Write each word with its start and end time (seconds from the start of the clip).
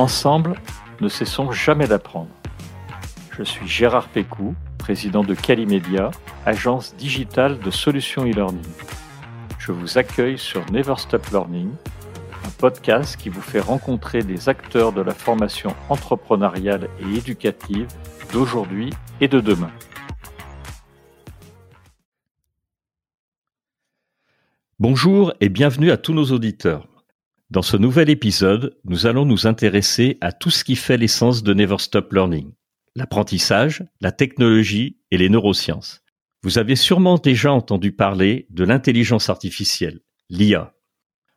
Ensemble, 0.00 0.54
ne 1.02 1.08
cessons 1.10 1.52
jamais 1.52 1.86
d'apprendre. 1.86 2.30
Je 3.36 3.42
suis 3.42 3.68
Gérard 3.68 4.08
Pécou, 4.08 4.54
président 4.78 5.22
de 5.22 5.34
Calimedia, 5.34 6.10
agence 6.46 6.96
digitale 6.96 7.58
de 7.58 7.70
solutions 7.70 8.24
e-learning. 8.24 8.64
Je 9.58 9.72
vous 9.72 9.98
accueille 9.98 10.38
sur 10.38 10.64
Never 10.72 10.94
Stop 10.96 11.26
Learning, 11.26 11.68
un 12.46 12.50
podcast 12.56 13.18
qui 13.18 13.28
vous 13.28 13.42
fait 13.42 13.60
rencontrer 13.60 14.22
des 14.22 14.48
acteurs 14.48 14.94
de 14.94 15.02
la 15.02 15.12
formation 15.12 15.74
entrepreneuriale 15.90 16.88
et 17.00 17.18
éducative 17.18 17.88
d'aujourd'hui 18.32 18.94
et 19.20 19.28
de 19.28 19.40
demain. 19.40 19.70
Bonjour 24.78 25.34
et 25.42 25.50
bienvenue 25.50 25.90
à 25.90 25.98
tous 25.98 26.14
nos 26.14 26.32
auditeurs. 26.32 26.86
Dans 27.50 27.62
ce 27.62 27.76
nouvel 27.76 28.10
épisode, 28.10 28.78
nous 28.84 29.06
allons 29.06 29.24
nous 29.24 29.48
intéresser 29.48 30.18
à 30.20 30.30
tout 30.30 30.50
ce 30.50 30.62
qui 30.62 30.76
fait 30.76 30.96
l'essence 30.96 31.42
de 31.42 31.52
Never 31.52 31.78
Stop 31.78 32.12
Learning. 32.12 32.52
L'apprentissage, 32.94 33.82
la 34.00 34.12
technologie 34.12 34.98
et 35.10 35.18
les 35.18 35.28
neurosciences. 35.28 36.04
Vous 36.44 36.58
avez 36.58 36.76
sûrement 36.76 37.18
déjà 37.18 37.50
entendu 37.52 37.90
parler 37.90 38.46
de 38.50 38.62
l'intelligence 38.62 39.30
artificielle, 39.30 39.98
l'IA, 40.28 40.72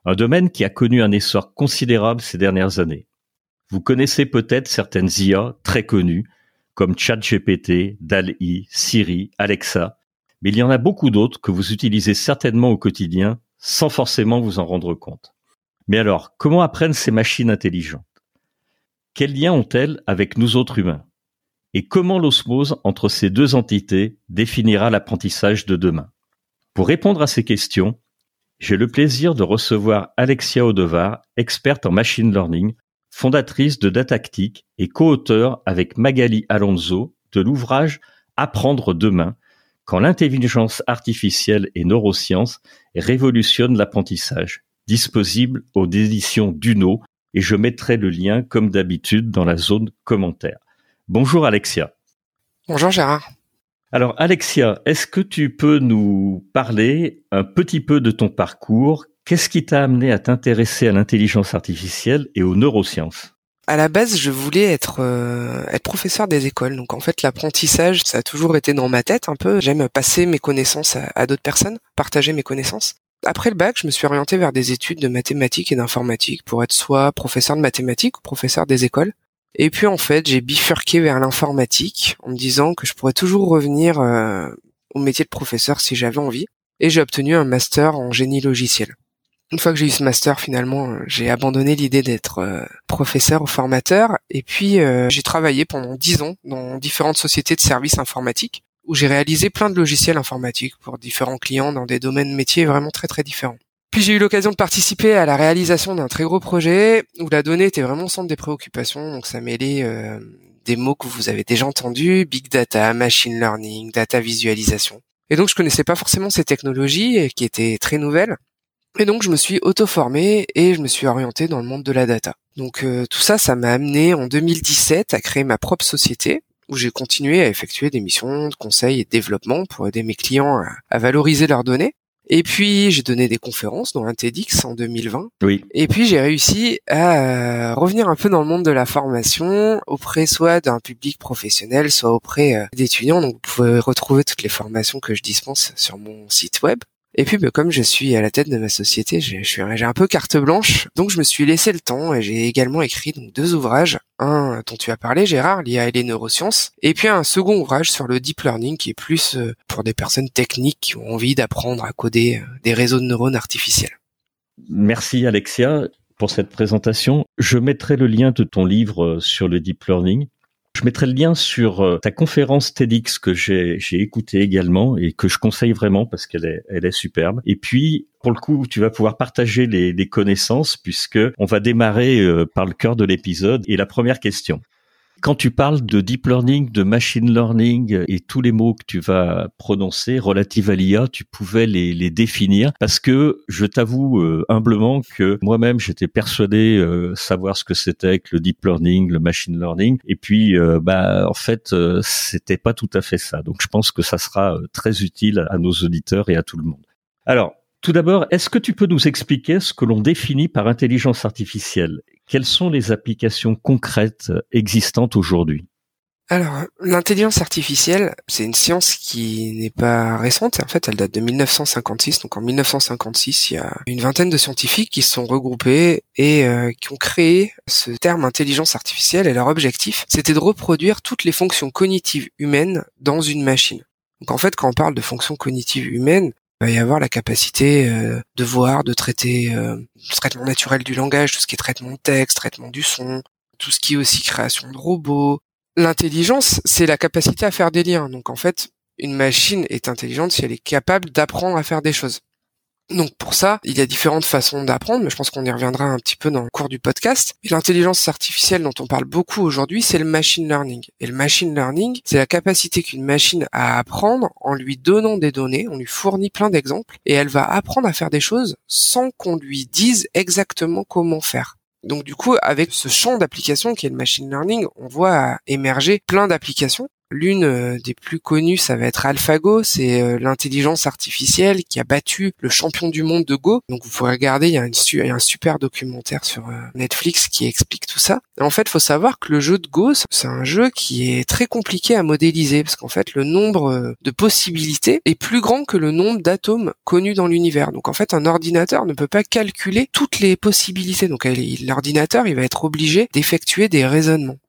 un 0.05 0.13
domaine 0.13 0.51
qui 0.51 0.63
a 0.63 0.69
connu 0.69 1.01
un 1.01 1.11
essor 1.11 1.55
considérable 1.55 2.21
ces 2.21 2.37
dernières 2.37 2.77
années. 2.77 3.07
Vous 3.71 3.81
connaissez 3.81 4.27
peut-être 4.27 4.67
certaines 4.67 5.09
IA 5.17 5.55
très 5.63 5.83
connues, 5.83 6.29
comme 6.75 6.95
ChatGPT, 6.95 7.97
DAL-I, 8.01 8.67
Siri, 8.69 9.31
Alexa, 9.39 9.97
mais 10.43 10.51
il 10.51 10.57
y 10.57 10.63
en 10.63 10.69
a 10.69 10.77
beaucoup 10.77 11.09
d'autres 11.09 11.41
que 11.41 11.49
vous 11.49 11.73
utilisez 11.73 12.13
certainement 12.13 12.69
au 12.69 12.77
quotidien 12.77 13.39
sans 13.57 13.89
forcément 13.89 14.41
vous 14.41 14.59
en 14.59 14.65
rendre 14.65 14.93
compte. 14.93 15.33
Mais 15.87 15.97
alors, 15.97 16.35
comment 16.37 16.61
apprennent 16.61 16.93
ces 16.93 17.11
machines 17.11 17.49
intelligentes? 17.49 18.05
Quels 19.13 19.33
liens 19.33 19.53
ont-elles 19.53 20.01
avec 20.07 20.37
nous 20.37 20.55
autres 20.55 20.79
humains? 20.79 21.05
Et 21.73 21.87
comment 21.87 22.19
l'osmose 22.19 22.79
entre 22.83 23.09
ces 23.09 23.29
deux 23.29 23.55
entités 23.55 24.17
définira 24.29 24.89
l'apprentissage 24.89 25.65
de 25.65 25.75
demain? 25.75 26.09
Pour 26.73 26.87
répondre 26.87 27.21
à 27.21 27.27
ces 27.27 27.43
questions, 27.43 27.99
j'ai 28.59 28.77
le 28.77 28.87
plaisir 28.87 29.35
de 29.35 29.43
recevoir 29.43 30.09
Alexia 30.17 30.65
Odevar, 30.65 31.21
experte 31.37 31.85
en 31.85 31.91
machine 31.91 32.33
learning, 32.33 32.73
fondatrice 33.09 33.77
de 33.77 33.89
Datactic 33.89 34.65
et 34.77 34.87
co-auteur 34.87 35.61
avec 35.65 35.97
Magali 35.97 36.45
Alonso 36.49 37.15
de 37.31 37.41
l'ouvrage 37.41 37.99
Apprendre 38.35 38.95
demain, 38.95 39.35
quand 39.85 39.99
l'intelligence 39.99 40.81
artificielle 40.87 41.69
et 41.75 41.83
neurosciences 41.83 42.61
révolutionnent 42.95 43.77
l'apprentissage, 43.77 44.63
disponible 44.87 45.63
aux 45.73 45.85
éditions 45.85 46.51
Duno, 46.51 47.01
et 47.33 47.41
je 47.41 47.55
mettrai 47.55 47.97
le 47.97 48.09
lien 48.09 48.43
comme 48.43 48.69
d'habitude 48.69 49.31
dans 49.31 49.45
la 49.45 49.57
zone 49.57 49.89
commentaire. 50.03 50.59
Bonjour 51.07 51.45
Alexia. 51.45 51.93
Bonjour 52.67 52.91
Gérard. 52.91 53.29
Alors 53.91 54.15
Alexia, 54.17 54.81
est-ce 54.85 55.05
que 55.05 55.21
tu 55.21 55.55
peux 55.55 55.79
nous 55.79 56.47
parler 56.53 57.23
un 57.31 57.43
petit 57.43 57.79
peu 57.79 58.01
de 58.01 58.11
ton 58.11 58.29
parcours? 58.29 59.05
Qu'est-ce 59.25 59.49
qui 59.49 59.65
t'a 59.65 59.83
amené 59.83 60.11
à 60.11 60.19
t'intéresser 60.19 60.87
à 60.87 60.91
l'intelligence 60.91 61.53
artificielle 61.53 62.27
et 62.35 62.43
aux 62.43 62.55
neurosciences? 62.55 63.33
À 63.65 63.77
la 63.77 63.87
base, 63.87 64.17
je 64.17 64.29
voulais 64.29 64.63
être 64.63 64.97
euh, 64.99 65.63
être 65.71 65.83
professeur 65.83 66.27
des 66.27 66.47
écoles. 66.47 66.75
Donc 66.75 66.93
en 66.93 66.99
fait, 66.99 67.21
l'apprentissage, 67.21 68.03
ça 68.03 68.17
a 68.17 68.23
toujours 68.23 68.57
été 68.57 68.73
dans 68.73 68.89
ma 68.89 69.03
tête 69.03 69.29
un 69.29 69.35
peu. 69.35 69.61
J'aime 69.61 69.87
passer 69.87 70.25
mes 70.25 70.39
connaissances 70.39 70.97
à, 71.15 71.25
d'autres 71.27 71.41
personnes, 71.41 71.77
partager 71.95 72.33
mes 72.33 72.43
connaissances. 72.43 72.95
Après 73.25 73.49
le 73.49 73.55
bac, 73.55 73.77
je 73.79 73.87
me 73.87 73.91
suis 73.91 74.05
orienté 74.05 74.37
vers 74.37 74.51
des 74.51 74.71
études 74.71 74.99
de 74.99 75.07
mathématiques 75.07 75.71
et 75.71 75.75
d'informatique 75.75 76.43
pour 76.43 76.63
être 76.63 76.73
soit 76.73 77.11
professeur 77.13 77.55
de 77.55 77.61
mathématiques 77.61 78.17
ou 78.17 78.21
professeur 78.21 78.65
des 78.65 78.85
écoles. 78.85 79.13
Et 79.55 79.69
puis 79.69 79.87
en 79.87 79.97
fait, 79.97 80.27
j'ai 80.27 80.41
bifurqué 80.41 80.99
vers 80.99 81.19
l'informatique 81.19 82.17
en 82.23 82.31
me 82.31 82.35
disant 82.35 82.73
que 82.73 82.85
je 82.85 82.93
pourrais 82.93 83.13
toujours 83.13 83.49
revenir 83.49 83.99
euh, 83.99 84.49
au 84.93 84.99
métier 84.99 85.23
de 85.23 85.29
professeur 85.29 85.79
si 85.79 85.95
j'avais 85.95 86.17
envie. 86.17 86.45
Et 86.79 86.89
j'ai 86.89 87.01
obtenu 87.01 87.35
un 87.35 87.45
master 87.45 87.97
en 87.97 88.11
génie 88.11 88.41
logiciel. 88.41 88.95
Une 89.51 89.59
fois 89.59 89.71
que 89.71 89.77
j'ai 89.77 89.85
eu 89.85 89.91
ce 89.91 90.03
master, 90.03 90.39
finalement, 90.39 90.89
euh, 90.89 90.99
j'ai 91.05 91.29
abandonné 91.29 91.75
l'idée 91.75 92.01
d'être 92.01 92.39
euh, 92.39 92.65
professeur 92.87 93.43
ou 93.43 93.45
formateur. 93.45 94.17
Et 94.31 94.41
puis, 94.41 94.79
j'ai 95.09 95.21
travaillé 95.21 95.65
pendant 95.65 95.95
dix 95.95 96.21
ans 96.23 96.35
dans 96.43 96.77
différentes 96.77 97.17
sociétés 97.17 97.55
de 97.55 97.61
services 97.61 97.99
informatiques 97.99 98.63
où 98.85 98.95
j'ai 98.95 99.07
réalisé 99.07 99.49
plein 99.49 99.69
de 99.69 99.75
logiciels 99.75 100.17
informatiques 100.17 100.75
pour 100.81 100.97
différents 100.97 101.37
clients 101.37 101.73
dans 101.73 101.85
des 101.85 101.99
domaines 101.99 102.35
métiers 102.35 102.65
vraiment 102.65 102.91
très 102.91 103.07
très 103.07 103.23
différents. 103.23 103.57
Puis 103.91 104.01
j'ai 104.01 104.13
eu 104.13 104.19
l'occasion 104.19 104.49
de 104.51 104.55
participer 104.55 105.13
à 105.13 105.25
la 105.25 105.35
réalisation 105.35 105.93
d'un 105.93 106.07
très 106.07 106.23
gros 106.23 106.39
projet 106.39 107.03
où 107.19 107.29
la 107.29 107.43
donnée 107.43 107.65
était 107.65 107.83
vraiment 107.83 108.05
au 108.05 108.09
centre 108.09 108.27
des 108.27 108.35
préoccupations. 108.35 109.13
Donc 109.13 109.27
ça 109.27 109.39
mêlait 109.39 109.87
des 110.65 110.75
mots 110.75 110.95
que 110.95 111.07
vous 111.07 111.29
avez 111.29 111.43
déjà 111.43 111.67
entendus, 111.67 112.25
big 112.25 112.49
data, 112.49 112.93
machine 112.93 113.39
learning, 113.39 113.91
data 113.91 114.19
visualisation. 114.19 115.01
Et 115.29 115.35
donc 115.35 115.49
je 115.49 115.55
connaissais 115.55 115.83
pas 115.83 115.95
forcément 115.95 116.29
ces 116.29 116.43
technologies 116.43 117.29
qui 117.35 117.43
étaient 117.43 117.77
très 117.79 117.97
nouvelles. 117.97 118.37
Et 118.99 119.05
donc 119.05 119.23
je 119.23 119.29
me 119.29 119.35
suis 119.35 119.59
auto-formé 119.61 120.45
et 120.53 120.75
je 120.75 120.81
me 120.81 120.87
suis 120.87 121.07
orienté 121.07 121.47
dans 121.47 121.57
le 121.57 121.65
monde 121.65 121.83
de 121.83 121.91
la 121.91 122.05
data. 122.05 122.35
Donc 122.55 122.83
euh, 122.83 123.05
tout 123.09 123.19
ça, 123.19 123.37
ça 123.37 123.55
m'a 123.55 123.71
amené 123.71 124.13
en 124.13 124.27
2017 124.27 125.13
à 125.13 125.21
créer 125.21 125.43
ma 125.43 125.57
propre 125.57 125.83
société 125.83 126.43
où 126.69 126.75
j'ai 126.75 126.91
continué 126.91 127.41
à 127.41 127.47
effectuer 127.47 127.89
des 127.89 128.01
missions 128.01 128.49
de 128.49 128.55
conseil 128.55 129.01
et 129.01 129.03
de 129.03 129.09
développement 129.09 129.65
pour 129.65 129.87
aider 129.87 130.03
mes 130.03 130.15
clients 130.15 130.61
à, 130.89 130.99
valoriser 130.99 131.47
leurs 131.47 131.63
données. 131.63 131.93
Et 132.29 132.41
puis 132.41 132.89
j'ai 132.89 133.01
donné 133.01 133.27
des 133.27 133.37
conférences 133.37 133.91
dont 133.91 134.05
un 134.05 134.13
TEDx 134.13 134.63
en 134.63 134.75
2020. 134.75 135.27
Oui. 135.43 135.65
Et 135.71 135.89
puis 135.89 136.05
j'ai 136.05 136.21
réussi 136.21 136.79
à 136.87 137.71
euh, 137.71 137.73
revenir 137.75 138.07
un 138.07 138.15
peu 138.15 138.29
dans 138.29 138.39
le 138.39 138.47
monde 138.47 138.63
de 138.63 138.71
la 138.71 138.85
formation 138.85 139.81
auprès 139.87 140.25
soit 140.25 140.61
d'un 140.61 140.79
public 140.79 141.17
professionnel, 141.17 141.91
soit 141.91 142.13
auprès 142.13 142.55
euh, 142.55 142.65
d'étudiants. 142.73 143.19
Donc 143.19 143.33
vous 143.33 143.39
pouvez 143.55 143.79
retrouver 143.79 144.23
toutes 144.23 144.41
les 144.41 144.49
formations 144.49 145.01
que 145.01 145.13
je 145.13 145.21
dispense 145.21 145.73
sur 145.75 145.97
mon 145.97 146.29
site 146.29 146.61
web. 146.61 146.79
Et 147.15 147.25
puis, 147.25 147.37
bah, 147.37 147.51
comme 147.51 147.69
je 147.71 147.83
suis 147.83 148.15
à 148.15 148.21
la 148.21 148.31
tête 148.31 148.49
de 148.49 148.57
ma 148.57 148.69
société, 148.69 149.21
j'ai 149.21 149.63
un 149.63 149.93
peu 149.93 150.07
carte 150.07 150.35
blanche, 150.37 150.87
donc 150.95 151.11
je 151.11 151.19
me 151.19 151.23
suis 151.23 151.45
laissé 151.45 151.71
le 151.71 151.79
temps 151.79 152.13
et 152.13 152.23
j'ai 152.23 152.47
également 152.47 152.81
écrit 152.81 153.13
deux 153.33 153.53
ouvrages, 153.53 153.99
un 154.17 154.63
dont 154.65 154.75
tu 154.77 154.89
as 154.89 154.97
parlé, 154.97 155.27
Gérard, 155.27 155.61
l'IA 155.61 155.87
et 155.87 155.91
les 155.91 156.03
neurosciences, 156.03 156.71
et 156.81 156.93
puis 156.95 157.07
un 157.07 157.23
second 157.23 157.55
ouvrage 157.59 157.91
sur 157.91 158.07
le 158.07 158.19
deep 158.19 158.41
learning 158.41 158.77
qui 158.77 158.89
est 158.89 158.95
plus 158.95 159.35
euh, 159.35 159.53
pour 159.67 159.83
des 159.83 159.93
personnes 159.93 160.29
techniques 160.29 160.79
qui 160.81 160.97
ont 160.97 161.07
envie 161.11 161.35
d'apprendre 161.35 161.83
à 161.85 161.91
coder 161.91 162.37
euh, 162.37 162.45
des 162.63 162.73
réseaux 162.73 162.99
de 162.99 163.05
neurones 163.05 163.35
artificiels. 163.35 163.99
Merci 164.69 165.27
Alexia 165.27 165.87
pour 166.17 166.31
cette 166.31 166.49
présentation. 166.49 167.25
Je 167.37 167.59
mettrai 167.59 167.95
le 167.95 168.07
lien 168.07 168.31
de 168.31 168.43
ton 168.43 168.65
livre 168.65 169.03
euh, 169.03 169.19
sur 169.19 169.47
le 169.47 169.59
deep 169.59 169.83
learning 169.85 170.27
je 170.75 170.83
mettrai 170.85 171.05
le 171.05 171.13
lien 171.13 171.35
sur 171.35 171.81
euh, 171.81 171.99
ta 171.99 172.11
conférence 172.11 172.73
TEDx 172.73 173.19
que 173.19 173.33
j'ai 173.33 173.77
j'ai 173.79 174.01
écouté 174.01 174.41
également 174.41 174.97
et 174.97 175.13
que 175.13 175.27
je 175.27 175.37
conseille 175.37 175.71
vraiment 175.71 176.05
parce 176.05 176.25
qu'elle 176.25 176.45
est 176.45 176.63
elle 176.69 176.85
est 176.85 176.91
superbe. 176.91 177.41
Et 177.45 177.55
puis 177.55 178.07
pour 178.21 178.31
le 178.31 178.39
coup, 178.39 178.65
tu 178.67 178.79
vas 178.79 178.89
pouvoir 178.89 179.17
partager 179.17 179.67
les, 179.67 179.93
les 179.93 180.07
connaissances 180.07 180.77
puisque 180.77 181.19
on 181.37 181.45
va 181.45 181.59
démarrer 181.59 182.19
euh, 182.19 182.45
par 182.45 182.65
le 182.65 182.73
cœur 182.73 182.95
de 182.95 183.05
l'épisode 183.05 183.63
et 183.67 183.77
la 183.77 183.85
première 183.85 184.19
question. 184.19 184.61
Quand 185.23 185.35
tu 185.35 185.51
parles 185.51 185.85
de 185.85 186.01
deep 186.01 186.27
learning, 186.27 186.69
de 186.69 186.83
machine 186.83 187.33
learning 187.33 188.03
et 188.09 188.19
tous 188.19 188.41
les 188.41 188.51
mots 188.51 188.73
que 188.73 188.83
tu 188.85 188.99
vas 188.99 189.47
prononcer 189.57 190.19
relatifs 190.19 190.67
à 190.67 190.75
l'IA, 190.75 191.07
tu 191.07 191.23
pouvais 191.23 191.65
les, 191.65 191.93
les, 191.93 192.09
définir 192.09 192.73
parce 192.77 192.99
que 192.99 193.39
je 193.47 193.65
t'avoue 193.65 194.19
euh, 194.19 194.43
humblement 194.49 194.99
que 195.15 195.39
moi-même 195.41 195.79
j'étais 195.79 196.09
persuadé 196.09 196.75
euh, 196.77 197.15
savoir 197.15 197.55
ce 197.55 197.63
que 197.63 197.73
c'était 197.73 198.19
que 198.19 198.35
le 198.35 198.41
deep 198.41 198.65
learning, 198.65 199.09
le 199.09 199.19
machine 199.19 199.57
learning 199.57 199.97
et 200.05 200.17
puis 200.17 200.57
euh, 200.57 200.81
bah 200.81 201.25
en 201.29 201.33
fait 201.33 201.73
c'était 202.01 202.57
pas 202.57 202.73
tout 202.73 202.89
à 202.93 203.01
fait 203.01 203.17
ça. 203.17 203.41
Donc 203.43 203.61
je 203.61 203.67
pense 203.67 203.93
que 203.93 204.01
ça 204.01 204.17
sera 204.17 204.57
très 204.73 205.03
utile 205.03 205.47
à 205.49 205.57
nos 205.57 205.71
auditeurs 205.71 206.27
et 206.27 206.35
à 206.35 206.43
tout 206.43 206.57
le 206.57 206.65
monde. 206.65 206.85
Alors 207.25 207.53
tout 207.79 207.93
d'abord, 207.93 208.25
est-ce 208.29 208.49
que 208.49 208.59
tu 208.59 208.73
peux 208.73 208.87
nous 208.87 209.07
expliquer 209.07 209.61
ce 209.61 209.73
que 209.73 209.85
l'on 209.85 210.01
définit 210.01 210.49
par 210.49 210.67
intelligence 210.67 211.23
artificielle? 211.23 212.01
Quelles 212.27 212.45
sont 212.45 212.69
les 212.69 212.91
applications 212.91 213.55
concrètes 213.55 214.31
existantes 214.51 215.15
aujourd'hui? 215.15 215.67
Alors, 216.29 216.63
l'intelligence 216.79 217.41
artificielle, 217.41 218.15
c'est 218.27 218.45
une 218.45 218.53
science 218.53 218.95
qui 218.95 219.53
n'est 219.53 219.69
pas 219.69 220.17
récente. 220.17 220.59
En 220.63 220.67
fait, 220.67 220.87
elle 220.87 220.95
date 220.95 221.13
de 221.13 221.19
1956. 221.19 222.19
Donc, 222.21 222.37
en 222.37 222.41
1956, 222.41 223.51
il 223.51 223.53
y 223.55 223.57
a 223.57 223.81
une 223.87 223.99
vingtaine 223.99 224.29
de 224.29 224.37
scientifiques 224.37 224.89
qui 224.89 225.01
se 225.01 225.11
sont 225.11 225.25
regroupés 225.25 226.03
et 226.15 226.45
euh, 226.45 226.71
qui 226.79 226.93
ont 226.93 226.97
créé 226.97 227.53
ce 227.67 227.91
terme 227.91 228.23
intelligence 228.23 228.73
artificielle. 228.75 229.27
Et 229.27 229.33
leur 229.33 229.47
objectif, 229.47 230.05
c'était 230.07 230.33
de 230.33 230.39
reproduire 230.39 231.01
toutes 231.01 231.25
les 231.25 231.33
fonctions 231.33 231.71
cognitives 231.71 232.29
humaines 232.39 232.85
dans 233.01 233.21
une 233.21 233.43
machine. 233.43 233.83
Donc, 234.21 234.31
en 234.31 234.37
fait, 234.37 234.55
quand 234.55 234.69
on 234.69 234.73
parle 234.73 234.95
de 234.95 235.01
fonctions 235.01 235.35
cognitives 235.35 235.87
humaines, 235.87 236.31
va 236.63 236.71
y 236.71 236.77
avoir 236.77 236.99
la 236.99 237.09
capacité 237.09 237.89
euh, 237.89 238.21
de 238.35 238.43
voir, 238.43 238.83
de 238.83 238.93
traiter 238.93 239.53
euh, 239.53 239.75
le 239.75 240.15
traitement 240.15 240.45
naturel 240.45 240.83
du 240.83 240.93
langage, 240.93 241.33
tout 241.33 241.39
ce 241.39 241.47
qui 241.47 241.55
est 241.55 241.57
traitement 241.57 241.91
de 241.91 241.97
texte, 241.97 242.37
traitement 242.37 242.69
du 242.69 242.83
son, 242.83 243.21
tout 243.57 243.71
ce 243.71 243.79
qui 243.79 243.95
est 243.95 243.97
aussi 243.97 244.21
création 244.21 244.71
de 244.71 244.77
robots. 244.77 245.39
L'intelligence, 245.75 246.61
c'est 246.65 246.85
la 246.85 246.97
capacité 246.97 247.45
à 247.45 247.51
faire 247.51 247.71
des 247.71 247.83
liens. 247.83 248.09
Donc 248.09 248.29
en 248.29 248.35
fait, 248.35 248.69
une 248.97 249.13
machine 249.13 249.65
est 249.69 249.87
intelligente 249.87 250.31
si 250.31 250.45
elle 250.45 250.51
est 250.51 250.57
capable 250.57 251.09
d'apprendre 251.09 251.57
à 251.57 251.63
faire 251.63 251.81
des 251.81 251.93
choses. 251.93 252.21
Donc 252.93 253.15
pour 253.17 253.33
ça, 253.33 253.59
il 253.63 253.77
y 253.77 253.81
a 253.81 253.87
différentes 253.87 254.23
façons 254.23 254.63
d'apprendre, 254.63 255.03
mais 255.03 255.09
je 255.09 255.15
pense 255.15 255.31
qu'on 255.31 255.43
y 255.43 255.51
reviendra 255.51 255.85
un 255.85 255.97
petit 255.97 256.15
peu 256.15 256.29
dans 256.29 256.43
le 256.43 256.49
cours 256.51 256.69
du 256.69 256.77
podcast. 256.77 257.33
L'intelligence 257.49 258.07
artificielle 258.07 258.61
dont 258.61 258.73
on 258.79 258.85
parle 258.85 259.05
beaucoup 259.05 259.41
aujourd'hui, 259.41 259.81
c'est 259.81 259.97
le 259.97 260.05
machine 260.05 260.47
learning. 260.47 260.83
Et 260.99 261.07
le 261.07 261.13
machine 261.13 261.55
learning, 261.55 261.99
c'est 262.05 262.17
la 262.17 262.27
capacité 262.27 262.83
qu'une 262.83 263.03
machine 263.03 263.47
a 263.51 263.63
à 263.63 263.79
apprendre 263.79 264.29
en 264.41 264.53
lui 264.53 264.77
donnant 264.77 265.17
des 265.17 265.31
données, 265.31 265.67
on 265.69 265.77
lui 265.77 265.85
fournit 265.85 266.29
plein 266.29 266.49
d'exemples, 266.49 266.97
et 267.05 267.13
elle 267.13 267.29
va 267.29 267.45
apprendre 267.45 267.87
à 267.87 267.93
faire 267.93 268.09
des 268.09 268.19
choses 268.19 268.55
sans 268.67 269.09
qu'on 269.17 269.37
lui 269.37 269.65
dise 269.65 270.07
exactement 270.13 270.83
comment 270.83 271.21
faire. 271.21 271.55
Donc 271.83 272.03
du 272.03 272.15
coup, 272.15 272.35
avec 272.41 272.71
ce 272.71 272.87
champ 272.87 273.17
d'application 273.17 273.73
qui 273.73 273.85
est 273.85 273.89
le 273.89 273.95
machine 273.95 274.29
learning, 274.29 274.67
on 274.75 274.87
voit 274.87 275.37
émerger 275.47 276.01
plein 276.07 276.27
d'applications 276.27 276.87
L'une 277.13 277.43
euh, 277.43 277.77
des 277.77 277.93
plus 277.93 278.19
connues, 278.19 278.57
ça 278.57 278.75
va 278.75 278.87
être 278.87 279.05
AlphaGo, 279.05 279.61
c'est 279.61 280.01
euh, 280.01 280.17
l'intelligence 280.19 280.87
artificielle 280.87 281.63
qui 281.63 281.79
a 281.79 281.83
battu 281.83 282.33
le 282.39 282.49
champion 282.49 282.89
du 282.89 283.03
monde 283.03 283.23
de 283.23 283.35
Go. 283.35 283.61
Donc 283.69 283.83
vous 283.83 283.89
pourrez 283.91 284.13
regarder, 284.13 284.47
il 284.47 284.53
y 284.53 284.57
a, 284.57 284.63
un 284.63 285.19
super 285.19 285.59
documentaire 285.59 286.25
sur 286.25 286.49
euh, 286.49 286.53
Netflix 286.73 287.27
qui 287.27 287.45
explique 287.45 287.85
tout 287.85 287.99
ça. 287.99 288.21
en 288.41 288.49
fait, 288.49 288.67
faut 288.67 288.79
savoir 288.79 289.19
que 289.19 289.31
le 289.31 289.39
jeu 289.39 289.59
de 289.59 289.67
Go, 289.67 289.91
c'est 290.09 290.27
un 290.27 290.43
jeu 290.43 290.71
qui 290.71 291.13
est 291.13 291.29
très 291.29 291.45
compliqué 291.45 291.95
à 291.95 292.01
modéliser 292.01 292.63
parce 292.63 292.75
qu'en 292.75 292.87
fait, 292.87 293.13
le 293.13 293.23
nombre 293.25 293.95
de 294.01 294.11
possibilités 294.11 295.01
est 295.05 295.13
plus 295.13 295.39
grand 295.39 295.65
que 295.65 295.77
le 295.77 295.91
nombre 295.91 296.19
d'atomes 296.19 296.73
connus 296.83 297.13
dans 297.13 297.27
l'univers. 297.27 297.71
Donc 297.71 297.89
en 297.89 297.93
fait, 297.93 298.15
un 298.15 298.25
ordinateur 298.25 298.87
ne 298.87 298.93
peut 298.93 299.07
pas 299.07 299.23
calculer 299.23 299.87
toutes 299.91 300.19
les 300.19 300.35
possibilités. 300.35 301.07
Donc 301.07 301.25
l'ordinateur, 301.25 302.25
il 302.25 302.33
va 302.33 302.41
être 302.41 302.63
obligé 302.65 303.07
d'effectuer 303.13 303.69
des 303.69 303.85
raisonnements. 303.85 304.39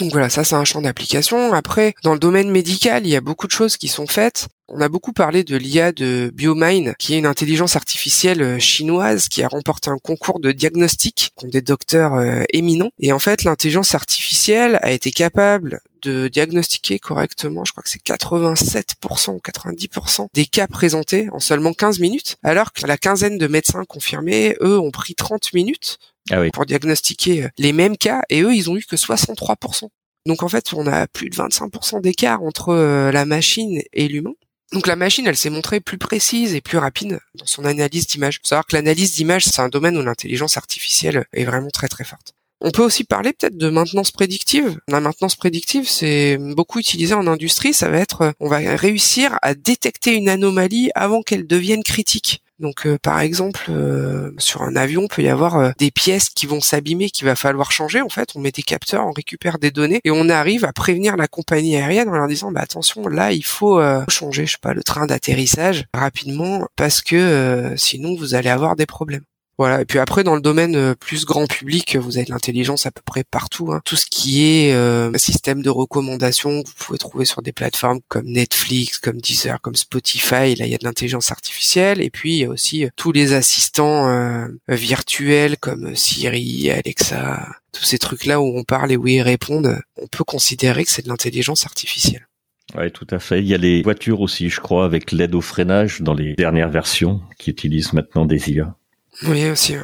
Donc 0.00 0.12
voilà, 0.12 0.28
ça 0.28 0.44
c'est 0.44 0.54
un 0.54 0.64
champ 0.64 0.82
d'application. 0.82 1.52
Après, 1.54 1.94
dans 2.02 2.12
le 2.12 2.18
domaine 2.18 2.50
médical, 2.50 3.06
il 3.06 3.10
y 3.10 3.16
a 3.16 3.20
beaucoup 3.20 3.46
de 3.46 3.52
choses 3.52 3.76
qui 3.76 3.88
sont 3.88 4.06
faites. 4.06 4.46
On 4.68 4.80
a 4.80 4.88
beaucoup 4.88 5.12
parlé 5.12 5.44
de 5.44 5.56
l'IA 5.56 5.92
de 5.92 6.30
BioMine, 6.34 6.94
qui 6.98 7.14
est 7.14 7.18
une 7.18 7.26
intelligence 7.26 7.76
artificielle 7.76 8.42
euh, 8.42 8.58
chinoise 8.58 9.28
qui 9.28 9.44
a 9.44 9.48
remporté 9.48 9.90
un 9.90 9.98
concours 9.98 10.40
de 10.40 10.50
diagnostic 10.50 11.30
contre 11.36 11.52
des 11.52 11.62
docteurs 11.62 12.14
euh, 12.14 12.42
éminents. 12.52 12.90
Et 12.98 13.12
en 13.12 13.20
fait, 13.20 13.44
l'intelligence 13.44 13.94
artificielle 13.94 14.80
a 14.82 14.90
été 14.90 15.12
capable 15.12 15.80
de 16.02 16.28
diagnostiquer 16.28 16.98
correctement, 16.98 17.64
je 17.64 17.72
crois 17.72 17.82
que 17.82 17.88
c'est 17.88 18.02
87% 18.02 19.30
ou 19.30 19.40
90% 19.44 20.26
des 20.34 20.46
cas 20.46 20.66
présentés 20.66 21.28
en 21.32 21.38
seulement 21.38 21.72
15 21.72 22.00
minutes, 22.00 22.36
alors 22.42 22.72
que 22.72 22.86
la 22.86 22.96
quinzaine 22.96 23.38
de 23.38 23.46
médecins 23.46 23.84
confirmés, 23.84 24.56
eux, 24.60 24.78
ont 24.78 24.90
pris 24.90 25.14
30 25.14 25.52
minutes 25.52 25.98
ah 26.30 26.42
pour 26.52 26.66
diagnostiquer 26.66 27.44
euh, 27.44 27.48
les 27.58 27.72
mêmes 27.72 27.96
cas, 27.96 28.22
et 28.30 28.42
eux, 28.42 28.54
ils 28.54 28.70
ont 28.70 28.76
eu 28.76 28.84
que 28.84 28.96
63%. 28.96 29.88
Donc 30.26 30.42
en 30.42 30.48
fait, 30.48 30.72
on 30.74 30.86
a 30.86 31.06
plus 31.06 31.30
de 31.30 31.36
25% 31.36 32.00
d'écart 32.00 32.42
entre 32.42 32.74
la 33.12 33.24
machine 33.24 33.80
et 33.92 34.08
l'humain. 34.08 34.34
Donc 34.72 34.88
la 34.88 34.96
machine, 34.96 35.26
elle 35.26 35.36
s'est 35.36 35.50
montrée 35.50 35.80
plus 35.80 35.98
précise 35.98 36.54
et 36.54 36.60
plus 36.60 36.78
rapide 36.78 37.20
dans 37.34 37.46
son 37.46 37.64
analyse 37.64 38.06
d'image. 38.08 38.38
Faut 38.38 38.48
savoir 38.48 38.66
que 38.66 38.74
l'analyse 38.74 39.12
d'image, 39.12 39.44
c'est 39.44 39.60
un 39.60 39.68
domaine 39.68 39.96
où 39.96 40.02
l'intelligence 40.02 40.56
artificielle 40.56 41.26
est 41.32 41.44
vraiment 41.44 41.70
très 41.70 41.88
très 41.88 42.04
forte. 42.04 42.32
On 42.60 42.70
peut 42.70 42.82
aussi 42.82 43.04
parler 43.04 43.32
peut-être 43.32 43.56
de 43.56 43.68
maintenance 43.68 44.10
prédictive. 44.10 44.78
La 44.88 45.00
maintenance 45.00 45.36
prédictive, 45.36 45.88
c'est 45.88 46.38
beaucoup 46.38 46.80
utilisé 46.80 47.14
en 47.14 47.26
industrie. 47.26 47.74
Ça 47.74 47.90
va 47.90 47.98
être, 47.98 48.32
on 48.40 48.48
va 48.48 48.58
réussir 48.58 49.38
à 49.42 49.54
détecter 49.54 50.14
une 50.14 50.28
anomalie 50.28 50.90
avant 50.94 51.22
qu'elle 51.22 51.46
devienne 51.46 51.82
critique. 51.82 52.42
Donc 52.58 52.86
euh, 52.86 52.96
par 52.98 53.20
exemple 53.20 53.66
euh, 53.68 54.32
sur 54.38 54.62
un 54.62 54.76
avion 54.76 55.08
peut 55.08 55.22
y 55.22 55.28
avoir 55.28 55.56
euh, 55.56 55.70
des 55.78 55.90
pièces 55.90 56.30
qui 56.30 56.46
vont 56.46 56.62
s'abîmer 56.62 57.10
qu'il 57.10 57.26
va 57.26 57.36
falloir 57.36 57.70
changer 57.70 58.00
en 58.00 58.08
fait 58.08 58.30
on 58.34 58.40
met 58.40 58.50
des 58.50 58.62
capteurs 58.62 59.06
on 59.06 59.12
récupère 59.12 59.58
des 59.58 59.70
données 59.70 60.00
et 60.04 60.10
on 60.10 60.30
arrive 60.30 60.64
à 60.64 60.72
prévenir 60.72 61.16
la 61.16 61.28
compagnie 61.28 61.76
aérienne 61.76 62.08
en 62.08 62.12
leur 62.12 62.28
disant 62.28 62.50
bah 62.50 62.62
attention 62.62 63.08
là 63.08 63.32
il 63.32 63.44
faut 63.44 63.80
changer 64.08 64.46
je 64.46 64.52
sais 64.52 64.58
pas 64.60 64.72
le 64.72 64.82
train 64.82 65.06
d'atterrissage 65.06 65.84
rapidement 65.92 66.66
parce 66.76 67.02
que 67.02 67.74
sinon 67.76 68.16
vous 68.16 68.34
allez 68.34 68.48
avoir 68.48 68.76
des 68.76 68.86
problèmes. 68.86 69.24
Voilà. 69.58 69.80
Et 69.80 69.84
puis 69.84 69.98
après, 69.98 70.22
dans 70.22 70.34
le 70.34 70.40
domaine 70.40 70.76
euh, 70.76 70.94
plus 70.94 71.24
grand 71.24 71.46
public, 71.46 71.96
vous 71.96 72.18
avez 72.18 72.26
l'intelligence 72.28 72.86
à 72.86 72.90
peu 72.90 73.00
près 73.04 73.24
partout. 73.24 73.72
Hein. 73.72 73.80
Tout 73.84 73.96
ce 73.96 74.06
qui 74.06 74.44
est 74.44 74.74
euh, 74.74 75.10
système 75.16 75.62
de 75.62 75.70
recommandation 75.70 76.62
que 76.62 76.68
vous 76.68 76.74
pouvez 76.78 76.98
trouver 76.98 77.24
sur 77.24 77.42
des 77.42 77.52
plateformes 77.52 78.00
comme 78.08 78.26
Netflix, 78.26 78.98
comme 78.98 79.20
Deezer, 79.20 79.60
comme 79.60 79.74
Spotify. 79.74 80.54
Là, 80.54 80.66
il 80.66 80.68
y 80.68 80.74
a 80.74 80.78
de 80.78 80.84
l'intelligence 80.84 81.32
artificielle. 81.32 82.00
Et 82.00 82.10
puis, 82.10 82.34
il 82.34 82.38
y 82.40 82.44
a 82.44 82.48
aussi 82.48 82.84
euh, 82.84 82.88
tous 82.96 83.12
les 83.12 83.32
assistants 83.32 84.08
euh, 84.08 84.46
virtuels 84.68 85.56
comme 85.58 85.96
Siri, 85.96 86.70
Alexa, 86.70 87.46
tous 87.72 87.84
ces 87.84 87.98
trucs-là 87.98 88.40
où 88.40 88.56
on 88.56 88.64
parle 88.64 88.92
et 88.92 88.96
où 88.96 89.06
ils 89.06 89.22
répondent. 89.22 89.80
On 89.96 90.06
peut 90.06 90.24
considérer 90.24 90.84
que 90.84 90.90
c'est 90.90 91.02
de 91.02 91.08
l'intelligence 91.08 91.64
artificielle. 91.64 92.28
Oui, 92.76 92.90
tout 92.90 93.06
à 93.10 93.18
fait. 93.18 93.40
Il 93.40 93.46
y 93.46 93.54
a 93.54 93.58
les 93.58 93.82
voitures 93.82 94.20
aussi, 94.20 94.48
je 94.48 94.60
crois, 94.60 94.84
avec 94.84 95.12
l'aide 95.12 95.34
au 95.34 95.40
freinage 95.40 96.02
dans 96.02 96.14
les 96.14 96.34
dernières 96.34 96.68
versions 96.68 97.20
qui 97.38 97.50
utilisent 97.50 97.92
maintenant 97.92 98.26
des 98.26 98.50
IA. 98.50 98.74
Oui, 99.24 99.48
aussi. 99.50 99.74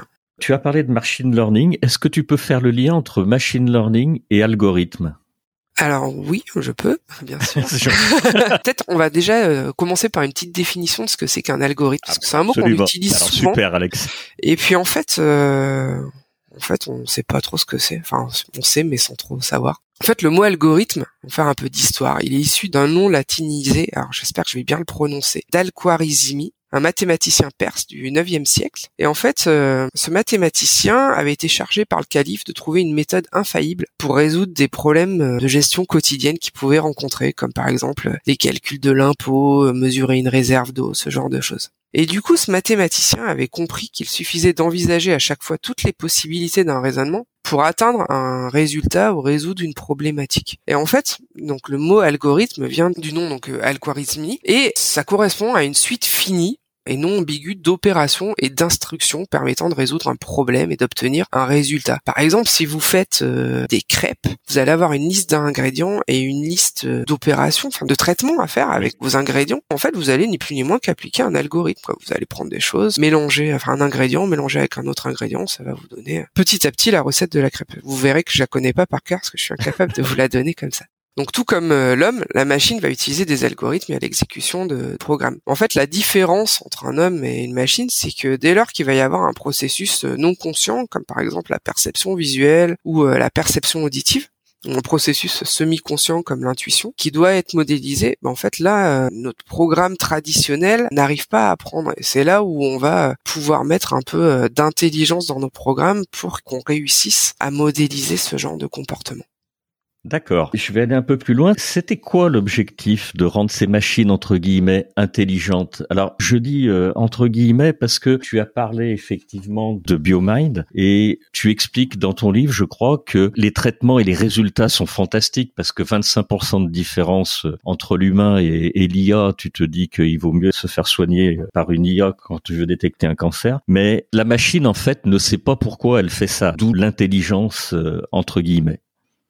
Tu 0.41 0.53
as 0.53 0.59
parlé 0.59 0.83
de 0.83 0.91
machine 0.91 1.35
learning. 1.35 1.79
Est-ce 1.83 1.99
que 1.99 2.09
tu 2.09 2.25
peux 2.25 2.37
faire 2.37 2.61
le 2.61 2.71
lien 2.71 2.95
entre 2.95 3.23
machine 3.23 3.71
learning 3.71 4.21
et 4.31 4.43
algorithme? 4.43 5.17
Alors 5.79 6.15
oui, 6.15 6.45
je 6.55 6.71
peux, 6.71 6.99
bien 7.23 7.39
sûr. 7.67 7.93
Peut-être 8.23 8.85
on 8.89 8.97
va 8.97 9.09
déjà 9.09 9.45
euh, 9.45 9.73
commencer 9.73 10.09
par 10.09 10.23
une 10.23 10.33
petite 10.33 10.55
définition 10.55 11.05
de 11.05 11.09
ce 11.09 11.17
que 11.17 11.27
c'est 11.27 11.43
qu'un 11.43 11.61
algorithme, 11.61 12.05
parce 12.07 12.19
que 12.19 12.27
c'est 12.27 12.37
un 12.37 12.45
mot 12.45 12.53
qu'on 12.53 12.67
utilise 12.67 13.17
souvent. 13.17 13.53
Super, 13.53 13.75
Alex. 13.75 14.09
Et 14.43 14.57
puis 14.57 14.77
en 14.77 14.85
fait, 14.85 15.17
euh, 15.19 16.03
en 16.57 16.61
fait, 16.61 16.89
on 16.89 16.99
ne 16.99 17.07
sait 17.07 17.23
pas 17.23 17.41
trop 17.41 17.57
ce 17.57 17.65
que 17.65 17.79
c'est. 17.79 17.99
Enfin, 18.01 18.29
on 18.57 18.63
sait, 18.63 18.85
mais 18.85 18.97
sans 18.99 19.15
trop 19.15 19.41
savoir. 19.41 19.83
En 20.03 20.05
fait, 20.05 20.23
le 20.23 20.31
mot 20.31 20.43
algorithme, 20.43 21.05
on 21.23 21.29
va 21.29 21.35
faire 21.35 21.47
un 21.47 21.55
peu 21.55 21.71
d'histoire. 21.71 22.19
Il 22.23 22.35
est 22.35 22.41
issu 22.41 22.69
d'un 22.69 22.89
nom 22.89 23.09
latinisé. 23.09 23.89
Alors, 23.95 24.13
j'espère 24.13 24.45
que 24.45 24.51
je 24.51 24.59
vais 24.59 24.65
bien 24.65 24.79
le 24.79 24.85
prononcer. 24.85 25.45
D'Al-Khwarizmi, 25.53 26.53
un 26.73 26.81
mathématicien 26.81 27.51
perse 27.57 27.87
du 27.87 28.11
9e 28.11 28.45
siècle. 28.45 28.87
Et 28.99 29.07
en 29.07 29.15
fait, 29.15 29.45
euh, 29.47 29.89
ce 29.95 30.11
mathématicien 30.11 31.11
avait 31.11 31.33
été 31.33 31.49
chargé 31.49 31.85
par 31.85 32.01
le 32.01 32.07
calife 32.07 32.45
de 32.45 32.53
trouver 32.53 32.81
une 32.81 32.95
méthode 32.95 33.27
infaillible 33.33 33.87
pour 33.99 34.17
résoudre 34.17 34.53
des 34.55 34.69
problèmes 34.69 35.21
euh, 35.21 35.39
de 35.39 35.47
gestion 35.47 35.85
quotidienne 35.85 36.39
qu'il 36.39 36.53
pouvait 36.53 36.79
rencontrer, 36.79 37.33
comme 37.33 37.53
par 37.53 37.69
exemple 37.69 38.19
les 38.27 38.37
calculs 38.37 38.81
de 38.81 38.91
l'impôt, 38.91 39.65
euh, 39.65 39.73
mesurer 39.73 40.17
une 40.19 40.29
réserve 40.29 40.73
d'eau, 40.73 40.95
ce 40.95 41.11
genre 41.11 41.29
de 41.29 41.41
choses. 41.41 41.71
Et 41.95 42.07
du 42.07 42.23
coup, 42.23 42.39
ce 42.39 42.51
mathématicien 42.51 43.23
avait 43.23 43.49
compris 43.49 43.91
qu'il 43.91 44.09
suffisait 44.09 44.55
d'envisager 44.55 45.13
à 45.13 45.19
chaque 45.19 45.43
fois 45.43 45.59
toutes 45.59 45.83
les 45.83 45.93
possibilités 45.93 46.65
d'un 46.65 46.81
raisonnement 46.81 47.27
pour 47.43 47.65
atteindre 47.65 48.11
un 48.11 48.49
résultat 48.49 49.13
ou 49.13 49.21
résoudre 49.21 49.63
une 49.63 49.75
problématique. 49.75 50.59
Et 50.67 50.75
en 50.75 50.87
fait, 50.87 51.19
donc 51.35 51.69
le 51.69 51.77
mot 51.77 51.99
algorithme 51.99 52.67
vient 52.67 52.91
du 52.91 53.13
nom 53.13 53.29
donc 53.29 53.51
algorithmie 53.63 54.41
et 54.45 54.73
ça 54.75 55.05
correspond 55.05 55.55
à 55.55 55.65
une 55.65 55.75
suite 55.75 56.07
finie 56.07 56.61
et 56.87 56.97
non 56.97 57.19
ambigu 57.19 57.55
d'opérations 57.55 58.35
et 58.39 58.51
d'instructions 58.51 59.25
permettant 59.27 59.69
de 59.69 59.75
résoudre 59.75 60.09
un 60.09 60.17
problème 60.17 60.73
et 60.73 60.77
d'obtenir 60.77 61.27
un 61.33 61.45
résultat. 61.45 61.99
Par 62.05 62.19
exemple, 62.19 62.49
si 62.49 62.67
vous 62.67 62.81
faites 62.81 63.21
euh, 63.23 63.67
des 63.69 63.83
crêpes, 63.83 64.27
vous 64.49 64.59
allez 64.59 64.71
avoir 64.71 64.93
une 64.93 65.09
liste 65.09 65.31
d'ingrédients 65.31 66.01
et 66.09 66.21
une 66.21 66.43
liste 66.43 66.85
euh, 66.85 67.05
d'opérations, 67.05 67.69
enfin 67.69 67.87
de 67.87 67.95
traitements 67.95 68.41
à 68.41 68.47
faire 68.47 68.71
avec 68.71 68.95
vos 69.01 69.17
ingrédients. 69.17 69.61
En 69.71 69.79
fait, 69.79 69.95
vous 69.95 70.11
allez 70.11 70.27
ni 70.27 70.39
plus 70.39 70.55
ni 70.55 70.63
moins 70.63 70.79
qu'appliquer 70.79 71.23
un 71.23 71.35
algorithme. 71.35 71.93
Vous 72.05 72.13
allez 72.13 72.27
prendre 72.27 72.51
des 72.51 72.61
choses, 72.61 72.99
mélanger, 72.99 73.55
enfin 73.55 73.73
un 73.73 73.81
ingrédient, 73.81 74.27
mélanger 74.27 74.59
avec 74.59 74.79
un 74.79 74.87
autre 74.87 75.07
ingrédient, 75.07 75.47
ça 75.47 75.63
va 75.63 75.75
vous 75.75 75.89
donner 75.89 76.21
euh, 76.21 76.25
petit 76.35 76.67
à 76.67 76.71
petit 76.71 76.91
la 76.91 77.03
recette 77.03 77.33
de 77.33 77.41
la 77.41 77.51
crêpe. 77.51 77.73
Vous 77.83 77.97
verrez 77.97 78.23
que 78.23 78.33
je 78.33 78.41
la 78.41 78.47
connais 78.47 78.73
pas 78.73 78.87
par 78.87 79.03
cœur 79.03 79.21
parce 79.21 79.31
que 79.31 79.39
je 79.39 79.45
suis 79.45 79.55
incapable 79.55 79.93
de 79.93 80.03
vous 80.03 80.15
la 80.15 80.29
donner 80.29 80.55
comme 80.55 80.73
ça. 80.73 80.85
Donc 81.19 81.31
tout 81.31 81.45
comme 81.45 81.73
euh, 81.73 81.95
l'homme, 81.95 82.25
la 82.35 82.47
machine 82.47 82.81
va 82.81 82.89
utiliser 82.89 83.27
des 83.27 83.45
algorithmes 83.45 83.93
à 83.93 83.99
l'exécution 83.99 84.65
de 84.65 84.97
programmes. 84.99 85.39
En 85.45 85.55
fait, 85.55 85.75
la 85.75 85.87
différence 85.87 86.63
entre 86.65 86.87
un 86.87 86.97
homme 86.97 87.23
et 87.23 87.45
une 87.45 87.53
machine, 87.53 87.91
c'est 87.91 88.13
que 88.13 88.37
dès 88.37 88.55
lors 88.55 88.69
qu'il 88.69 88.87
va 88.87 88.95
y 88.95 89.01
avoir 89.01 89.25
un 89.25 89.35
processus 89.35 90.07
euh, 90.07 90.17
non 90.17 90.35
conscient, 90.35 90.87
comme 90.87 91.05
par 91.05 91.21
exemple 91.21 91.53
la 91.53 91.59
perception 91.59 92.15
visuelle 92.15 92.77
ou 92.87 93.05
euh, 93.05 93.19
la 93.19 93.29
perception 93.29 93.85
auditive, 93.85 94.29
un 94.67 94.81
processus 94.81 95.45
semi-conscient 95.45 96.23
comme 96.23 96.45
l'intuition, 96.45 96.95
qui 96.97 97.11
doit 97.11 97.33
être 97.33 97.53
modélisé, 97.53 98.17
ben, 98.23 98.31
en 98.31 98.37
fait 98.37 98.59
là, 98.59 99.11
notre 99.11 99.45
programme 99.45 99.97
traditionnel 99.97 100.89
n'arrive 100.93 101.27
pas 101.29 101.49
à 101.49 101.51
apprendre. 101.51 101.93
C'est 102.01 102.25
là 102.25 102.45
où 102.45 102.65
on 102.65 102.79
va 102.79 103.17
pouvoir 103.25 103.65
mettre 103.65 103.93
un 103.93 104.03
peu 104.03 104.49
d'intelligence 104.49 105.27
dans 105.27 105.41
nos 105.41 105.51
programmes 105.51 106.05
pour 106.13 106.43
qu'on 106.43 106.61
réussisse 106.65 107.35
à 107.41 107.51
modéliser 107.51 108.17
ce 108.17 108.37
genre 108.37 108.57
de 108.57 108.69
comportement. 108.69 109.25
D'accord. 110.05 110.51
Je 110.53 110.73
vais 110.73 110.83
aller 110.83 110.97
un 110.97 111.03
peu 111.03 111.17
plus 111.17 111.35
loin. 111.35 111.53
C'était 111.57 111.97
quoi 111.97 112.29
l'objectif 112.29 113.13
de 113.15 113.25
rendre 113.25 113.51
ces 113.51 113.69
machines 113.69 114.11
entre 114.11 114.37
guillemets 114.37 114.89
intelligentes? 114.97 115.85
Alors, 115.91 116.17
je 116.19 116.37
dis 116.37 116.69
euh, 116.69 116.93
entre 116.97 117.29
guillemets 117.29 117.73
parce 117.73 118.01
que 118.01 118.17
tu 118.17 118.41
as 118.41 118.47
parlé 118.47 118.91
effectivement 118.91 119.81
de 119.87 119.97
BioMind 119.97 120.67
et 120.75 121.21
tu 121.33 121.51
expliques 121.51 121.99
dans 121.99 122.15
ton 122.15 122.33
livre, 122.33 122.53
je 122.53 122.65
crois, 122.65 122.99
que 122.99 123.31
les 123.37 123.53
traitements 123.53 124.01
et 124.01 124.05
les 124.05 124.15
résultats 124.15 124.69
sont 124.69 124.87
fantastiques 124.87 125.53
parce 125.55 125.71
que 125.71 125.85
25% 125.85 126.65
de 126.65 126.71
différence 126.71 127.47
euh, 127.47 127.59
entre 127.65 127.97
l'humain 127.97 128.39
et, 128.39 128.89
l'IA, 128.89 129.33
tu 129.39 129.53
te 129.53 129.63
dis 129.63 129.89
qu'il 129.89 130.19
vaut 130.19 130.33
mieux 130.33 130.51
se 130.51 130.67
faire 130.67 130.89
soigner 130.89 131.39
par 131.55 131.71
une 131.71 131.87
IA 131.87 132.13
quand 132.19 132.43
tu 132.43 132.55
veux 132.55 132.67
détecter 132.67 133.07
un 133.07 133.15
cancer. 133.15 133.61
Mais 133.69 134.09
la 134.13 134.25
machine, 134.25 134.67
en 134.67 134.75
fait, 134.75 135.07
ne 135.07 135.19
sait 135.19 135.39
pas 135.39 135.55
pourquoi 135.55 136.01
elle 136.01 136.11
fait 136.11 136.27
ça. 136.27 136.55
D'où 136.59 136.75
l'intelligence 136.75 137.73
euh, 137.73 138.03
entre 138.11 138.41
guillemets. 138.41 138.81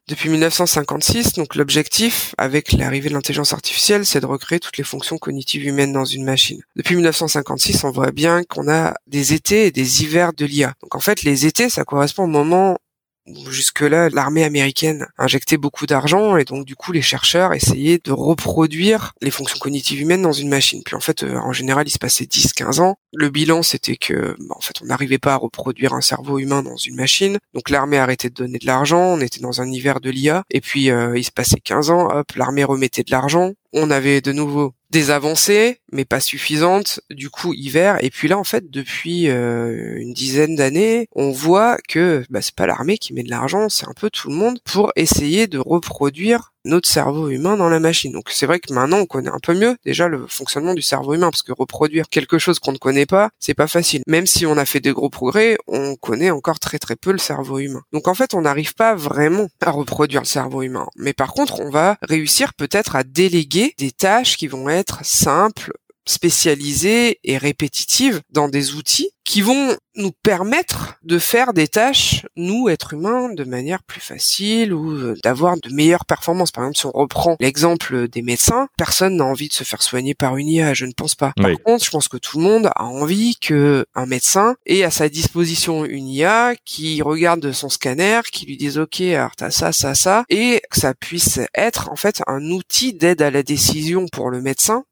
Depuis 0.09 0.29
1956, 0.31 1.35
donc 1.35 1.55
l'objectif, 1.55 2.35
avec 2.37 2.73
l'arrivée 2.73 3.09
de 3.09 3.15
l'intelligence 3.15 3.53
artificielle, 3.53 4.05
c'est 4.05 4.21
de 4.21 4.27
recréer 4.27 4.59
toutes 4.59 4.77
les 4.77 4.85
fonctions 4.85 5.17
cognitives 5.17 5.65
humaines 5.65 5.93
dans 5.93 6.05
une 6.05 6.25
machine. 6.25 6.61
Depuis 6.75 6.97
1956, 6.97 7.85
on 7.85 7.93
voit 7.93 8.11
bien 8.11 8.43
qu'on 8.43 8.69
a 8.69 8.95
des 9.07 9.33
étés 9.33 9.67
et 9.67 9.71
des 9.71 10.03
hivers 10.03 10.33
de 10.33 10.45
l'IA. 10.45 10.75
Donc 10.83 10.97
en 10.97 11.01
fait, 11.01 11.23
les 11.23 11.47
étés, 11.47 11.69
ça 11.69 11.85
correspond 11.85 12.25
au 12.25 12.29
moment 12.29 12.79
Jusque-là, 13.27 14.09
l'armée 14.09 14.43
américaine 14.43 15.07
injectait 15.17 15.57
beaucoup 15.57 15.87
d'argent 15.87 16.37
et 16.37 16.45
donc 16.45 16.65
du 16.65 16.75
coup 16.75 16.91
les 16.91 17.03
chercheurs 17.03 17.53
essayaient 17.53 18.01
de 18.03 18.11
reproduire 18.11 19.13
les 19.23 19.31
fonctions 19.31 19.59
cognitives 19.61 20.01
humaines 20.01 20.23
dans 20.23 20.33
une 20.33 20.49
machine. 20.49 20.83
Puis 20.85 20.97
en 20.97 21.01
fait, 21.01 21.23
euh, 21.23 21.37
en 21.37 21.53
général, 21.53 21.87
il 21.87 21.93
se 21.93 21.99
passait 21.99 22.25
10-15 22.25 22.81
ans. 22.81 22.97
Le 23.13 23.31
bilan, 23.31 23.63
c'était 23.63 23.97
que 23.97 24.37
bah, 24.41 24.57
en 24.57 24.61
fait, 24.61 24.83
on 24.83 24.87
n'arrivait 24.87 25.19
pas 25.19 25.35
à 25.35 25.37
reproduire 25.37 25.95
un 25.95 26.01
cerveau 26.01 26.41
humain 26.41 26.63
dans 26.65 26.77
une 26.77 26.97
machine. 26.97 27.39
Donc 27.55 27.71
l'armée 27.71 27.99
arrêtait 27.99 28.29
de 28.29 28.35
donner 28.35 28.59
de 28.59 28.67
l'argent, 28.67 29.01
on 29.01 29.21
était 29.21 29.41
dans 29.41 29.61
un 29.61 29.71
hiver 29.71 30.01
de 30.01 30.11
l'IA 30.11 30.43
et 30.51 30.61
puis 30.61 30.91
euh, 30.91 31.17
il 31.17 31.25
se 31.25 31.31
passait 31.31 31.61
15 31.61 31.91
ans, 31.91 32.09
hop, 32.11 32.33
l'armée 32.35 32.65
remettait 32.65 33.05
de 33.05 33.11
l'argent, 33.13 33.53
on 33.73 33.91
avait 33.91 34.21
de 34.21 34.33
nouveau 34.33 34.75
des 34.93 35.11
avancées, 35.11 35.81
mais 35.91 36.05
pas 36.05 36.21
suffisantes, 36.21 37.01
du 37.11 37.31
coup 37.31 37.55
hiver. 37.55 37.97
Et 38.05 38.11
puis 38.11 38.29
là, 38.29 38.39
en 38.39 38.45
fait, 38.45 38.71
depuis 38.71 39.29
euh, 39.29 39.97
une 39.99 40.13
dizaine 40.13 40.55
d'années, 40.55 41.09
on 41.17 41.31
voit 41.31 41.79
que 41.89 42.25
bah, 42.29 42.43
c'est 42.43 42.55
pas 42.55 42.67
l'armée 42.67 42.99
qui 42.99 43.15
met 43.15 43.23
de 43.23 43.31
l'argent, 43.31 43.69
c'est 43.71 43.89
un 43.89 43.95
peu 43.99 44.11
tout 44.11 44.29
le 44.29 44.37
monde 44.37 44.61
pour 44.65 44.93
essayer 44.95 45.47
de 45.47 45.59
reproduire 45.59 46.52
notre 46.65 46.89
cerveau 46.89 47.29
humain 47.29 47.57
dans 47.57 47.69
la 47.69 47.81
machine. 47.81 48.13
Donc 48.13 48.31
c'est 48.31 48.47
vrai 48.47 48.61
que 48.61 48.73
maintenant 48.73 48.99
on 48.99 49.07
connaît 49.07 49.31
un 49.31 49.41
peu 49.43 49.55
mieux 49.55 49.77
déjà 49.85 50.09
le 50.09 50.27
fonctionnement 50.27 50.75
du 50.75 50.83
cerveau 50.83 51.15
humain 51.15 51.31
parce 51.31 51.43
que 51.43 51.53
reproduire 51.53 52.09
quelque 52.09 52.39
chose 52.39 52.59
qu'on 52.59 52.73
ne 52.73 52.79
connaît 52.79 53.07
pas, 53.07 53.31
c'est 53.39 53.55
pas 53.55 53.67
facile. 53.67 54.03
Même 54.07 54.27
si 54.27 54.47
on 54.47 54.57
a 54.57 54.65
fait 54.65 54.81
des 54.81 54.93
gros 54.93 55.11
progrès, 55.11 55.59
on 55.67 55.97
connaît 55.97 56.31
encore 56.31 56.61
très 56.61 56.79
très 56.79 56.97
peu 56.97 57.13
le 57.13 57.19
cerveau 57.19 57.59
humain. 57.59 57.83
Donc 57.93 58.09
en 58.09 58.15
fait, 58.15 58.35
on 58.35 58.43
n'arrive 58.43 58.75
pas 58.75 58.95
vraiment 58.95 59.49
à 59.61 59.71
reproduire 59.71 60.23
le 60.23 60.27
cerveau 60.27 60.63
humain. 60.63 60.87
Mais 60.97 61.13
par 61.13 61.33
contre, 61.33 61.61
on 61.61 61.71
va 61.71 61.97
réussir 62.03 62.55
peut-être 62.55 62.97
à 62.97 63.05
déléguer 63.05 63.75
des 63.79 63.91
tâches 63.91 64.37
qui 64.37 64.47
vont 64.47 64.69
être 64.69 65.05
simples, 65.05 65.73
spécialisées 66.07 67.19
et 67.25 67.39
répétitives 67.39 68.21
dans 68.31 68.49
des 68.49 68.75
outils 68.75 69.11
qui 69.33 69.41
vont 69.41 69.79
nous 69.97 70.13
permettre 70.23 70.99
de 71.05 71.19
faire 71.19 71.55
des 71.55 71.67
tâches, 71.67 72.27
nous, 72.37 72.69
êtres 72.69 72.93
humains, 72.93 73.33
de 73.33 73.45
manière 73.45 73.83
plus 73.83 74.03
facile 74.03 74.75
ou 74.75 74.91
euh, 74.91 75.17
d'avoir 75.25 75.57
de 75.57 75.73
meilleures 75.73 76.05
performances. 76.05 76.51
Par 76.51 76.65
exemple, 76.65 76.79
si 76.79 76.85
on 76.85 76.91
reprend 76.91 77.37
l'exemple 77.41 78.09
des 78.09 78.21
médecins, 78.21 78.69
personne 78.77 79.17
n'a 79.17 79.25
envie 79.25 79.49
de 79.49 79.55
se 79.55 79.65
faire 79.65 79.83
soigner 79.83 80.13
par 80.13 80.37
une 80.37 80.49
IA, 80.49 80.75
je 80.75 80.85
ne 80.85 80.93
pense 80.93 81.15
pas. 81.15 81.33
Par 81.41 81.51
contre, 81.65 81.83
je 81.83 81.91
pense 81.91 82.09
que 82.09 82.19
tout 82.19 82.37
le 82.37 82.45
monde 82.45 82.67
a 82.77 82.85
envie 82.85 83.37
que 83.37 83.87
un 83.95 84.05
médecin 84.05 84.55
ait 84.67 84.85
à 84.85 84.91
sa 84.91 85.09
disposition 85.09 85.87
une 85.87 86.09
IA 86.09 86.55
qui 86.67 87.01
regarde 87.01 87.53
son 87.53 87.71
scanner, 87.71 88.21
qui 88.31 88.45
lui 88.45 88.59
dise 88.59 88.79
OK, 88.79 89.01
alors 89.01 89.35
t'as 89.35 89.51
ça, 89.51 89.73
ça, 89.73 89.95
ça, 89.95 90.25
et 90.29 90.61
que 90.71 90.79
ça 90.79 90.93
puisse 90.93 91.41
être 91.55 91.89
en 91.91 91.97
fait 91.97 92.21
un 92.27 92.51
outil 92.51 92.93
d'aide 92.93 93.23
à 93.23 93.31
la 93.31 93.43
décision 93.43 94.09
pour 94.09 94.29
le 94.29 94.43
médecin 94.43 94.85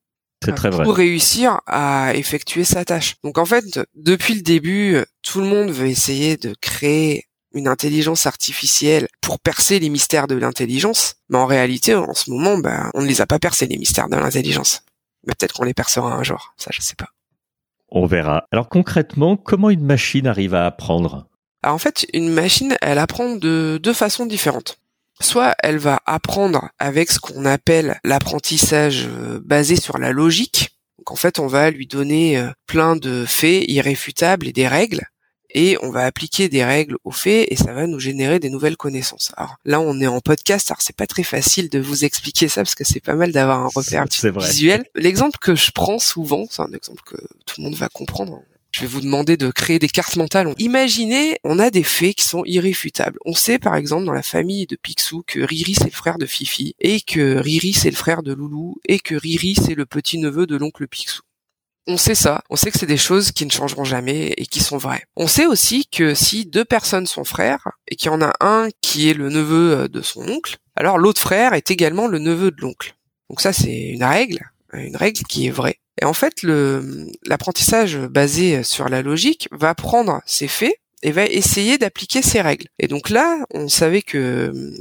c'est 0.44 0.54
très 0.54 0.70
vrai. 0.70 0.84
Pour 0.84 0.96
réussir 0.96 1.60
à 1.66 2.14
effectuer 2.14 2.64
sa 2.64 2.84
tâche. 2.84 3.16
Donc 3.22 3.38
en 3.38 3.44
fait, 3.44 3.80
depuis 3.94 4.34
le 4.34 4.42
début, 4.42 4.98
tout 5.22 5.40
le 5.40 5.46
monde 5.46 5.70
veut 5.70 5.88
essayer 5.88 6.36
de 6.36 6.54
créer 6.60 7.26
une 7.52 7.68
intelligence 7.68 8.26
artificielle 8.26 9.08
pour 9.20 9.40
percer 9.40 9.78
les 9.78 9.88
mystères 9.88 10.28
de 10.28 10.36
l'intelligence. 10.36 11.16
Mais 11.28 11.38
en 11.38 11.46
réalité, 11.46 11.94
en 11.94 12.14
ce 12.14 12.30
moment, 12.30 12.58
bah, 12.58 12.90
on 12.94 13.02
ne 13.02 13.06
les 13.06 13.20
a 13.20 13.26
pas 13.26 13.38
percés, 13.38 13.66
les 13.66 13.78
mystères 13.78 14.08
de 14.08 14.16
l'intelligence. 14.16 14.82
Mais 15.26 15.34
peut-être 15.38 15.54
qu'on 15.54 15.64
les 15.64 15.74
percera 15.74 16.12
un 16.12 16.22
jour. 16.22 16.54
Ça, 16.56 16.70
je 16.72 16.80
sais 16.80 16.94
pas. 16.94 17.08
On 17.90 18.06
verra. 18.06 18.44
Alors 18.52 18.68
concrètement, 18.68 19.36
comment 19.36 19.68
une 19.68 19.84
machine 19.84 20.26
arrive 20.26 20.54
à 20.54 20.66
apprendre? 20.66 21.26
Alors 21.62 21.74
en 21.74 21.78
fait, 21.78 22.06
une 22.14 22.30
machine, 22.30 22.76
elle 22.80 22.98
apprend 22.98 23.36
de 23.36 23.78
deux 23.82 23.92
façons 23.92 24.26
différentes. 24.26 24.78
Soit 25.20 25.54
elle 25.62 25.78
va 25.78 26.00
apprendre 26.06 26.70
avec 26.78 27.10
ce 27.10 27.18
qu'on 27.18 27.44
appelle 27.44 28.00
l'apprentissage 28.04 29.06
euh, 29.06 29.40
basé 29.44 29.76
sur 29.76 29.98
la 29.98 30.12
logique. 30.12 30.70
Donc 30.98 31.12
en 31.12 31.16
fait, 31.16 31.38
on 31.38 31.46
va 31.46 31.70
lui 31.70 31.86
donner 31.86 32.38
euh, 32.38 32.50
plein 32.66 32.96
de 32.96 33.24
faits 33.26 33.64
irréfutables 33.68 34.48
et 34.48 34.52
des 34.52 34.68
règles 34.68 35.06
et 35.54 35.76
on 35.82 35.90
va 35.90 36.04
appliquer 36.04 36.48
des 36.48 36.64
règles 36.64 36.96
aux 37.04 37.10
faits 37.10 37.46
et 37.50 37.56
ça 37.56 37.72
va 37.72 37.86
nous 37.86 37.98
générer 37.98 38.38
des 38.38 38.50
nouvelles 38.50 38.76
connaissances. 38.76 39.32
Alors 39.36 39.56
là, 39.64 39.80
on 39.80 40.00
est 40.00 40.06
en 40.06 40.20
podcast, 40.20 40.70
alors 40.70 40.80
c'est 40.80 40.96
pas 40.96 41.06
très 41.06 41.22
facile 41.22 41.68
de 41.68 41.78
vous 41.78 42.04
expliquer 42.04 42.48
ça 42.48 42.62
parce 42.62 42.74
que 42.74 42.84
c'est 42.84 43.00
pas 43.00 43.14
mal 43.14 43.32
d'avoir 43.32 43.60
un 43.60 43.70
repère 43.74 44.04
visuel. 44.36 44.84
L'exemple 44.94 45.38
que 45.40 45.54
je 45.54 45.70
prends 45.72 45.98
souvent, 45.98 46.46
c'est 46.50 46.62
un 46.62 46.72
exemple 46.72 47.02
que 47.04 47.16
tout 47.46 47.56
le 47.58 47.64
monde 47.64 47.74
va 47.74 47.88
comprendre. 47.88 48.42
Je 48.72 48.82
vais 48.82 48.86
vous 48.86 49.00
demander 49.00 49.36
de 49.36 49.50
créer 49.50 49.78
des 49.78 49.88
cartes 49.88 50.16
mentales. 50.16 50.54
Imaginez, 50.58 51.38
on 51.44 51.58
a 51.58 51.70
des 51.70 51.82
faits 51.82 52.14
qui 52.14 52.24
sont 52.24 52.44
irréfutables. 52.44 53.18
On 53.24 53.34
sait 53.34 53.58
par 53.58 53.74
exemple 53.74 54.04
dans 54.04 54.12
la 54.12 54.22
famille 54.22 54.66
de 54.66 54.76
Picsou 54.76 55.22
que 55.26 55.40
Riri 55.40 55.74
c'est 55.74 55.84
le 55.84 55.90
frère 55.90 56.18
de 56.18 56.26
Fifi 56.26 56.74
et 56.78 57.00
que 57.00 57.36
Riri 57.36 57.72
c'est 57.72 57.90
le 57.90 57.96
frère 57.96 58.22
de 58.22 58.32
Loulou 58.32 58.76
et 58.86 59.00
que 59.00 59.14
Riri 59.14 59.56
c'est 59.56 59.74
le 59.74 59.86
petit 59.86 60.18
neveu 60.18 60.46
de 60.46 60.56
l'oncle 60.56 60.86
Picsou. 60.86 61.22
On 61.86 61.96
sait 61.96 62.14
ça, 62.14 62.44
on 62.50 62.56
sait 62.56 62.70
que 62.70 62.78
c'est 62.78 62.86
des 62.86 62.96
choses 62.96 63.32
qui 63.32 63.44
ne 63.44 63.50
changeront 63.50 63.84
jamais 63.84 64.34
et 64.36 64.46
qui 64.46 64.60
sont 64.60 64.76
vraies. 64.76 65.04
On 65.16 65.26
sait 65.26 65.46
aussi 65.46 65.86
que 65.86 66.14
si 66.14 66.46
deux 66.46 66.64
personnes 66.64 67.06
sont 67.06 67.24
frères 67.24 67.72
et 67.88 67.96
qu'il 67.96 68.10
y 68.12 68.14
en 68.14 68.22
a 68.22 68.32
un 68.40 68.68
qui 68.80 69.10
est 69.10 69.14
le 69.14 69.30
neveu 69.30 69.72
euh, 69.72 69.88
de 69.88 70.02
son 70.02 70.28
oncle, 70.28 70.58
alors 70.76 70.98
l'autre 70.98 71.20
frère 71.20 71.54
est 71.54 71.70
également 71.70 72.06
le 72.06 72.18
neveu 72.18 72.52
de 72.52 72.60
l'oncle. 72.60 72.94
Donc 73.28 73.40
ça 73.40 73.52
c'est 73.52 73.88
une 73.88 74.04
règle, 74.04 74.52
une 74.72 74.96
règle 74.96 75.22
qui 75.22 75.46
est 75.46 75.50
vraie. 75.50 75.80
Et 76.00 76.04
en 76.04 76.14
fait, 76.14 76.42
l'apprentissage 77.26 77.98
basé 77.98 78.62
sur 78.62 78.88
la 78.88 79.02
logique 79.02 79.48
va 79.52 79.74
prendre 79.74 80.22
ces 80.26 80.48
faits 80.48 80.74
et 81.02 81.12
va 81.12 81.26
essayer 81.26 81.78
d'appliquer 81.78 82.22
ces 82.22 82.40
règles. 82.40 82.68
Et 82.78 82.88
donc 82.88 83.10
là, 83.10 83.44
on 83.52 83.68
savait 83.68 84.02
que 84.02 84.48
hum, 84.48 84.74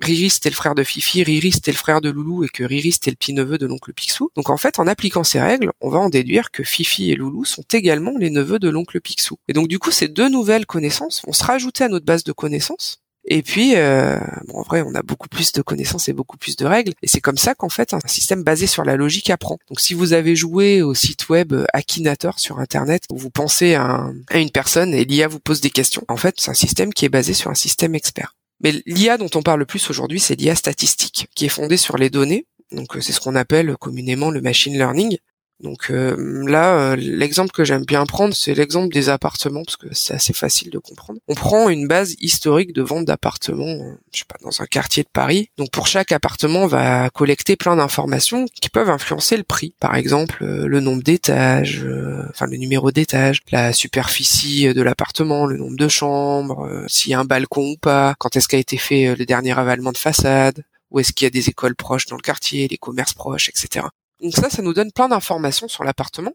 Riri 0.00 0.28
c'était 0.28 0.50
le 0.50 0.54
frère 0.54 0.74
de 0.74 0.84
Fifi, 0.84 1.22
Riri 1.22 1.52
c'était 1.52 1.70
le 1.70 1.76
frère 1.76 2.00
de 2.00 2.10
Loulou 2.10 2.44
et 2.44 2.48
que 2.48 2.64
Riri 2.64 2.92
c'était 2.92 3.10
le 3.10 3.16
petit-neveu 3.16 3.58
de 3.58 3.66
l'oncle 3.66 3.92
Picsou. 3.92 4.30
Donc 4.36 4.50
en 4.50 4.56
fait, 4.56 4.78
en 4.78 4.86
appliquant 4.86 5.24
ces 5.24 5.40
règles, 5.40 5.70
on 5.80 5.88
va 5.88 5.98
en 5.98 6.10
déduire 6.10 6.50
que 6.50 6.64
Fifi 6.64 7.10
et 7.10 7.16
Loulou 7.16 7.44
sont 7.44 7.64
également 7.72 8.12
les 8.18 8.30
neveux 8.30 8.58
de 8.58 8.68
l'oncle 8.68 9.00
Picsou. 9.00 9.38
Et 9.48 9.52
donc 9.52 9.68
du 9.68 9.78
coup, 9.78 9.90
ces 9.90 10.08
deux 10.08 10.28
nouvelles 10.28 10.66
connaissances 10.66 11.22
vont 11.24 11.32
se 11.32 11.44
rajouter 11.44 11.84
à 11.84 11.88
notre 11.88 12.04
base 12.04 12.24
de 12.24 12.32
connaissances 12.32 13.03
et 13.36 13.42
puis, 13.42 13.74
euh, 13.74 14.16
bon, 14.46 14.60
en 14.60 14.62
vrai, 14.62 14.84
on 14.86 14.94
a 14.94 15.02
beaucoup 15.02 15.26
plus 15.26 15.50
de 15.50 15.60
connaissances 15.60 16.08
et 16.08 16.12
beaucoup 16.12 16.36
plus 16.36 16.54
de 16.54 16.66
règles. 16.66 16.92
Et 17.02 17.08
c'est 17.08 17.20
comme 17.20 17.36
ça 17.36 17.56
qu'en 17.56 17.68
fait, 17.68 17.92
un 17.92 17.98
système 18.06 18.44
basé 18.44 18.68
sur 18.68 18.84
la 18.84 18.94
logique 18.94 19.28
apprend. 19.28 19.58
Donc, 19.68 19.80
si 19.80 19.92
vous 19.92 20.12
avez 20.12 20.36
joué 20.36 20.82
au 20.82 20.94
site 20.94 21.28
web 21.28 21.52
Akinator 21.72 22.38
sur 22.38 22.60
Internet, 22.60 23.02
où 23.10 23.18
vous 23.18 23.30
pensez 23.30 23.74
à, 23.74 24.08
à 24.30 24.38
une 24.38 24.52
personne 24.52 24.94
et 24.94 25.04
l'IA 25.04 25.26
vous 25.26 25.40
pose 25.40 25.60
des 25.60 25.70
questions, 25.70 26.04
en 26.06 26.16
fait, 26.16 26.36
c'est 26.38 26.52
un 26.52 26.54
système 26.54 26.94
qui 26.94 27.06
est 27.06 27.08
basé 27.08 27.34
sur 27.34 27.50
un 27.50 27.56
système 27.56 27.96
expert. 27.96 28.36
Mais 28.60 28.70
l'IA 28.86 29.18
dont 29.18 29.30
on 29.34 29.42
parle 29.42 29.58
le 29.58 29.66
plus 29.66 29.90
aujourd'hui, 29.90 30.20
c'est 30.20 30.36
l'IA 30.36 30.54
statistique, 30.54 31.26
qui 31.34 31.46
est 31.46 31.48
fondée 31.48 31.76
sur 31.76 31.98
les 31.98 32.10
données. 32.10 32.46
Donc, 32.70 32.96
euh, 32.96 33.00
c'est 33.00 33.12
ce 33.12 33.18
qu'on 33.18 33.34
appelle 33.34 33.76
communément 33.78 34.30
le 34.30 34.42
machine 34.42 34.74
learning. 34.74 35.18
Donc 35.64 35.90
euh, 35.90 36.44
là, 36.46 36.92
euh, 36.92 36.96
l'exemple 36.96 37.50
que 37.50 37.64
j'aime 37.64 37.84
bien 37.84 38.04
prendre, 38.04 38.34
c'est 38.34 38.54
l'exemple 38.54 38.92
des 38.92 39.08
appartements 39.08 39.62
parce 39.64 39.78
que 39.78 39.86
c'est 39.92 40.12
assez 40.12 40.34
facile 40.34 40.70
de 40.70 40.78
comprendre. 40.78 41.18
On 41.26 41.34
prend 41.34 41.70
une 41.70 41.88
base 41.88 42.14
historique 42.20 42.74
de 42.74 42.82
vente 42.82 43.06
d'appartements, 43.06 43.64
euh, 43.64 43.98
je 44.12 44.18
sais 44.20 44.24
pas, 44.28 44.36
dans 44.42 44.60
un 44.60 44.66
quartier 44.66 45.02
de 45.02 45.08
Paris. 45.10 45.48
Donc 45.56 45.70
pour 45.70 45.86
chaque 45.86 46.12
appartement, 46.12 46.64
on 46.64 46.66
va 46.66 47.08
collecter 47.08 47.56
plein 47.56 47.76
d'informations 47.76 48.44
qui 48.60 48.68
peuvent 48.68 48.90
influencer 48.90 49.38
le 49.38 49.42
prix. 49.42 49.74
Par 49.80 49.96
exemple, 49.96 50.44
le 50.44 50.80
nombre 50.80 51.02
d'étages, 51.02 51.86
enfin 52.28 52.46
le 52.46 52.58
numéro 52.58 52.92
d'étage, 52.92 53.40
la 53.50 53.72
superficie 53.72 54.72
de 54.74 54.82
l'appartement, 54.82 55.46
le 55.46 55.56
nombre 55.56 55.78
de 55.78 55.88
chambres, 55.88 56.84
s'il 56.88 57.12
y 57.12 57.14
a 57.14 57.20
un 57.20 57.24
balcon 57.24 57.70
ou 57.70 57.76
pas, 57.78 58.14
quand 58.18 58.36
est-ce 58.36 58.48
qu'a 58.48 58.58
été 58.58 58.76
fait 58.76 59.16
le 59.16 59.24
dernier 59.24 59.58
avalement 59.58 59.92
de 59.92 59.98
façade, 59.98 60.62
où 60.90 61.00
est-ce 61.00 61.14
qu'il 61.14 61.24
y 61.24 61.28
a 61.28 61.30
des 61.30 61.48
écoles 61.48 61.74
proches 61.74 62.06
dans 62.06 62.16
le 62.16 62.22
quartier, 62.22 62.68
les 62.68 62.76
commerces 62.76 63.14
proches, 63.14 63.48
etc. 63.48 63.86
Donc 64.24 64.34
ça, 64.34 64.48
ça 64.48 64.62
nous 64.62 64.72
donne 64.72 64.90
plein 64.90 65.08
d'informations 65.08 65.68
sur 65.68 65.84
l'appartement. 65.84 66.32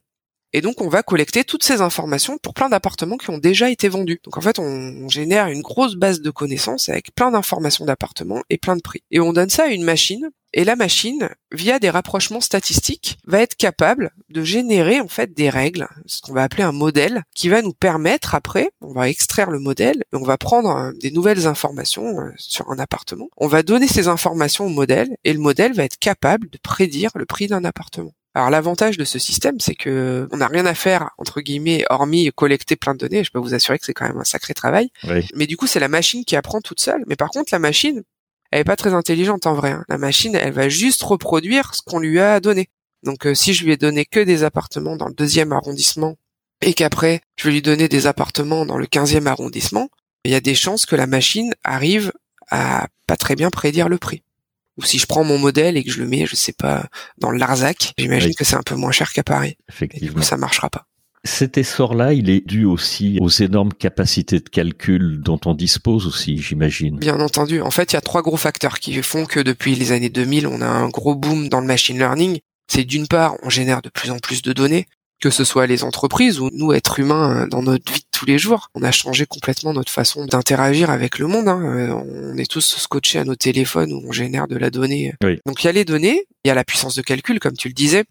Et 0.54 0.62
donc 0.62 0.82
on 0.82 0.90
va 0.90 1.04
collecter 1.04 1.44
toutes 1.44 1.64
ces 1.64 1.82
informations 1.82 2.38
pour 2.38 2.54
plein 2.54 2.70
d'appartements 2.70 3.18
qui 3.18 3.30
ont 3.30 3.38
déjà 3.38 3.70
été 3.70 3.90
vendus. 3.90 4.20
Donc 4.24 4.38
en 4.38 4.42
fait 4.42 4.60
on 4.60 5.08
génère 5.10 5.48
une 5.48 5.62
grosse 5.62 5.96
base 5.96 6.22
de 6.22 6.30
connaissances 6.32 6.90
avec 6.90 7.14
plein 7.14 7.32
d'informations 7.32 7.86
d'appartements 7.86 8.44
et 8.50 8.58
plein 8.58 8.76
de 8.76 8.82
prix. 8.82 9.04
Et 9.12 9.20
on 9.20 9.34
donne 9.34 9.50
ça 9.50 9.64
à 9.64 9.68
une 9.68 9.84
machine 9.84 10.30
et 10.52 10.64
la 10.64 10.76
machine, 10.76 11.30
via 11.52 11.78
des 11.78 11.92
rapprochements 11.92 12.42
statistiques, 12.42 13.20
va 13.28 13.40
être 13.42 13.56
capable 13.56 14.12
de 14.30 14.44
générer 14.44 15.00
en 15.00 15.08
fait 15.08 15.34
des 15.34 15.50
règles, 15.50 15.88
ce 16.08 16.22
qu'on 16.22 16.34
va 16.34 16.44
appeler 16.44 16.64
un 16.64 16.72
modèle, 16.72 17.22
qui 17.36 17.50
va 17.50 17.62
nous 17.62 17.74
permettre 17.74 18.34
après, 18.34 18.72
on 18.82 18.92
va 18.92 19.10
extraire 19.10 19.52
le 19.52 19.60
modèle, 19.60 20.04
et 20.12 20.16
on 20.16 20.24
va 20.24 20.40
prendre 20.40 20.76
euh, 20.76 20.92
des 21.00 21.12
nouvelles 21.12 21.46
informations 21.46 22.20
euh, 22.20 22.32
sur 22.38 22.72
un 22.72 22.80
appartement, 22.80 23.30
on 23.38 23.48
va 23.48 23.62
donner 23.62 23.88
ces 23.88 24.08
informations 24.08 24.66
au 24.66 24.70
modèle, 24.70 25.16
et 25.24 25.34
le 25.34 25.40
modèle 25.40 25.74
va 25.74 25.84
être 25.84 26.00
capable 26.00 26.50
de 26.50 26.58
prédire 26.58 27.12
le 27.14 27.26
prix 27.28 27.46
d'un 27.46 27.64
appartement. 27.64 28.14
Alors 28.40 28.52
l'avantage 28.52 28.96
de 28.96 29.04
ce 29.04 29.20
système, 29.20 29.60
c'est 29.60 29.76
que 29.76 30.30
on 30.32 30.38
n'a 30.38 30.48
rien 30.48 30.66
à 30.66 30.74
faire 30.74 31.10
entre 31.18 31.42
guillemets, 31.42 31.84
hormis 31.90 32.32
collecter 32.34 32.78
plein 32.78 32.94
de 32.94 33.00
données. 33.00 33.26
Je 33.26 33.32
peux 33.32 33.40
vous 33.40 33.54
assurer 33.54 33.78
que 33.78 33.84
c'est 33.84 33.94
quand 33.94 34.08
même 34.08 34.18
un 34.18 34.24
sacré 34.24 34.54
travail. 34.54 34.92
Mais 35.36 35.46
du 35.46 35.58
coup, 35.58 35.68
c'est 35.68 35.82
la 35.82 35.90
machine 35.90 36.24
qui 36.24 36.38
apprend 36.38 36.62
toute 36.62 36.80
seule. 36.80 37.04
Mais 37.08 37.18
par 37.18 37.32
contre, 37.32 37.50
la 37.52 37.60
machine, 37.60 38.02
elle 38.52 38.62
est 38.62 38.64
pas 38.64 38.78
très 38.78 38.94
intelligente 38.94 39.46
en 39.46 39.56
vrai. 39.56 39.72
Hein. 39.72 39.84
La 39.90 39.98
machine, 39.98 40.36
elle 40.36 40.54
va 40.54 40.70
juste 40.70 41.04
reproduire 41.04 41.76
ce 41.76 41.82
qu'on 41.82 42.00
lui 42.00 42.18
a 42.18 42.40
donné. 42.40 42.70
Donc 43.04 43.28
euh, 43.28 43.36
si 43.36 43.54
je 43.54 43.66
lui 43.66 43.74
ai 43.74 43.78
donné 43.78 44.06
que 44.06 44.22
des 44.22 44.46
appartements 44.46 44.96
dans 44.96 45.10
le 45.10 45.14
deuxième 45.14 45.52
arrondissement 45.52 46.16
et 46.62 46.74
qu'après 46.74 47.20
je 47.36 47.44
vais 47.44 47.52
lui 47.52 47.62
donner 47.62 47.90
des 47.90 48.08
appartements 48.08 48.66
dans 48.66 48.78
le 48.78 48.86
quinzième 48.86 49.28
arrondissement, 49.28 49.90
il 50.24 50.32
y 50.32 50.36
a 50.36 50.40
des 50.40 50.56
chances 50.56 50.86
que 50.86 50.96
la 50.96 51.08
machine 51.08 51.54
arrive 51.66 52.14
à 52.52 52.88
pas 53.06 53.18
très 53.18 53.36
bien 53.36 53.50
prédire 53.50 53.90
le 53.90 53.98
prix. 53.98 54.24
Ou 54.80 54.86
si 54.86 54.98
je 54.98 55.06
prends 55.06 55.26
mon 55.26 55.38
modèle 55.38 55.76
et 55.76 55.84
que 55.84 55.92
je 55.92 56.00
le 56.00 56.08
mets, 56.08 56.26
je 56.26 56.36
sais 56.36 56.54
pas, 56.54 56.86
dans 57.18 57.32
le 57.32 57.38
Larzac, 57.38 57.94
j'imagine 57.98 58.34
que 58.34 58.46
c'est 58.46 58.56
un 58.56 58.64
peu 58.64 58.76
moins 58.76 58.92
cher 58.92 59.12
qu'à 59.12 59.24
Paris. 59.24 59.58
Effectivement. 59.70 60.08
Et 60.08 60.10
du 60.10 60.16
coup, 60.16 60.22
ça 60.22 60.38
marchera 60.38 60.70
pas. 60.70 60.86
Cet 61.26 61.58
essor-là, 61.58 62.14
il 62.14 62.30
est 62.30 62.48
dû 62.48 62.64
aussi 62.64 63.18
aux 63.20 63.30
énormes 63.30 63.74
capacités 63.74 64.40
de 64.40 64.48
calcul 64.48 65.20
dont 65.22 65.40
on 65.46 65.54
dispose 65.54 66.08
aussi, 66.08 66.38
j'imagine. 66.38 66.98
Bien 66.98 67.20
entendu. 67.20 67.62
En 67.62 67.72
fait, 67.72 67.92
il 67.92 67.96
y 67.96 67.98
a 67.98 68.02
trois 68.02 68.22
gros 68.22 68.38
facteurs 68.38 68.80
qui 68.80 68.94
font 69.04 69.26
que 69.26 69.42
depuis 69.42 69.76
les 69.76 69.92
années 69.92 70.10
2000, 70.10 70.48
on 70.48 70.62
a 70.62 70.68
un 70.68 70.88
gros 70.88 71.16
boom 71.16 71.50
dans 71.50 71.60
le 71.60 71.68
machine 71.68 71.98
learning. 71.98 72.40
C'est 72.72 72.86
d'une 72.86 73.08
part, 73.08 73.36
on 73.44 73.50
génère 73.50 73.82
de 73.82 73.90
plus 73.90 74.12
en 74.12 74.20
plus 74.20 74.42
de 74.42 74.54
données, 74.54 74.86
que 75.20 75.30
ce 75.30 75.44
soit 75.44 75.68
les 75.68 75.84
entreprises 75.84 76.40
ou 76.40 76.50
nous, 76.54 76.74
êtres 76.74 77.00
humains, 77.00 77.48
dans 77.48 77.62
notre 77.62 77.92
vie 77.92 78.00
de 78.00 78.06
tous 78.12 78.26
les 78.26 78.38
jours. 78.38 78.70
On 78.74 78.84
a 78.84 78.92
changé 78.92 79.26
complètement 79.26 79.74
notre 79.74 79.92
façon 79.92 80.26
d'interagir 80.26 80.90
avec 80.90 81.20
le 81.20 81.28
monde. 81.28 81.48
Hein. 81.48 81.62
Euh, 81.64 82.34
on 82.34 82.38
est 82.38 82.50
tous 82.50 82.78
scotchés 82.78 83.20
à 83.20 83.26
nos 83.26 83.36
téléphones 83.36 83.92
où 83.94 84.02
on 84.08 84.12
génère 84.12 84.48
de 84.48 84.58
la 84.58 84.70
donnée. 84.70 85.14
Donc 85.46 85.64
il 85.64 85.68
y 85.68 85.70
a 85.70 85.74
les 85.74 85.86
données, 85.86 86.24
il 86.44 86.48
y 86.48 86.52
a 86.52 86.56
la 86.56 86.64
puissance 86.64 86.96
de 86.96 87.02
calcul, 87.02 87.40
comme 87.40 87.58
tu 87.58 87.68
le 87.68 87.74
disais, 87.74 88.06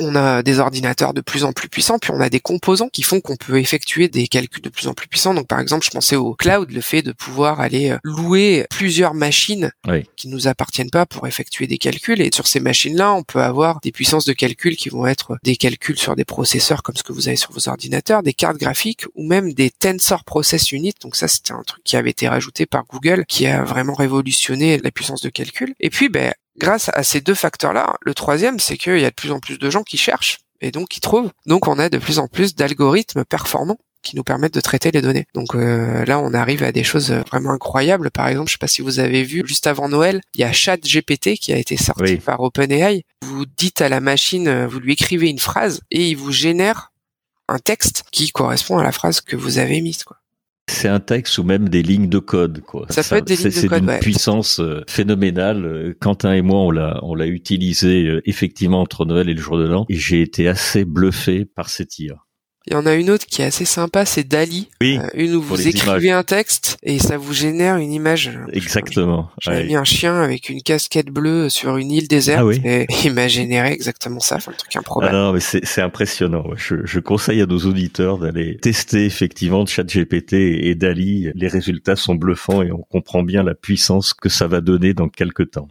on 0.00 0.14
a 0.14 0.42
des 0.42 0.58
ordinateurs 0.58 1.14
de 1.14 1.20
plus 1.20 1.44
en 1.44 1.52
plus 1.52 1.68
puissants, 1.68 1.98
puis 1.98 2.10
on 2.12 2.20
a 2.20 2.28
des 2.28 2.40
composants 2.40 2.88
qui 2.88 3.02
font 3.02 3.20
qu'on 3.20 3.36
peut 3.36 3.58
effectuer 3.58 4.08
des 4.08 4.26
calculs 4.28 4.62
de 4.62 4.68
plus 4.68 4.88
en 4.88 4.94
plus 4.94 5.08
puissants. 5.08 5.34
Donc 5.34 5.46
par 5.46 5.60
exemple, 5.60 5.84
je 5.84 5.90
pensais 5.90 6.16
au 6.16 6.34
cloud, 6.34 6.70
le 6.70 6.80
fait 6.80 7.02
de 7.02 7.12
pouvoir 7.12 7.60
aller 7.60 7.90
euh, 7.90 7.98
louer 8.04 8.66
plusieurs 8.70 9.14
machines 9.14 9.70
qui 10.16 10.28
nous 10.28 10.48
appartiennent 10.48 10.90
pas 10.90 11.06
pour 11.06 11.26
effectuer 11.26 11.66
des 11.66 11.78
calculs. 11.78 12.20
Et 12.20 12.30
sur 12.34 12.46
ces 12.46 12.60
machines-là, 12.60 13.12
on 13.12 13.22
peut 13.22 13.42
avoir 13.42 13.80
des 13.80 13.92
puissances 13.92 14.24
de 14.24 14.32
calcul 14.32 14.76
qui 14.76 14.88
vont 14.88 15.06
être 15.06 15.38
des 15.42 15.56
calculs 15.56 15.98
sur 15.98 16.16
des 16.16 16.24
processeurs 16.24 16.82
comme 16.82 16.96
ce 16.96 17.02
que 17.02 17.12
vous 17.12 17.28
avez 17.28 17.36
sur 17.36 17.52
vos 17.52 17.68
ordinateurs, 17.68 18.22
des 18.22 18.32
cartes 18.32 18.58
graphiques 18.58 19.04
ou 19.14 19.26
même 19.26 19.52
des 19.52 19.70
tensor 19.70 20.24
process 20.24 20.72
units. 20.72 20.94
Donc 21.02 21.16
ça, 21.16 21.28
c'était 21.28 21.52
un 21.52 21.62
truc 21.62 21.82
qui 21.84 21.96
avait 21.96 22.10
été 22.10 22.28
rajouté 22.28 22.66
par 22.66 22.84
Google, 22.86 23.24
qui 23.26 23.46
a 23.46 23.62
vraiment 23.64 23.94
révolutionné 23.94 24.78
la 24.78 24.90
puissance 24.90 25.20
de 25.22 25.28
calcul. 25.28 25.74
Et 25.80 25.90
puis, 25.90 26.08
ben, 26.08 26.32
grâce 26.58 26.90
à 26.94 27.02
ces 27.02 27.20
deux 27.20 27.34
facteurs-là, 27.34 27.96
le 28.00 28.14
troisième, 28.14 28.58
c'est 28.58 28.76
qu'il 28.76 28.98
y 28.98 29.04
a 29.04 29.10
de 29.10 29.14
plus 29.14 29.32
en 29.32 29.40
plus 29.40 29.58
de 29.58 29.70
gens 29.70 29.82
qui 29.82 29.96
cherchent 29.96 30.38
et 30.60 30.70
donc 30.70 30.88
qui 30.88 31.00
trouvent. 31.00 31.30
Donc 31.46 31.68
on 31.68 31.78
a 31.78 31.88
de 31.88 31.98
plus 31.98 32.18
en 32.18 32.28
plus 32.28 32.54
d'algorithmes 32.54 33.24
performants 33.24 33.78
qui 34.02 34.16
nous 34.16 34.22
permettent 34.22 34.54
de 34.54 34.60
traiter 34.60 34.90
les 34.90 35.02
données. 35.02 35.26
Donc 35.34 35.54
euh, 35.54 36.04
là, 36.06 36.18
on 36.18 36.32
arrive 36.32 36.62
à 36.62 36.72
des 36.72 36.84
choses 36.84 37.10
vraiment 37.12 37.50
incroyables. 37.50 38.10
Par 38.10 38.28
exemple, 38.28 38.48
je 38.48 38.54
sais 38.54 38.58
pas 38.58 38.66
si 38.66 38.80
vous 38.80 38.98
avez 38.98 39.22
vu, 39.22 39.42
juste 39.44 39.66
avant 39.66 39.88
Noël, 39.88 40.22
il 40.34 40.40
y 40.40 40.44
a 40.44 40.52
ChatGPT 40.52 41.34
qui 41.38 41.52
a 41.52 41.58
été 41.58 41.76
sorti 41.76 42.16
par 42.16 42.40
OpenAI. 42.40 43.04
Vous 43.22 43.44
dites 43.44 43.82
à 43.82 43.88
la 43.88 44.00
machine, 44.00 44.66
vous 44.66 44.80
lui 44.80 44.94
écrivez 44.94 45.28
une 45.28 45.38
phrase 45.38 45.82
et 45.90 46.08
il 46.08 46.16
vous 46.16 46.32
génère 46.32 46.92
un 47.48 47.58
texte 47.58 48.04
qui 48.10 48.30
correspond 48.30 48.78
à 48.78 48.84
la 48.84 48.92
phrase 48.92 49.20
que 49.20 49.36
vous 49.36 49.58
avez 49.58 49.80
mise. 49.80 50.04
Quoi. 50.04 50.16
C'est 50.70 50.88
un 50.88 51.00
texte 51.00 51.38
ou 51.38 51.44
même 51.44 51.68
des 51.68 51.82
lignes 51.82 52.08
de 52.08 52.18
code, 52.18 52.60
quoi. 52.62 52.86
Ça, 52.90 53.02
peut 53.02 53.16
être 53.16 53.26
des 53.26 53.36
lignes 53.36 53.44
de 53.44 53.50
code. 53.50 53.78
C'est 53.78 53.80
d'une 53.80 53.98
puissance 53.98 54.60
euh, 54.60 54.82
phénoménale. 54.88 55.64
Euh, 55.64 55.94
Quentin 56.00 56.32
et 56.32 56.42
moi, 56.42 56.60
on 56.60 56.70
l'a, 56.70 57.00
on 57.02 57.14
l'a 57.14 57.26
utilisé 57.26 58.06
euh, 58.06 58.22
effectivement 58.24 58.80
entre 58.80 59.04
Noël 59.04 59.28
et 59.28 59.34
le 59.34 59.40
jour 59.40 59.58
de 59.58 59.66
l'an, 59.66 59.84
et 59.88 59.96
j'ai 59.96 60.22
été 60.22 60.48
assez 60.48 60.84
bluffé 60.84 61.44
par 61.44 61.68
cette 61.68 61.98
IA. 61.98 62.16
Il 62.66 62.74
y 62.74 62.76
en 62.76 62.84
a 62.84 62.94
une 62.94 63.08
autre 63.08 63.24
qui 63.26 63.40
est 63.40 63.46
assez 63.46 63.64
sympa, 63.64 64.04
c'est 64.04 64.22
Dali. 64.22 64.68
Oui, 64.82 64.98
euh, 64.98 65.08
une 65.14 65.34
où 65.34 65.40
vous 65.40 65.66
écrivez 65.66 66.10
un 66.10 66.22
texte 66.22 66.76
et 66.82 66.98
ça 66.98 67.16
vous 67.16 67.32
génère 67.32 67.78
une 67.78 67.90
image. 67.90 68.30
Exactement. 68.52 69.30
J'ai 69.40 69.64
mis 69.64 69.76
un 69.76 69.84
chien 69.84 70.20
avec 70.20 70.50
une 70.50 70.62
casquette 70.62 71.08
bleue 71.08 71.48
sur 71.48 71.78
une 71.78 71.90
île 71.90 72.06
déserte 72.06 72.44
ah 72.46 72.68
et 72.68 72.86
il 73.04 73.14
m'a 73.14 73.28
généré 73.28 73.72
exactement 73.72 74.20
ça. 74.20 74.36
Enfin, 74.36 74.50
le 74.50 74.58
truc 74.58 74.76
improbable. 74.76 75.14
Ah 75.14 75.18
non, 75.18 75.32
mais 75.32 75.40
c'est 75.40 75.80
impressionnant. 75.80 76.44
Je, 76.56 76.76
je, 76.84 77.00
conseille 77.00 77.40
à 77.40 77.46
nos 77.46 77.60
auditeurs 77.60 78.18
d'aller 78.18 78.58
tester 78.58 79.06
effectivement 79.06 79.64
ChatGPT 79.64 80.34
et 80.34 80.74
Dali. 80.74 81.30
Les 81.34 81.48
résultats 81.48 81.96
sont 81.96 82.14
bluffants 82.14 82.62
et 82.62 82.70
on 82.70 82.82
comprend 82.82 83.22
bien 83.22 83.42
la 83.42 83.54
puissance 83.54 84.12
que 84.12 84.28
ça 84.28 84.46
va 84.46 84.60
donner 84.60 84.92
dans 84.92 85.08
quelques 85.08 85.52
temps. 85.52 85.68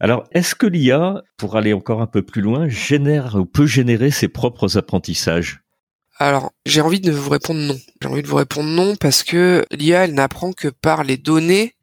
Alors, 0.00 0.24
est-ce 0.32 0.54
que 0.54 0.66
l'IA, 0.66 1.22
pour 1.36 1.56
aller 1.56 1.72
encore 1.72 2.02
un 2.02 2.06
peu 2.06 2.22
plus 2.22 2.42
loin, 2.42 2.68
génère 2.68 3.36
ou 3.36 3.44
peut 3.44 3.66
générer 3.66 4.10
ses 4.10 4.28
propres 4.28 4.76
apprentissages? 4.76 5.63
Alors, 6.18 6.52
j'ai 6.64 6.80
envie 6.80 7.00
de 7.00 7.10
vous 7.10 7.30
répondre 7.30 7.60
non. 7.60 7.78
J'ai 8.00 8.08
envie 8.08 8.22
de 8.22 8.28
vous 8.28 8.36
répondre 8.36 8.68
non 8.68 8.94
parce 8.96 9.22
que 9.22 9.64
l'IA, 9.72 10.04
elle 10.04 10.14
n'apprend 10.14 10.52
que 10.52 10.68
par 10.68 11.04
les 11.04 11.16
données 11.16 11.74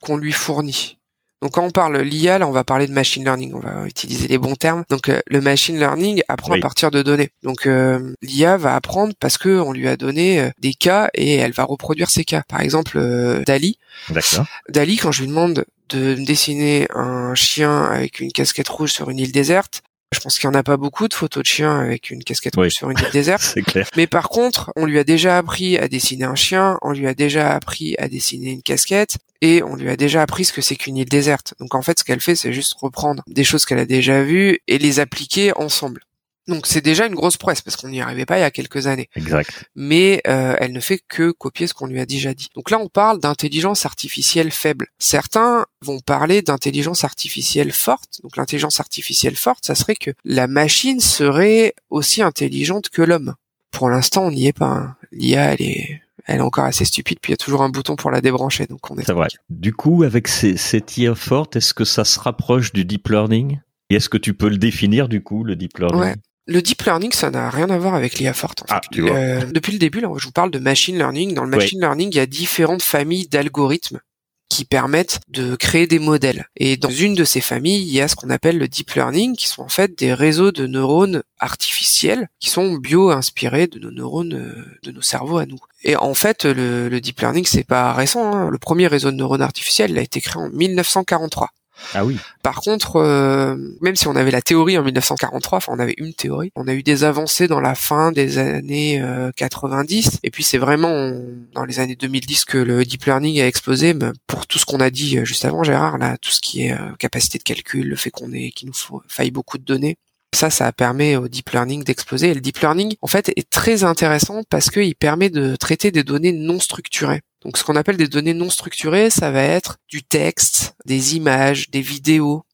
qu'on 0.00 0.16
lui 0.16 0.32
fournit. 0.32 0.98
Donc 1.42 1.52
quand 1.52 1.64
on 1.64 1.70
parle 1.70 1.98
l'IA, 2.00 2.38
là, 2.38 2.48
on 2.48 2.52
va 2.52 2.64
parler 2.64 2.86
de 2.86 2.92
machine 2.92 3.22
learning, 3.22 3.52
on 3.54 3.60
va 3.60 3.86
utiliser 3.86 4.26
les 4.26 4.38
bons 4.38 4.56
termes. 4.56 4.84
Donc 4.88 5.08
euh, 5.08 5.20
le 5.26 5.40
machine 5.40 5.78
learning 5.78 6.22
apprend 6.28 6.54
à 6.54 6.58
partir 6.58 6.90
de 6.90 7.02
données. 7.02 7.30
Donc 7.42 7.66
euh, 7.66 8.14
l'IA 8.22 8.56
va 8.56 8.74
apprendre 8.74 9.12
parce 9.20 9.38
que 9.38 9.60
on 9.60 9.72
lui 9.72 9.86
a 9.86 9.96
donné 9.96 10.40
euh, 10.40 10.50
des 10.58 10.72
cas 10.72 11.10
et 11.14 11.36
elle 11.36 11.52
va 11.52 11.64
reproduire 11.64 12.10
ces 12.10 12.24
cas. 12.24 12.42
Par 12.48 12.62
exemple, 12.62 12.98
Dali. 13.46 13.78
D'accord. 14.08 14.46
Dali, 14.68 14.96
quand 14.96 15.12
je 15.12 15.20
lui 15.20 15.28
demande 15.28 15.64
de 15.90 16.14
dessiner 16.14 16.88
un 16.94 17.34
chien 17.34 17.84
avec 17.84 18.20
une 18.20 18.32
casquette 18.32 18.68
rouge 18.68 18.92
sur 18.92 19.10
une 19.10 19.18
île 19.18 19.32
déserte, 19.32 19.82
je 20.12 20.20
pense 20.20 20.38
qu'il 20.38 20.48
n'y 20.48 20.56
en 20.56 20.58
a 20.58 20.62
pas 20.62 20.76
beaucoup 20.76 21.08
de 21.08 21.14
photos 21.14 21.42
de 21.42 21.46
chiens 21.46 21.80
avec 21.80 22.10
une 22.10 22.22
casquette 22.22 22.54
rouge 22.54 22.72
sur 22.72 22.90
une 22.90 22.98
île 22.98 23.10
déserte. 23.12 23.42
C'est 23.54 23.62
clair. 23.62 23.88
Mais 23.96 24.06
par 24.06 24.28
contre, 24.28 24.72
on 24.76 24.86
lui 24.86 24.98
a 24.98 25.04
déjà 25.04 25.36
appris 25.36 25.78
à 25.78 25.88
dessiner 25.88 26.24
un 26.24 26.34
chien, 26.34 26.78
on 26.82 26.92
lui 26.92 27.06
a 27.08 27.14
déjà 27.14 27.54
appris 27.54 27.96
à 27.98 28.08
dessiner 28.08 28.50
une 28.50 28.62
casquette, 28.62 29.18
et 29.40 29.62
on 29.62 29.74
lui 29.74 29.90
a 29.90 29.96
déjà 29.96 30.22
appris 30.22 30.44
ce 30.44 30.52
que 30.52 30.62
c'est 30.62 30.76
qu'une 30.76 30.96
île 30.96 31.08
déserte. 31.08 31.54
Donc 31.60 31.74
en 31.74 31.82
fait, 31.82 31.98
ce 31.98 32.04
qu'elle 32.04 32.20
fait, 32.20 32.36
c'est 32.36 32.52
juste 32.52 32.74
reprendre 32.80 33.22
des 33.26 33.44
choses 33.44 33.64
qu'elle 33.64 33.78
a 33.78 33.86
déjà 33.86 34.22
vues 34.22 34.60
et 34.68 34.78
les 34.78 35.00
appliquer 35.00 35.52
ensemble. 35.56 36.02
Donc 36.48 36.66
c'est 36.66 36.80
déjà 36.80 37.06
une 37.06 37.14
grosse 37.14 37.36
prouesse 37.36 37.60
parce 37.60 37.76
qu'on 37.76 37.88
n'y 37.88 38.00
arrivait 38.00 38.26
pas 38.26 38.38
il 38.38 38.42
y 38.42 38.44
a 38.44 38.50
quelques 38.50 38.86
années. 38.86 39.08
Exact. 39.16 39.64
Mais 39.74 40.22
euh, 40.28 40.54
elle 40.60 40.72
ne 40.72 40.80
fait 40.80 41.00
que 41.08 41.32
copier 41.32 41.66
ce 41.66 41.74
qu'on 41.74 41.86
lui 41.86 42.00
a 42.00 42.06
déjà 42.06 42.34
dit. 42.34 42.48
Donc 42.54 42.70
là 42.70 42.78
on 42.78 42.88
parle 42.88 43.20
d'intelligence 43.20 43.84
artificielle 43.84 44.52
faible. 44.52 44.88
Certains 44.98 45.66
vont 45.82 46.00
parler 46.00 46.42
d'intelligence 46.42 47.04
artificielle 47.04 47.72
forte. 47.72 48.20
Donc 48.22 48.36
l'intelligence 48.36 48.78
artificielle 48.80 49.36
forte, 49.36 49.66
ça 49.66 49.74
serait 49.74 49.96
que 49.96 50.12
la 50.24 50.46
machine 50.46 51.00
serait 51.00 51.74
aussi 51.90 52.22
intelligente 52.22 52.90
que 52.90 53.02
l'homme. 53.02 53.34
Pour 53.72 53.90
l'instant 53.90 54.24
on 54.24 54.30
n'y 54.30 54.46
est 54.46 54.56
pas. 54.56 54.66
Hein. 54.66 54.96
L'IA 55.12 55.54
elle 55.54 55.62
est 55.62 56.02
elle 56.26 56.38
est 56.38 56.42
encore 56.42 56.64
assez 56.64 56.84
stupide, 56.84 57.18
puis 57.22 57.30
il 57.30 57.34
y 57.34 57.34
a 57.34 57.36
toujours 57.36 57.62
un 57.62 57.68
bouton 57.68 57.94
pour 57.94 58.10
la 58.10 58.20
débrancher, 58.20 58.66
donc 58.66 58.90
on 58.90 58.98
est. 58.98 59.04
C'est 59.04 59.12
vrai. 59.12 59.28
Du 59.48 59.72
coup, 59.72 60.02
avec 60.02 60.26
ces, 60.26 60.56
cette 60.56 60.98
IA 60.98 61.14
forte, 61.14 61.54
est-ce 61.54 61.72
que 61.72 61.84
ça 61.84 62.04
se 62.04 62.18
rapproche 62.18 62.72
du 62.72 62.84
deep 62.84 63.08
learning? 63.08 63.60
Et 63.90 63.96
est-ce 63.96 64.08
que 64.08 64.18
tu 64.18 64.34
peux 64.34 64.48
le 64.48 64.58
définir 64.58 65.08
du 65.08 65.22
coup, 65.22 65.44
le 65.44 65.54
deep 65.54 65.78
learning? 65.78 66.00
Ouais. 66.00 66.14
Le 66.46 66.62
deep 66.62 66.82
learning, 66.82 67.12
ça 67.12 67.30
n'a 67.30 67.50
rien 67.50 67.68
à 67.70 67.78
voir 67.78 67.94
avec 67.94 68.18
l'IA 68.18 68.32
forte. 68.32 68.62
En 68.62 68.66
ah, 68.68 68.80
fait. 68.80 69.00
Euh, 69.00 69.44
depuis 69.52 69.72
le 69.72 69.78
début, 69.78 70.00
là, 70.00 70.08
je 70.16 70.26
vous 70.26 70.32
parle 70.32 70.52
de 70.52 70.60
machine 70.60 70.96
learning. 70.96 71.34
Dans 71.34 71.44
le 71.44 71.50
machine 71.50 71.80
learning, 71.80 72.10
il 72.12 72.16
y 72.16 72.20
a 72.20 72.26
différentes 72.26 72.82
familles 72.82 73.26
d'algorithmes 73.26 74.00
qui 74.48 74.64
permettent 74.64 75.18
de 75.28 75.56
créer 75.56 75.88
des 75.88 75.98
modèles. 75.98 76.48
Et 76.56 76.76
dans 76.76 76.90
une 76.90 77.14
de 77.14 77.24
ces 77.24 77.40
familles, 77.40 77.82
il 77.82 77.92
y 77.92 78.00
a 78.00 78.06
ce 78.06 78.14
qu'on 78.14 78.30
appelle 78.30 78.58
le 78.58 78.68
deep 78.68 78.92
learning, 78.92 79.34
qui 79.34 79.48
sont 79.48 79.62
en 79.62 79.68
fait 79.68 79.98
des 79.98 80.14
réseaux 80.14 80.52
de 80.52 80.68
neurones 80.68 81.22
artificiels 81.40 82.28
qui 82.38 82.48
sont 82.48 82.74
bio-inspirés 82.74 83.66
de 83.66 83.80
nos 83.80 83.90
neurones, 83.90 84.34
euh, 84.34 84.64
de 84.84 84.92
nos 84.92 85.02
cerveaux 85.02 85.38
à 85.38 85.46
nous. 85.46 85.58
Et 85.82 85.96
en 85.96 86.14
fait, 86.14 86.44
le, 86.44 86.88
le 86.88 87.00
deep 87.00 87.20
learning, 87.20 87.44
c'est 87.44 87.64
pas 87.64 87.92
récent. 87.92 88.32
Hein. 88.32 88.50
Le 88.50 88.58
premier 88.58 88.86
réseau 88.86 89.10
de 89.10 89.16
neurones 89.16 89.42
artificiels, 89.42 89.90
il 89.90 89.98
a 89.98 90.02
été 90.02 90.20
créé 90.20 90.40
en 90.40 90.48
1943. 90.48 91.50
Ah 91.94 92.04
oui. 92.04 92.18
Par 92.42 92.60
contre, 92.60 92.96
euh, 92.96 93.56
même 93.80 93.96
si 93.96 94.08
on 94.08 94.16
avait 94.16 94.30
la 94.30 94.42
théorie 94.42 94.78
en 94.78 94.82
1943, 94.82 95.58
enfin 95.58 95.72
on 95.74 95.78
avait 95.78 95.94
une 95.98 96.14
théorie, 96.14 96.52
on 96.56 96.68
a 96.68 96.74
eu 96.74 96.82
des 96.82 97.04
avancées 97.04 97.48
dans 97.48 97.60
la 97.60 97.74
fin 97.74 98.12
des 98.12 98.38
années 98.38 99.02
90, 99.36 100.06
euh, 100.06 100.10
et 100.22 100.30
puis 100.30 100.42
c'est 100.42 100.58
vraiment 100.58 101.12
dans 101.52 101.64
les 101.64 101.80
années 101.80 101.96
2010 101.96 102.44
que 102.44 102.58
le 102.58 102.84
deep 102.84 103.04
learning 103.04 103.40
a 103.40 103.46
explosé. 103.46 103.94
Mais 103.94 104.06
pour 104.26 104.46
tout 104.46 104.58
ce 104.58 104.66
qu'on 104.66 104.80
a 104.80 104.90
dit 104.90 105.18
euh, 105.18 105.24
juste 105.24 105.44
avant, 105.44 105.62
Gérard, 105.62 105.98
là, 105.98 106.16
tout 106.18 106.30
ce 106.30 106.40
qui 106.40 106.66
est 106.66 106.76
capacité 106.98 107.38
de 107.38 107.44
calcul, 107.44 107.88
le 107.88 107.96
fait 107.96 108.10
qu'on 108.10 108.32
ait, 108.32 108.50
qu'il 108.50 108.68
nous 108.68 109.00
faille 109.08 109.30
beaucoup 109.30 109.58
de 109.58 109.64
données, 109.64 109.96
ça, 110.34 110.50
ça 110.50 110.70
permet 110.72 111.16
au 111.16 111.28
deep 111.28 111.50
learning 111.50 111.82
d'exploser. 111.82 112.30
Et 112.30 112.34
le 112.34 112.40
deep 112.40 112.58
learning, 112.58 112.94
en 113.00 113.06
fait, 113.06 113.30
est 113.36 113.48
très 113.48 113.84
intéressant 113.84 114.42
parce 114.50 114.70
qu'il 114.70 114.94
permet 114.94 115.30
de 115.30 115.56
traiter 115.56 115.90
des 115.90 116.04
données 116.04 116.32
non 116.32 116.60
structurées. 116.60 117.22
Donc 117.42 117.58
ce 117.58 117.64
qu'on 117.64 117.76
appelle 117.76 117.96
des 117.96 118.08
données 118.08 118.34
non 118.34 118.50
structurées, 118.50 119.10
ça 119.10 119.30
va 119.30 119.42
être 119.42 119.78
du 119.88 120.02
texte, 120.02 120.74
des 120.84 121.16
images, 121.16 121.70
des 121.70 121.80
vidéos, 121.82 122.44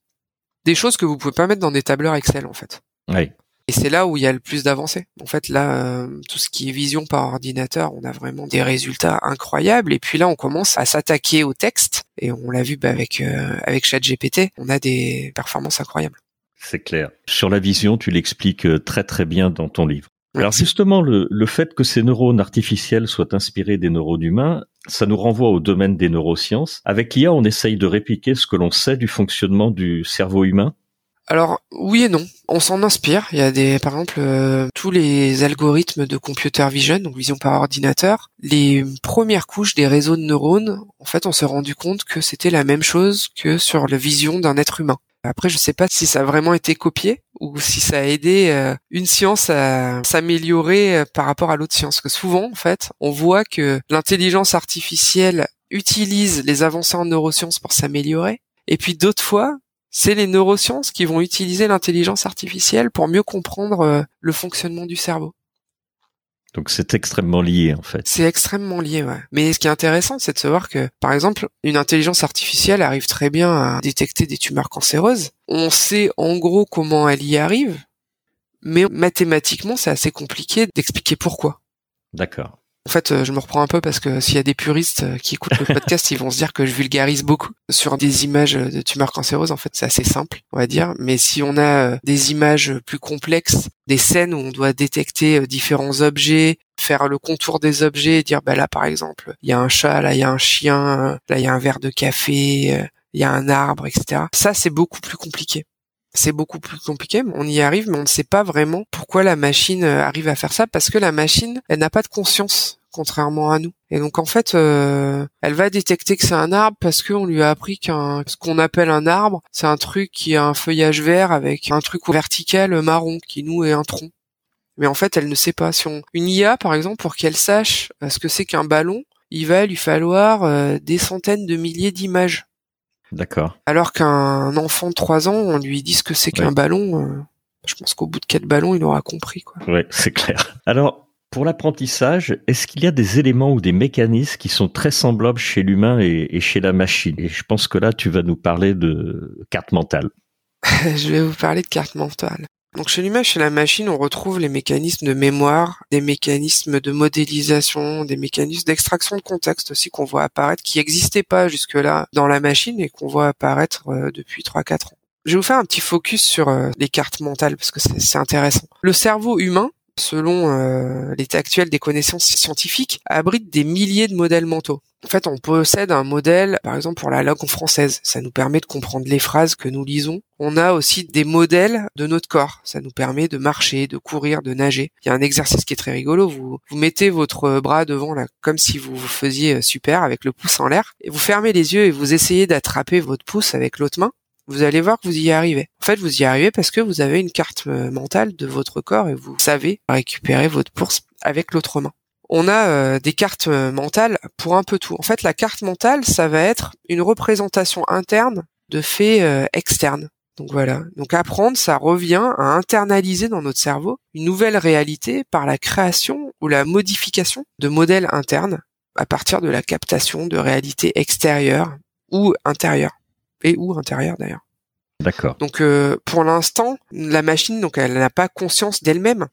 des 0.65 0.75
choses 0.75 0.97
que 0.97 1.05
vous 1.05 1.17
pouvez 1.17 1.33
pas 1.33 1.47
mettre 1.47 1.61
dans 1.61 1.71
des 1.71 1.83
tableurs 1.83 2.15
Excel 2.15 2.45
en 2.45 2.53
fait. 2.53 2.81
Oui. 3.09 3.31
Et 3.67 3.71
c'est 3.71 3.89
là 3.89 4.05
où 4.07 4.17
il 4.17 4.23
y 4.23 4.27
a 4.27 4.33
le 4.33 4.41
plus 4.41 4.63
d'avancées. 4.63 5.05
En 5.21 5.25
fait, 5.25 5.47
là, 5.47 5.73
euh, 5.75 6.19
tout 6.27 6.37
ce 6.37 6.49
qui 6.49 6.67
est 6.67 6.73
vision 6.73 7.05
par 7.05 7.23
ordinateur, 7.23 7.93
on 7.93 8.03
a 8.03 8.11
vraiment 8.11 8.45
des 8.45 8.61
résultats 8.61 9.19
incroyables. 9.21 9.93
Et 9.93 9.99
puis 9.99 10.17
là, 10.17 10.27
on 10.27 10.35
commence 10.35 10.77
à 10.77 10.85
s'attaquer 10.85 11.45
au 11.45 11.53
texte. 11.53 12.03
Et 12.19 12.33
on 12.33 12.51
l'a 12.51 12.61
vu 12.61 12.75
bah, 12.75 12.89
avec 12.89 13.21
euh, 13.21 13.57
avec 13.63 13.85
ChatGPT, 13.85 14.51
on 14.57 14.67
a 14.67 14.79
des 14.79 15.31
performances 15.33 15.79
incroyables. 15.79 16.19
C'est 16.57 16.79
clair. 16.79 17.09
Sur 17.27 17.49
la 17.49 17.59
vision, 17.59 17.97
tu 17.97 18.11
l'expliques 18.11 18.65
euh, 18.65 18.79
très 18.79 19.05
très 19.05 19.23
bien 19.23 19.49
dans 19.49 19.69
ton 19.69 19.85
livre. 19.85 20.09
Alors 20.35 20.51
justement, 20.51 21.01
le, 21.01 21.27
le, 21.29 21.45
fait 21.45 21.75
que 21.75 21.83
ces 21.83 22.01
neurones 22.01 22.39
artificiels 22.39 23.07
soient 23.07 23.35
inspirés 23.35 23.77
des 23.77 23.89
neurones 23.89 24.23
humain, 24.23 24.63
ça 24.87 25.05
nous 25.05 25.17
renvoie 25.17 25.49
au 25.49 25.59
domaine 25.59 25.95
des 25.95 26.09
neurosciences. 26.09 26.81
Avec 26.85 27.13
l'IA, 27.13 27.31
on 27.31 27.43
essaye 27.43 27.77
de 27.77 27.85
répliquer 27.85 28.33
ce 28.33 28.47
que 28.47 28.55
l'on 28.55 28.71
sait 28.71 28.97
du 28.97 29.07
fonctionnement 29.07 29.69
du 29.69 30.03
cerveau 30.03 30.43
humain? 30.43 30.73
Alors 31.27 31.61
oui 31.71 32.03
et 32.03 32.09
non, 32.09 32.25
on 32.49 32.59
s'en 32.59 32.83
inspire. 32.83 33.27
Il 33.31 33.37
y 33.37 33.41
a 33.41 33.51
des, 33.51 33.79
par 33.79 33.93
exemple, 33.93 34.15
euh, 34.17 34.67
tous 34.75 34.91
les 34.91 35.43
algorithmes 35.43 36.05
de 36.05 36.17
computer 36.17 36.67
vision, 36.69 36.99
donc 36.99 37.15
vision 37.15 37.37
par 37.37 37.53
ordinateur, 37.61 38.29
les 38.41 38.83
premières 39.01 39.47
couches 39.47 39.73
des 39.73 39.87
réseaux 39.87 40.17
de 40.17 40.21
neurones. 40.21 40.81
En 40.99 41.05
fait, 41.05 41.25
on 41.25 41.31
s'est 41.31 41.45
rendu 41.45 41.75
compte 41.75 42.03
que 42.03 42.19
c'était 42.19 42.49
la 42.49 42.65
même 42.65 42.83
chose 42.83 43.29
que 43.41 43.57
sur 43.57 43.87
la 43.87 43.97
vision 43.97 44.39
d'un 44.39 44.57
être 44.57 44.81
humain. 44.81 44.97
Après, 45.23 45.47
je 45.47 45.57
sais 45.57 45.73
pas 45.73 45.87
si 45.89 46.05
ça 46.05 46.21
a 46.21 46.23
vraiment 46.23 46.53
été 46.53 46.75
copié 46.75 47.21
ou 47.39 47.57
si 47.59 47.79
ça 47.79 47.99
a 47.99 48.03
aidé 48.03 48.49
euh, 48.49 48.75
une 48.89 49.05
science 49.05 49.49
à 49.49 50.01
s'améliorer 50.03 50.97
euh, 50.97 51.05
par 51.13 51.25
rapport 51.25 51.49
à 51.49 51.55
l'autre 51.55 51.75
science. 51.75 52.01
que 52.01 52.09
souvent, 52.09 52.49
en 52.51 52.55
fait, 52.55 52.91
on 52.99 53.09
voit 53.09 53.45
que 53.45 53.79
l'intelligence 53.89 54.53
artificielle 54.53 55.47
utilise 55.69 56.43
les 56.45 56.63
avancées 56.63 56.97
en 56.97 57.05
neurosciences 57.05 57.59
pour 57.59 57.71
s'améliorer. 57.71 58.41
Et 58.67 58.77
puis 58.77 58.95
d'autres 58.95 59.23
fois, 59.23 59.57
c'est 59.89 60.15
les 60.15 60.27
neurosciences 60.27 60.91
qui 60.91 61.05
vont 61.05 61.21
utiliser 61.21 61.67
l'intelligence 61.67 62.25
artificielle 62.25 62.91
pour 62.91 63.07
mieux 63.07 63.23
comprendre 63.23 63.81
euh, 63.81 64.01
le 64.19 64.31
fonctionnement 64.33 64.85
du 64.85 64.95
cerveau. 64.95 65.33
Donc 66.53 66.69
c'est 66.69 66.93
extrêmement 66.93 67.41
lié 67.41 67.73
en 67.77 67.81
fait. 67.81 68.07
C'est 68.07 68.23
extrêmement 68.23 68.79
lié, 68.79 69.03
ouais. 69.03 69.21
Mais 69.31 69.53
ce 69.53 69.59
qui 69.59 69.67
est 69.67 69.71
intéressant, 69.71 70.19
c'est 70.19 70.33
de 70.33 70.39
savoir 70.39 70.69
que, 70.69 70.87
par 70.99 71.11
exemple, 71.11 71.47
une 71.63 71.77
intelligence 71.77 72.23
artificielle 72.23 72.81
arrive 72.81 73.07
très 73.07 73.29
bien 73.29 73.51
à 73.51 73.81
détecter 73.81 74.27
des 74.27 74.37
tumeurs 74.37 74.69
cancéreuses. 74.69 75.31
On 75.47 75.69
sait 75.69 76.11
en 76.17 76.37
gros 76.37 76.65
comment 76.65 77.09
elle 77.09 77.23
y 77.23 77.37
arrive, 77.37 77.79
mais 78.61 78.85
mathématiquement, 78.89 79.77
c'est 79.77 79.89
assez 79.89 80.11
compliqué 80.11 80.67
d'expliquer 80.73 81.15
pourquoi. 81.15 81.61
D'accord. 82.13 82.59
En 82.85 82.91
fait, 82.91 83.11
euh, 83.11 83.23
je 83.23 83.31
me 83.31 83.39
reprends 83.39 83.61
un 83.61 83.67
peu 83.67 83.79
parce 83.79 84.01
que 84.01 84.19
s'il 84.19 84.35
y 84.35 84.39
a 84.39 84.43
des 84.43 84.53
puristes 84.53 85.03
euh, 85.03 85.17
qui 85.17 85.35
écoutent 85.35 85.57
le 85.57 85.65
podcast, 85.65 86.11
ils 86.11 86.17
vont 86.17 86.29
se 86.29 86.37
dire 86.37 86.51
que 86.51 86.65
je 86.65 86.73
vulgarise 86.73 87.23
beaucoup 87.23 87.51
sur 87.69 87.97
des 87.97 88.25
images 88.25 88.53
de 88.53 88.81
tumeurs 88.81 89.13
cancéreuses. 89.13 89.51
En 89.51 89.57
fait, 89.57 89.69
c'est 89.73 89.85
assez 89.85 90.03
simple, 90.03 90.41
on 90.51 90.59
va 90.59 90.67
dire. 90.67 90.93
Mais 90.99 91.17
si 91.17 91.41
on 91.41 91.55
a 91.55 91.91
euh, 91.91 91.97
des 92.03 92.31
images 92.31 92.73
plus 92.85 92.99
complexes, 92.99 93.69
des 93.87 93.97
scènes 93.97 94.33
où 94.33 94.37
on 94.37 94.51
doit 94.51 94.73
détecter 94.73 95.47
différents 95.47 96.01
objets, 96.01 96.57
faire 96.77 97.07
le 97.07 97.17
contour 97.17 97.61
des 97.61 97.83
objets 97.83 98.19
et 98.19 98.23
dire, 98.23 98.41
bah 98.41 98.55
là, 98.55 98.67
par 98.67 98.83
exemple, 98.83 99.33
il 99.41 99.49
y 99.49 99.53
a 99.53 99.59
un 99.59 99.69
chat, 99.69 100.01
là, 100.01 100.13
il 100.13 100.19
y 100.19 100.23
a 100.23 100.29
un 100.29 100.37
chien, 100.37 101.17
là, 101.29 101.39
il 101.39 101.41
y 101.41 101.47
a 101.47 101.53
un 101.53 101.59
verre 101.59 101.79
de 101.79 101.89
café, 101.89 102.89
il 103.13 103.19
y 103.19 103.23
a 103.23 103.31
un 103.31 103.47
arbre, 103.47 103.87
etc. 103.87 104.23
Ça, 104.33 104.53
c'est 104.53 104.69
beaucoup 104.69 104.99
plus 104.99 105.17
compliqué 105.17 105.65
c'est 106.13 106.31
beaucoup 106.31 106.59
plus 106.59 106.79
compliqué. 106.79 107.23
On 107.33 107.47
y 107.47 107.61
arrive, 107.61 107.89
mais 107.89 107.97
on 107.97 108.03
ne 108.03 108.07
sait 108.07 108.23
pas 108.23 108.43
vraiment 108.43 108.83
pourquoi 108.91 109.23
la 109.23 109.35
machine 109.35 109.83
euh, 109.83 110.03
arrive 110.03 110.27
à 110.27 110.35
faire 110.35 110.53
ça, 110.53 110.67
parce 110.67 110.89
que 110.89 110.97
la 110.97 111.11
machine, 111.11 111.61
elle 111.69 111.79
n'a 111.79 111.89
pas 111.89 112.01
de 112.01 112.07
conscience, 112.07 112.79
contrairement 112.91 113.51
à 113.51 113.59
nous. 113.59 113.73
Et 113.89 113.99
donc 113.99 114.19
en 114.19 114.25
fait, 114.25 114.55
euh, 114.55 115.25
elle 115.41 115.53
va 115.53 115.69
détecter 115.69 116.15
que 116.17 116.25
c'est 116.25 116.33
un 116.33 116.51
arbre 116.51 116.77
parce 116.79 117.01
qu'on 117.01 117.25
lui 117.25 117.41
a 117.41 117.49
appris 117.49 117.77
qu'un 117.79 118.23
ce 118.27 118.37
qu'on 118.37 118.59
appelle 118.59 118.89
un 118.89 119.07
arbre, 119.07 119.41
c'est 119.51 119.67
un 119.67 119.77
truc 119.77 120.11
qui 120.11 120.35
a 120.35 120.45
un 120.45 120.53
feuillage 120.53 121.01
vert 121.01 121.31
avec 121.31 121.71
un 121.71 121.79
truc 121.79 122.07
vertical 122.07 122.79
marron 122.81 123.17
qui 123.27 123.43
nous 123.43 123.63
est 123.63 123.71
un 123.71 123.83
tronc. 123.83 124.09
Mais 124.77 124.87
en 124.87 124.95
fait, 124.95 125.17
elle 125.17 125.29
ne 125.29 125.35
sait 125.35 125.53
pas. 125.53 125.71
Si 125.71 125.87
on 125.87 126.01
une 126.13 126.27
IA 126.29 126.57
par 126.57 126.73
exemple, 126.73 126.97
pour 126.97 127.15
qu'elle 127.15 127.37
sache 127.37 127.91
euh, 128.03 128.09
ce 128.09 128.19
que 128.19 128.27
c'est 128.27 128.45
qu'un 128.45 128.63
ballon, 128.63 129.03
il 129.31 129.47
va 129.47 129.65
lui 129.65 129.75
falloir 129.75 130.79
des 130.79 130.99
centaines 130.99 131.47
de 131.47 131.55
milliers 131.55 131.91
d'images 131.91 132.45
D'accord. 133.13 133.57
Alors 133.65 133.91
qu'un 133.91 134.57
enfant 134.57 134.89
de 134.89 134.93
3 134.93 135.27
ans, 135.29 135.33
on 135.33 135.59
lui 135.59 135.83
dit 135.83 135.93
ce 135.93 136.03
que 136.03 136.13
c'est 136.13 136.31
qu'un 136.31 136.51
ballon. 136.51 137.01
Euh, 137.01 137.21
je 137.65 137.75
pense 137.75 137.93
qu'au 137.93 138.07
bout 138.07 138.19
de 138.19 138.25
quatre 138.25 138.45
ballons, 138.45 138.75
il 138.75 138.83
aura 138.83 139.01
compris. 139.01 139.41
Quoi. 139.41 139.61
Oui, 139.67 139.81
c'est 139.89 140.11
clair. 140.11 140.57
Alors, 140.65 141.07
pour 141.29 141.45
l'apprentissage, 141.45 142.37
est-ce 142.47 142.67
qu'il 142.67 142.83
y 142.83 142.87
a 142.87 142.91
des 142.91 143.19
éléments 143.19 143.53
ou 143.53 143.61
des 143.61 143.71
mécanismes 143.71 144.37
qui 144.37 144.49
sont 144.49 144.67
très 144.67 144.91
semblables 144.91 145.39
chez 145.39 145.63
l'humain 145.63 145.99
et, 145.99 146.39
chez 146.39 146.59
la 146.59 146.73
machine? 146.73 147.15
Et 147.17 147.27
je 147.27 147.43
pense 147.43 147.67
que 147.67 147.77
là, 147.77 147.93
tu 147.93 148.09
vas 148.09 148.23
nous 148.23 148.35
parler 148.35 148.73
de 148.73 149.45
carte 149.49 149.71
mentale. 149.71 150.09
je 150.63 151.09
vais 151.09 151.21
vous 151.21 151.33
parler 151.33 151.61
de 151.61 151.67
carte 151.67 151.95
mentale. 151.95 152.45
Donc 152.75 152.87
chez 152.87 153.03
l'humain, 153.03 153.21
chez 153.21 153.39
la 153.39 153.51
machine, 153.51 153.87
on 153.87 153.97
retrouve 153.97 154.39
les 154.39 154.49
mécanismes 154.49 155.05
de 155.05 155.13
mémoire, 155.13 155.83
des 155.91 156.01
mécanismes 156.01 156.79
de 156.79 156.91
modélisation, 156.91 158.03
des 158.03 158.17
mécanismes 158.17 158.65
d'extraction 158.65 159.15
de 159.15 159.21
contexte 159.21 159.71
aussi 159.71 159.91
qu'on 159.91 160.05
voit 160.05 160.23
apparaître, 160.23 160.63
qui 160.63 160.79
n'existaient 160.79 161.23
pas 161.23 161.47
jusque-là 161.47 162.07
dans 162.13 162.27
la 162.27 162.39
machine 162.39 162.79
et 162.79 162.89
qu'on 162.89 163.07
voit 163.07 163.27
apparaître 163.27 163.87
euh, 163.89 164.11
depuis 164.11 164.41
3-4 164.41 164.87
ans. 164.87 164.97
Je 165.25 165.33
vais 165.33 165.37
vous 165.37 165.43
faire 165.43 165.59
un 165.59 165.65
petit 165.65 165.81
focus 165.81 166.23
sur 166.23 166.49
euh, 166.49 166.71
les 166.79 166.89
cartes 166.89 167.19
mentales 167.19 167.57
parce 167.57 167.71
que 167.71 167.79
c'est 167.79 168.17
intéressant. 168.17 168.67
Le 168.81 168.91
cerveau 168.91 169.39
humain, 169.39 169.69
selon 169.97 170.49
euh, 170.49 171.13
l'état 171.17 171.37
actuel 171.37 171.69
des 171.69 171.79
connaissances 171.79 172.25
scientifiques, 172.25 172.99
abrite 173.05 173.51
des 173.51 173.63
milliers 173.63 174.07
de 174.07 174.15
modèles 174.15 174.45
mentaux. 174.45 174.81
En 175.05 175.09
fait, 175.09 175.27
on 175.27 175.37
possède 175.37 175.91
un 175.91 176.05
modèle, 176.05 176.59
par 176.63 176.75
exemple 176.75 177.01
pour 177.01 177.09
la 177.09 177.23
langue 177.23 177.45
française, 177.45 177.99
ça 178.03 178.21
nous 178.21 178.31
permet 178.31 178.61
de 178.61 178.65
comprendre 178.65 179.05
les 179.07 179.19
phrases 179.19 179.55
que 179.55 179.67
nous 179.67 179.83
lisons. 179.83 180.21
On 180.39 180.55
a 180.55 180.71
aussi 180.71 181.03
des 181.03 181.25
modèles 181.25 181.87
de 181.97 182.07
notre 182.07 182.29
corps, 182.29 182.61
ça 182.63 182.79
nous 182.79 182.89
permet 182.89 183.27
de 183.27 183.37
marcher, 183.37 183.87
de 183.87 183.97
courir, 183.97 184.41
de 184.41 184.53
nager. 184.53 184.91
Il 185.03 185.09
y 185.09 185.11
a 185.11 185.13
un 185.13 185.21
exercice 185.21 185.65
qui 185.65 185.73
est 185.73 185.77
très 185.77 185.91
rigolo, 185.91 186.29
vous, 186.29 186.59
mettez 186.71 187.09
votre 187.09 187.59
bras 187.59 187.83
devant 187.83 188.13
là, 188.13 188.27
comme 188.41 188.57
si 188.57 188.77
vous 188.77 188.95
vous 188.95 189.07
faisiez 189.07 189.61
super 189.61 190.03
avec 190.03 190.23
le 190.23 190.31
pouce 190.31 190.59
en 190.61 190.67
l'air, 190.69 190.93
et 191.01 191.09
vous 191.09 191.19
fermez 191.19 191.51
les 191.51 191.73
yeux 191.73 191.83
et 191.83 191.91
vous 191.91 192.13
essayez 192.13 192.47
d'attraper 192.47 193.01
votre 193.01 193.25
pouce 193.25 193.55
avec 193.55 193.79
l'autre 193.79 193.99
main 193.99 194.11
vous 194.47 194.63
allez 194.63 194.81
voir 194.81 194.99
que 194.99 195.07
vous 195.07 195.17
y 195.17 195.31
arrivez. 195.31 195.69
En 195.81 195.85
fait, 195.85 195.97
vous 195.97 196.21
y 196.21 196.25
arrivez 196.25 196.51
parce 196.51 196.71
que 196.71 196.81
vous 196.81 197.01
avez 197.01 197.19
une 197.19 197.31
carte 197.31 197.63
euh, 197.67 197.91
mentale 197.91 198.35
de 198.35 198.45
votre 198.45 198.81
corps 198.81 199.09
et 199.09 199.15
vous 199.15 199.37
savez 199.39 199.79
récupérer 199.87 200.47
votre 200.47 200.71
pouce 200.71 201.01
avec 201.21 201.53
l'autre 201.53 201.81
main. 201.81 201.91
On 202.29 202.47
a 202.47 202.67
euh, 202.67 202.99
des 202.99 203.13
cartes 203.13 203.47
euh, 203.47 203.71
mentales 203.71 204.17
pour 204.37 204.55
un 204.55 204.63
peu 204.63 204.79
tout. 204.79 204.95
En 204.99 205.03
fait, 205.03 205.23
la 205.23 205.33
carte 205.33 205.61
mentale, 205.61 206.03
ça 206.05 206.27
va 206.27 206.41
être 206.41 206.71
une 206.89 207.01
représentation 207.01 207.83
interne 207.87 208.43
de 208.69 208.81
faits 208.81 209.49
externes. 209.53 210.09
Donc 210.37 210.51
voilà. 210.51 210.81
Donc 210.95 211.13
apprendre, 211.13 211.57
ça 211.57 211.77
revient 211.77 212.31
à 212.37 212.55
internaliser 212.55 213.27
dans 213.27 213.41
notre 213.41 213.59
cerveau 213.59 213.97
une 214.15 214.25
nouvelle 214.25 214.57
réalité 214.57 215.23
par 215.29 215.45
la 215.45 215.59
création 215.59 216.31
ou 216.41 216.47
la 216.47 216.65
modification 216.65 217.45
de 217.59 217.67
modèles 217.67 218.07
internes 218.11 218.61
à 218.95 219.05
partir 219.05 219.41
de 219.41 219.49
la 219.49 219.61
captation 219.61 220.25
de 220.25 220.37
réalités 220.37 220.91
extérieures 220.95 221.77
ou 222.11 222.33
intérieures 222.45 222.97
et 223.43 223.55
ou 223.57 223.77
intérieure 223.77 224.15
d'ailleurs. 224.17 224.45
D'accord. 225.01 225.35
Donc 225.39 225.61
euh, 225.61 225.97
pour 226.05 226.23
l'instant, 226.23 226.77
la 226.91 227.21
machine 227.21 227.59
donc 227.61 227.77
elle 227.77 227.93
n'a 227.93 228.09
pas 228.09 228.27
conscience 228.27 228.83
d'elle-même. 228.83 229.27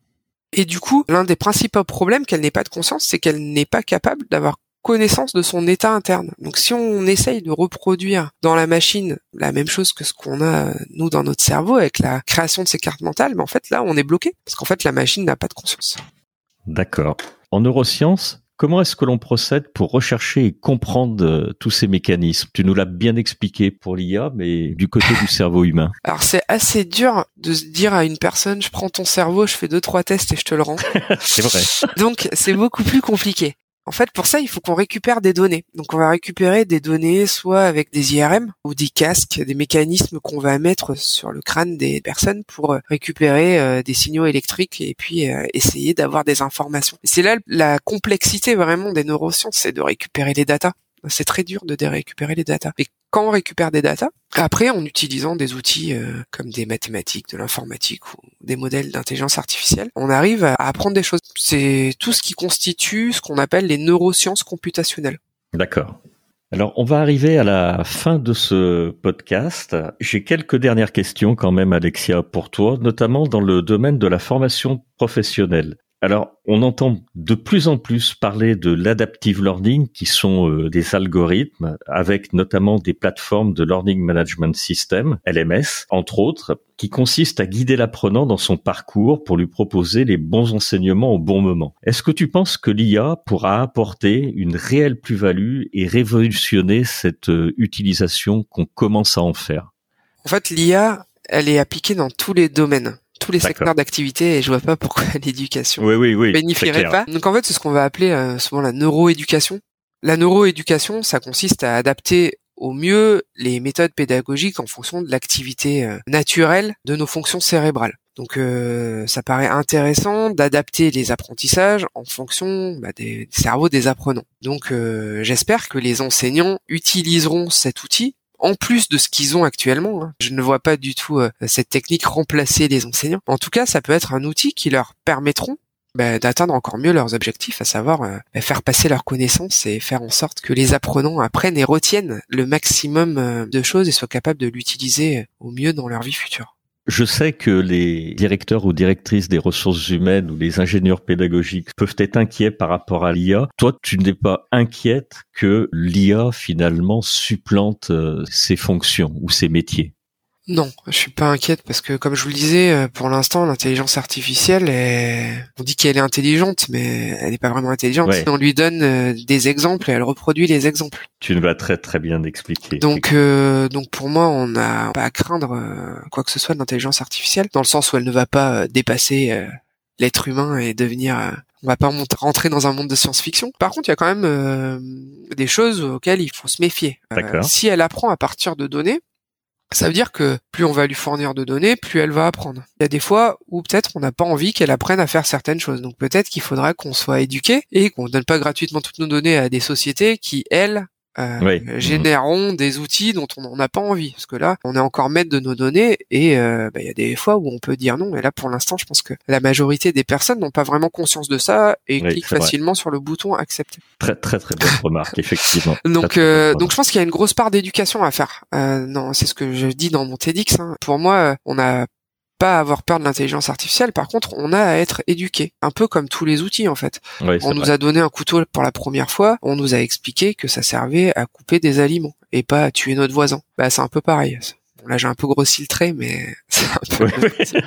Et 0.52 0.64
du 0.64 0.80
coup, 0.80 1.04
l'un 1.08 1.24
des 1.24 1.36
principaux 1.36 1.84
problèmes 1.84 2.26
qu'elle 2.26 2.40
n'ait 2.40 2.50
pas 2.50 2.64
de 2.64 2.68
conscience, 2.68 3.04
c'est 3.04 3.20
qu'elle 3.20 3.40
n'est 3.40 3.66
pas 3.66 3.82
capable 3.82 4.26
d'avoir 4.28 4.56
connaissance 4.82 5.32
de 5.32 5.42
son 5.42 5.66
état 5.68 5.92
interne. 5.92 6.32
Donc 6.38 6.56
si 6.56 6.72
on 6.72 7.06
essaye 7.06 7.42
de 7.42 7.50
reproduire 7.50 8.30
dans 8.42 8.54
la 8.54 8.66
machine 8.66 9.18
la 9.34 9.52
même 9.52 9.68
chose 9.68 9.92
que 9.92 10.04
ce 10.04 10.12
qu'on 10.12 10.42
a 10.42 10.72
nous 10.90 11.10
dans 11.10 11.22
notre 11.22 11.44
cerveau 11.44 11.76
avec 11.76 11.98
la 11.98 12.20
création 12.22 12.62
de 12.62 12.68
ces 12.68 12.78
cartes 12.78 13.02
mentales, 13.02 13.34
mais 13.36 13.42
en 13.42 13.46
fait 13.46 13.70
là 13.70 13.82
on 13.84 13.96
est 13.96 14.02
bloqué 14.02 14.34
parce 14.44 14.54
qu'en 14.54 14.64
fait 14.64 14.84
la 14.84 14.92
machine 14.92 15.24
n'a 15.24 15.36
pas 15.36 15.48
de 15.48 15.54
conscience. 15.54 15.96
D'accord. 16.66 17.16
En 17.50 17.60
neurosciences, 17.60 18.42
Comment 18.60 18.82
est-ce 18.82 18.94
que 18.94 19.06
l'on 19.06 19.16
procède 19.16 19.72
pour 19.72 19.90
rechercher 19.90 20.44
et 20.44 20.52
comprendre 20.52 21.24
euh, 21.24 21.56
tous 21.60 21.70
ces 21.70 21.86
mécanismes? 21.86 22.50
Tu 22.52 22.62
nous 22.62 22.74
l'as 22.74 22.84
bien 22.84 23.16
expliqué 23.16 23.70
pour 23.70 23.96
l'IA, 23.96 24.30
mais 24.34 24.74
du 24.74 24.86
côté 24.86 25.06
du 25.18 25.26
cerveau 25.28 25.64
humain. 25.64 25.90
Alors 26.04 26.22
c'est 26.22 26.42
assez 26.46 26.84
dur 26.84 27.24
de 27.38 27.54
se 27.54 27.64
dire 27.64 27.94
à 27.94 28.04
une 28.04 28.18
personne, 28.18 28.60
je 28.60 28.68
prends 28.68 28.90
ton 28.90 29.06
cerveau, 29.06 29.46
je 29.46 29.54
fais 29.54 29.66
deux 29.66 29.80
trois 29.80 30.02
tests 30.02 30.34
et 30.34 30.36
je 30.36 30.44
te 30.44 30.54
le 30.54 30.60
rends. 30.60 30.76
c'est 31.20 31.40
vrai. 31.40 31.62
Donc 31.96 32.28
c'est 32.34 32.52
beaucoup 32.52 32.82
plus 32.82 33.00
compliqué. 33.00 33.54
En 33.90 33.92
fait, 33.92 34.12
pour 34.12 34.28
ça, 34.28 34.38
il 34.38 34.48
faut 34.48 34.60
qu'on 34.60 34.76
récupère 34.76 35.20
des 35.20 35.32
données. 35.32 35.64
Donc, 35.74 35.92
on 35.92 35.98
va 35.98 36.10
récupérer 36.10 36.64
des 36.64 36.78
données 36.78 37.26
soit 37.26 37.62
avec 37.62 37.92
des 37.92 38.14
IRM 38.14 38.52
ou 38.62 38.72
des 38.72 38.86
casques, 38.86 39.42
des 39.42 39.54
mécanismes 39.54 40.20
qu'on 40.20 40.38
va 40.38 40.60
mettre 40.60 40.96
sur 40.96 41.32
le 41.32 41.42
crâne 41.42 41.76
des 41.76 42.00
personnes 42.00 42.44
pour 42.44 42.74
euh, 42.74 42.78
récupérer 42.88 43.58
euh, 43.58 43.82
des 43.82 43.94
signaux 43.94 44.26
électriques 44.26 44.80
et 44.80 44.94
puis 44.96 45.28
euh, 45.28 45.44
essayer 45.54 45.92
d'avoir 45.92 46.22
des 46.22 46.40
informations. 46.40 46.98
C'est 47.02 47.22
là 47.22 47.36
la 47.48 47.80
complexité 47.80 48.54
vraiment 48.54 48.92
des 48.92 49.02
neurosciences, 49.02 49.56
c'est 49.56 49.72
de 49.72 49.82
récupérer 49.82 50.34
les 50.34 50.44
datas 50.44 50.70
c'est 51.08 51.24
très 51.24 51.44
dur 51.44 51.64
de 51.64 51.86
récupérer 51.86 52.34
les 52.34 52.44
datas. 52.44 52.72
Quand 53.10 53.26
on 53.26 53.30
récupère 53.30 53.70
des 53.70 53.82
datas, 53.82 54.10
après 54.34 54.70
en 54.70 54.84
utilisant 54.84 55.36
des 55.36 55.54
outils 55.54 55.94
euh, 55.94 56.22
comme 56.30 56.50
des 56.50 56.66
mathématiques, 56.66 57.28
de 57.30 57.36
l'informatique 57.36 58.14
ou 58.14 58.18
des 58.40 58.56
modèles 58.56 58.90
d'intelligence 58.92 59.38
artificielle, 59.38 59.90
on 59.96 60.10
arrive 60.10 60.44
à 60.44 60.54
apprendre 60.54 60.94
des 60.94 61.02
choses. 61.02 61.20
C'est 61.36 61.94
tout 61.98 62.12
ce 62.12 62.22
qui 62.22 62.34
constitue 62.34 63.12
ce 63.12 63.20
qu'on 63.20 63.38
appelle 63.38 63.66
les 63.66 63.78
neurosciences 63.78 64.42
computationnelles. 64.42 65.18
D'accord. 65.52 66.00
Alors, 66.52 66.72
on 66.76 66.84
va 66.84 67.00
arriver 67.00 67.38
à 67.38 67.44
la 67.44 67.84
fin 67.84 68.18
de 68.18 68.32
ce 68.32 68.90
podcast. 68.90 69.76
J'ai 70.00 70.24
quelques 70.24 70.56
dernières 70.56 70.90
questions 70.90 71.36
quand 71.36 71.52
même, 71.52 71.72
Alexia, 71.72 72.24
pour 72.24 72.50
toi, 72.50 72.76
notamment 72.80 73.28
dans 73.28 73.40
le 73.40 73.62
domaine 73.62 73.98
de 73.98 74.08
la 74.08 74.18
formation 74.18 74.82
professionnelle. 74.96 75.76
Alors, 76.02 76.32
on 76.46 76.62
entend 76.62 76.96
de 77.14 77.34
plus 77.34 77.68
en 77.68 77.76
plus 77.76 78.14
parler 78.14 78.56
de 78.56 78.72
l'adaptive 78.72 79.44
learning, 79.44 79.88
qui 79.88 80.06
sont 80.06 80.48
euh, 80.48 80.70
des 80.70 80.94
algorithmes, 80.94 81.76
avec 81.86 82.32
notamment 82.32 82.78
des 82.78 82.94
plateformes 82.94 83.52
de 83.52 83.64
Learning 83.64 84.00
Management 84.00 84.56
System, 84.56 85.18
LMS, 85.26 85.84
entre 85.90 86.18
autres, 86.18 86.62
qui 86.78 86.88
consistent 86.88 87.40
à 87.40 87.46
guider 87.46 87.76
l'apprenant 87.76 88.24
dans 88.24 88.38
son 88.38 88.56
parcours 88.56 89.24
pour 89.24 89.36
lui 89.36 89.46
proposer 89.46 90.06
les 90.06 90.16
bons 90.16 90.54
enseignements 90.54 91.12
au 91.12 91.18
bon 91.18 91.42
moment. 91.42 91.74
Est-ce 91.82 92.02
que 92.02 92.12
tu 92.12 92.28
penses 92.28 92.56
que 92.56 92.70
l'IA 92.70 93.16
pourra 93.26 93.60
apporter 93.60 94.32
une 94.34 94.56
réelle 94.56 94.98
plus-value 94.98 95.64
et 95.74 95.86
révolutionner 95.86 96.84
cette 96.84 97.28
euh, 97.28 97.52
utilisation 97.58 98.42
qu'on 98.44 98.64
commence 98.64 99.18
à 99.18 99.22
en 99.22 99.34
faire? 99.34 99.74
En 100.24 100.30
fait, 100.30 100.48
l'IA 100.48 101.04
elle 101.32 101.48
est 101.48 101.58
appliquée 101.58 101.94
dans 101.94 102.10
tous 102.10 102.34
les 102.34 102.48
domaines 102.48 102.98
tous 103.20 103.30
les 103.30 103.38
secteurs 103.38 103.74
d'activité 103.74 104.38
et 104.38 104.42
je 104.42 104.50
vois 104.50 104.60
pas 104.60 104.76
pourquoi 104.76 105.04
l'éducation 105.24 105.84
Oui, 105.84 105.94
oui, 105.94 106.14
oui. 106.14 106.28
c'est 106.28 106.40
bénéficierait 106.40 106.90
pas. 106.90 107.04
Donc 107.04 107.26
en 107.26 107.32
fait, 107.32 107.46
c'est 107.46 107.52
ce 107.52 107.60
qu'on 107.60 107.70
va 107.70 107.84
appeler 107.84 108.10
euh, 108.10 108.38
souvent 108.38 108.60
la 108.60 108.72
neuroéducation. 108.72 109.60
La 110.02 110.16
neuroéducation, 110.16 111.02
ça 111.02 111.20
consiste 111.20 111.62
à 111.62 111.76
adapter 111.76 112.38
au 112.56 112.72
mieux 112.72 113.22
les 113.36 113.58
méthodes 113.58 113.92
pédagogiques 113.94 114.60
en 114.60 114.66
fonction 114.66 115.02
de 115.02 115.10
l'activité 115.10 115.84
euh, 115.84 115.98
naturelle 116.06 116.74
de 116.84 116.96
nos 116.96 117.06
fonctions 117.06 117.40
cérébrales. 117.40 117.94
Donc 118.16 118.36
euh, 118.36 119.06
ça 119.06 119.22
paraît 119.22 119.46
intéressant 119.46 120.30
d'adapter 120.30 120.90
les 120.90 121.10
apprentissages 121.10 121.86
en 121.94 122.04
fonction 122.04 122.76
bah, 122.76 122.92
des 122.94 123.28
cerveaux 123.30 123.68
des 123.70 123.88
apprenants. 123.88 124.26
Donc 124.42 124.72
euh, 124.72 125.22
j'espère 125.22 125.68
que 125.68 125.78
les 125.78 126.02
enseignants 126.02 126.58
utiliseront 126.68 127.48
cet 127.48 127.82
outil 127.82 128.16
en 128.40 128.54
plus 128.54 128.88
de 128.88 128.98
ce 128.98 129.08
qu'ils 129.08 129.36
ont 129.36 129.44
actuellement. 129.44 130.02
hein. 130.02 130.14
Je 130.20 130.30
ne 130.30 130.42
vois 130.42 130.58
pas 130.60 130.76
du 130.76 130.94
tout 130.94 131.18
euh, 131.18 131.30
cette 131.46 131.68
technique 131.68 132.04
remplacer 132.04 132.68
les 132.68 132.86
enseignants. 132.86 133.20
En 133.26 133.38
tout 133.38 133.50
cas, 133.50 133.66
ça 133.66 133.80
peut 133.80 133.92
être 133.92 134.14
un 134.14 134.24
outil 134.24 134.52
qui 134.52 134.70
leur 134.70 134.94
permettront 135.04 135.58
bah, 135.94 136.18
d'atteindre 136.18 136.54
encore 136.54 136.78
mieux 136.78 136.92
leurs 136.92 137.14
objectifs, 137.14 137.60
à 137.60 137.64
savoir 137.64 138.02
euh, 138.02 138.16
bah, 138.34 138.40
faire 138.40 138.62
passer 138.62 138.88
leurs 138.88 139.04
connaissances 139.04 139.66
et 139.66 139.80
faire 139.80 140.02
en 140.02 140.10
sorte 140.10 140.40
que 140.40 140.52
les 140.52 140.72
apprenants 140.74 141.20
apprennent 141.20 141.58
et 141.58 141.64
retiennent 141.64 142.20
le 142.28 142.46
maximum 142.46 143.18
euh, 143.18 143.46
de 143.46 143.62
choses 143.62 143.88
et 143.88 143.92
soient 143.92 144.08
capables 144.08 144.38
de 144.38 144.46
l'utiliser 144.48 145.26
au 145.40 145.50
mieux 145.50 145.72
dans 145.72 145.88
leur 145.88 146.02
vie 146.02 146.12
future. 146.12 146.56
Je 146.90 147.04
sais 147.04 147.32
que 147.32 147.52
les 147.52 148.14
directeurs 148.14 148.64
ou 148.64 148.72
directrices 148.72 149.28
des 149.28 149.38
ressources 149.38 149.90
humaines 149.90 150.28
ou 150.28 150.36
les 150.36 150.58
ingénieurs 150.58 151.02
pédagogiques 151.02 151.68
peuvent 151.76 151.94
être 151.98 152.16
inquiets 152.16 152.50
par 152.50 152.68
rapport 152.68 153.04
à 153.04 153.12
l'IA. 153.12 153.48
Toi, 153.56 153.78
tu 153.80 153.96
n'es 153.96 154.12
pas 154.12 154.48
inquiète 154.50 155.22
que 155.32 155.68
l'IA 155.72 156.32
finalement 156.32 157.00
supplante 157.00 157.90
euh, 157.92 158.24
ses 158.28 158.56
fonctions 158.56 159.12
ou 159.22 159.30
ses 159.30 159.48
métiers? 159.48 159.94
Non, 160.52 160.68
je 160.88 160.92
suis 160.92 161.12
pas 161.12 161.28
inquiète 161.28 161.62
parce 161.64 161.80
que 161.80 161.96
comme 161.96 162.16
je 162.16 162.24
vous 162.24 162.28
le 162.30 162.34
disais, 162.34 162.72
euh, 162.72 162.88
pour 162.88 163.08
l'instant, 163.08 163.46
l'intelligence 163.46 163.96
artificielle, 163.96 164.68
est... 164.68 165.44
on 165.60 165.62
dit 165.62 165.76
qu'elle 165.76 165.96
est 165.96 166.00
intelligente, 166.00 166.66
mais 166.68 167.16
elle 167.20 167.30
n'est 167.30 167.38
pas 167.38 167.50
vraiment 167.50 167.70
intelligente. 167.70 168.08
Ouais. 168.08 168.24
On 168.26 168.36
lui 168.36 168.52
donne 168.52 168.82
euh, 168.82 169.14
des 169.28 169.48
exemples 169.48 169.88
et 169.88 169.92
elle 169.92 170.02
reproduit 170.02 170.48
les 170.48 170.66
exemples. 170.66 171.08
Tu 171.20 171.36
nous 171.36 171.40
l'as 171.40 171.54
très 171.54 171.76
très 171.76 172.00
bien 172.00 172.24
expliqué. 172.24 172.78
Donc, 172.78 173.12
euh, 173.12 173.68
donc 173.68 173.90
pour 173.90 174.08
moi, 174.08 174.26
on 174.26 174.48
n'a 174.48 174.90
pas 174.92 175.04
à 175.04 175.10
craindre 175.10 175.52
euh, 175.52 175.94
quoi 176.10 176.24
que 176.24 176.32
ce 176.32 176.40
soit 176.40 176.56
de 176.56 176.58
l'intelligence 176.58 177.00
artificielle, 177.00 177.46
dans 177.52 177.60
le 177.60 177.66
sens 177.66 177.92
où 177.92 177.96
elle 177.96 178.04
ne 178.04 178.10
va 178.10 178.26
pas 178.26 178.66
dépasser 178.66 179.46
l'être 180.00 180.26
humain 180.26 180.58
et 180.58 180.74
devenir. 180.74 181.16
on 181.62 181.68
va 181.68 181.76
pas 181.76 181.92
rentrer 182.18 182.48
dans 182.48 182.66
un 182.66 182.72
monde 182.72 182.88
de 182.88 182.96
science-fiction. 182.96 183.52
Par 183.58 183.70
contre, 183.70 183.88
il 183.88 183.92
y 183.92 183.94
a 183.94 183.96
quand 183.96 184.06
même 184.06 184.24
euh, 184.24 184.80
des 185.36 185.46
choses 185.46 185.82
auxquelles 185.82 186.22
il 186.22 186.30
faut 186.34 186.48
se 186.48 186.60
méfier. 186.60 186.98
Euh, 187.12 187.42
si 187.42 187.68
elle 187.68 187.82
apprend 187.82 188.08
à 188.08 188.16
partir 188.16 188.56
de 188.56 188.66
données, 188.66 189.00
ça 189.72 189.86
veut 189.86 189.92
dire 189.92 190.12
que 190.12 190.38
plus 190.50 190.64
on 190.64 190.72
va 190.72 190.86
lui 190.86 190.94
fournir 190.94 191.34
de 191.34 191.44
données, 191.44 191.76
plus 191.76 192.00
elle 192.00 192.10
va 192.10 192.26
apprendre. 192.26 192.64
Il 192.78 192.82
y 192.82 192.84
a 192.84 192.88
des 192.88 193.00
fois 193.00 193.38
où 193.48 193.62
peut-être 193.62 193.90
on 193.94 194.00
n'a 194.00 194.12
pas 194.12 194.24
envie 194.24 194.52
qu'elle 194.52 194.70
apprenne 194.70 195.00
à 195.00 195.06
faire 195.06 195.26
certaines 195.26 195.60
choses. 195.60 195.80
Donc 195.80 195.96
peut-être 195.96 196.28
qu'il 196.28 196.42
faudra 196.42 196.74
qu'on 196.74 196.92
soit 196.92 197.20
éduqué 197.20 197.62
et 197.70 197.90
qu'on 197.90 198.06
donne 198.06 198.24
pas 198.24 198.38
gratuitement 198.38 198.80
toutes 198.80 198.98
nos 198.98 199.06
données 199.06 199.36
à 199.36 199.48
des 199.48 199.60
sociétés 199.60 200.18
qui, 200.18 200.44
elles, 200.50 200.86
euh, 201.18 201.38
Oui. 201.42 201.62
généreront 201.80 202.52
des 202.52 202.78
outils 202.78 203.12
dont 203.12 203.26
on 203.36 203.42
n'en 203.42 203.58
a 203.58 203.68
pas 203.68 203.80
envie. 203.80 204.12
Parce 204.12 204.26
que 204.26 204.36
là, 204.36 204.56
on 204.64 204.74
est 204.76 204.80
encore 204.80 205.10
maître 205.10 205.30
de 205.30 205.40
nos 205.40 205.54
données 205.54 205.98
et 206.10 206.38
euh, 206.38 206.70
bah, 206.72 206.80
il 206.80 206.86
y 206.86 206.90
a 206.90 206.94
des 206.94 207.16
fois 207.16 207.36
où 207.36 207.48
on 207.52 207.58
peut 207.58 207.76
dire 207.76 207.98
non. 207.98 208.14
Et 208.16 208.22
là, 208.22 208.30
pour 208.32 208.48
l'instant, 208.50 208.76
je 208.76 208.84
pense 208.84 209.02
que 209.02 209.14
la 209.28 209.40
majorité 209.40 209.92
des 209.92 210.04
personnes 210.04 210.40
n'ont 210.40 210.50
pas 210.50 210.62
vraiment 210.62 210.88
conscience 210.88 211.28
de 211.28 211.38
ça 211.38 211.76
et 211.88 212.00
Oui, 212.02 212.08
cliquent 212.10 212.28
vrai. 212.28 212.38
facilement 212.40 212.74
sur 212.74 212.90
le 212.90 213.00
bouton 213.00 213.34
accepter. 213.34 213.78
Très 213.98 214.14
très 214.16 214.38
très 214.38 214.54
bonne 214.54 214.68
remarque, 214.84 215.18
effectivement. 215.18 215.76
Donc, 215.84 216.10
très 216.10 216.20
euh, 216.20 216.54
donc 216.54 216.70
je 216.70 216.76
pense 216.76 216.90
qu'il 216.90 216.98
y 216.98 217.00
a 217.00 217.04
une 217.04 217.10
grosse 217.10 217.34
part 217.34 217.50
d'éducation 217.50 218.02
à 218.04 218.10
faire. 218.10 218.44
Euh, 218.54 218.86
non, 218.86 219.12
c'est 219.12 219.26
ce 219.26 219.34
que 219.34 219.52
je 219.54 219.66
dis 219.66 219.90
dans 219.90 220.04
mon 220.04 220.16
TEDx. 220.16 220.58
hein. 220.60 220.76
Pour 220.80 220.98
moi, 220.98 221.14
euh, 221.14 221.34
on 221.44 221.54
n'a 221.56 221.86
pas 222.40 222.58
avoir 222.58 222.82
peur 222.82 222.98
de 222.98 223.04
l'intelligence 223.04 223.50
artificielle. 223.50 223.92
Par 223.92 224.08
contre, 224.08 224.34
on 224.36 224.52
a 224.52 224.58
à 224.58 224.76
être 224.76 225.02
éduqué, 225.06 225.52
un 225.60 225.70
peu 225.70 225.86
comme 225.86 226.08
tous 226.08 226.24
les 226.24 226.40
outils 226.40 226.68
en 226.68 226.74
fait. 226.74 227.00
On 227.20 227.54
nous 227.54 227.60
vrai. 227.60 227.72
a 227.72 227.78
donné 227.78 228.00
un 228.00 228.08
couteau 228.08 228.42
pour 228.50 228.62
la 228.62 228.72
première 228.72 229.10
fois. 229.10 229.36
On 229.42 229.56
nous 229.56 229.74
a 229.74 229.78
expliqué 229.78 230.34
que 230.34 230.48
ça 230.48 230.62
servait 230.62 231.12
à 231.16 231.26
couper 231.26 231.60
des 231.60 231.80
aliments 231.80 232.14
et 232.32 232.42
pas 232.42 232.64
à 232.64 232.70
tuer 232.70 232.94
notre 232.94 233.12
voisin. 233.12 233.42
Bah, 233.58 233.68
c'est 233.68 233.82
un 233.82 233.88
peu 233.88 234.00
pareil. 234.00 234.38
Bon, 234.82 234.88
là, 234.88 234.98
j'ai 234.98 235.06
un 235.08 235.14
peu 235.14 235.26
grossi 235.26 235.62
le 235.62 235.66
trait, 235.66 235.92
mais 235.92 236.26
c'est 236.48 236.66
un 236.66 236.96
peu. 236.96 237.04
Oui, 237.04 237.28
oui. 237.38 237.60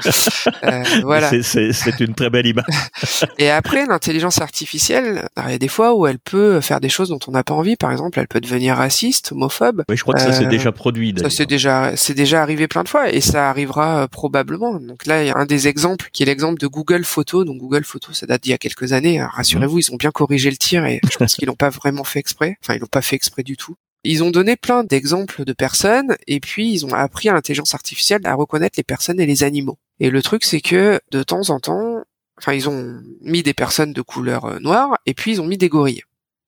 Euh, 0.64 0.84
voilà. 1.04 1.30
C'est- 1.42 2.00
une 2.00 2.16
très 2.16 2.30
belle 2.30 2.48
image. 2.48 2.66
Et 3.38 3.50
après, 3.50 3.86
l'intelligence 3.86 4.42
artificielle, 4.42 5.28
alors, 5.36 5.50
il 5.50 5.54
y 5.54 5.56
a 5.56 5.60
des 5.60 5.68
fois 5.68 5.94
où 5.96 6.08
elle 6.08 6.20
peut 6.20 6.60
faire 6.62 6.80
des 6.80 6.90
choses 6.90 7.10
dont 7.10 7.20
on 7.28 7.32
n'a 7.32 7.44
pas 7.44 7.54
envie. 7.54 7.76
Par 7.76 7.92
exemple, 7.92 8.20
elle 8.20 8.28
peut 8.28 8.42
devenir 8.42 8.76
raciste, 8.78 9.32
homophobe. 9.32 9.84
Oui, 9.90 9.98
je 9.98 10.02
crois 10.02 10.16
que 10.16 10.22
ça 10.22 10.34
s'est 10.34 10.46
Euh, 10.46 10.50
déjà 10.50 10.72
produit. 10.72 11.14
Ça 11.20 11.30
c'est 11.30 11.46
déjà 11.46 11.96
c'est 11.96 12.14
déjà 12.14 12.42
arrivé 12.42 12.68
plein 12.68 12.84
de 12.84 12.90
fois 12.90 13.12
et 13.12 13.22
ça 13.22 13.50
arrivera 13.50 14.04
euh, 14.04 14.08
probablement. 14.08 14.80
Donc 14.80 15.06
là 15.06 15.24
il 15.24 15.28
y 15.28 15.30
a 15.32 15.38
un 15.38 15.46
des 15.46 15.68
exemples 15.68 16.10
qui 16.14 16.24
est 16.24 16.26
l'exemple 16.26 16.60
de 16.60 16.68
Google 16.68 17.04
Photos. 17.04 17.46
Donc 17.46 17.58
Google 17.58 17.84
Photos 17.84 18.18
ça 18.20 18.26
date 18.26 18.44
d'il 18.44 18.50
y 18.52 18.54
a 18.54 18.58
quelques 18.58 18.94
années. 18.94 19.20
Alors, 19.20 19.32
Rassurez-vous 19.34 19.80
ils 19.80 19.92
ont 19.92 19.96
bien 19.98 20.12
corrigé 20.12 20.50
le 20.50 20.58
tir 20.58 20.86
et 20.86 21.00
je 21.12 21.18
pense 21.18 21.36
qu'ils 21.36 21.48
l'ont 21.48 21.56
pas 21.56 21.70
vraiment 21.70 22.04
fait 22.04 22.20
exprès. 22.20 22.58
Enfin 22.64 22.76
ils 22.76 22.80
l'ont 22.80 22.88
pas 22.88 23.02
fait 23.02 23.16
exprès 23.16 23.44
du 23.44 23.58
tout. 23.58 23.76
Ils 24.04 24.24
ont 24.24 24.32
donné 24.32 24.56
plein 24.56 24.84
d'exemples 24.84 25.46
de 25.46 25.54
personnes 25.54 26.18
et 26.28 26.40
puis 26.40 26.72
ils 26.72 26.86
ont 26.86 26.94
appris 26.94 27.30
à 27.30 27.34
l'intelligence 27.34 27.74
artificielle 27.74 28.22
à 28.26 28.36
reconnaître 28.36 28.78
les 28.78 28.84
personnes 28.84 29.20
et 29.20 29.26
les 29.26 29.44
animaux. 29.44 29.78
Et 30.00 30.10
le 30.10 30.22
truc 30.22 30.44
c'est 30.44 30.62
que 30.62 31.00
de 31.12 31.24
temps 31.24 31.50
en 31.50 31.60
temps, 31.60 32.04
enfin 32.38 32.54
ils 32.54 32.68
ont 32.68 33.02
mis 33.22 33.44
des 33.44 33.54
personnes 33.54 33.94
de 33.94 34.02
couleur 34.02 34.46
euh, 34.46 34.60
noire 34.60 34.98
et 35.06 35.14
puis 35.14 35.32
ils 35.32 35.42
ont 35.42 35.46
mis 35.46 35.58
des 35.58 35.70
gorilles. 35.70 36.04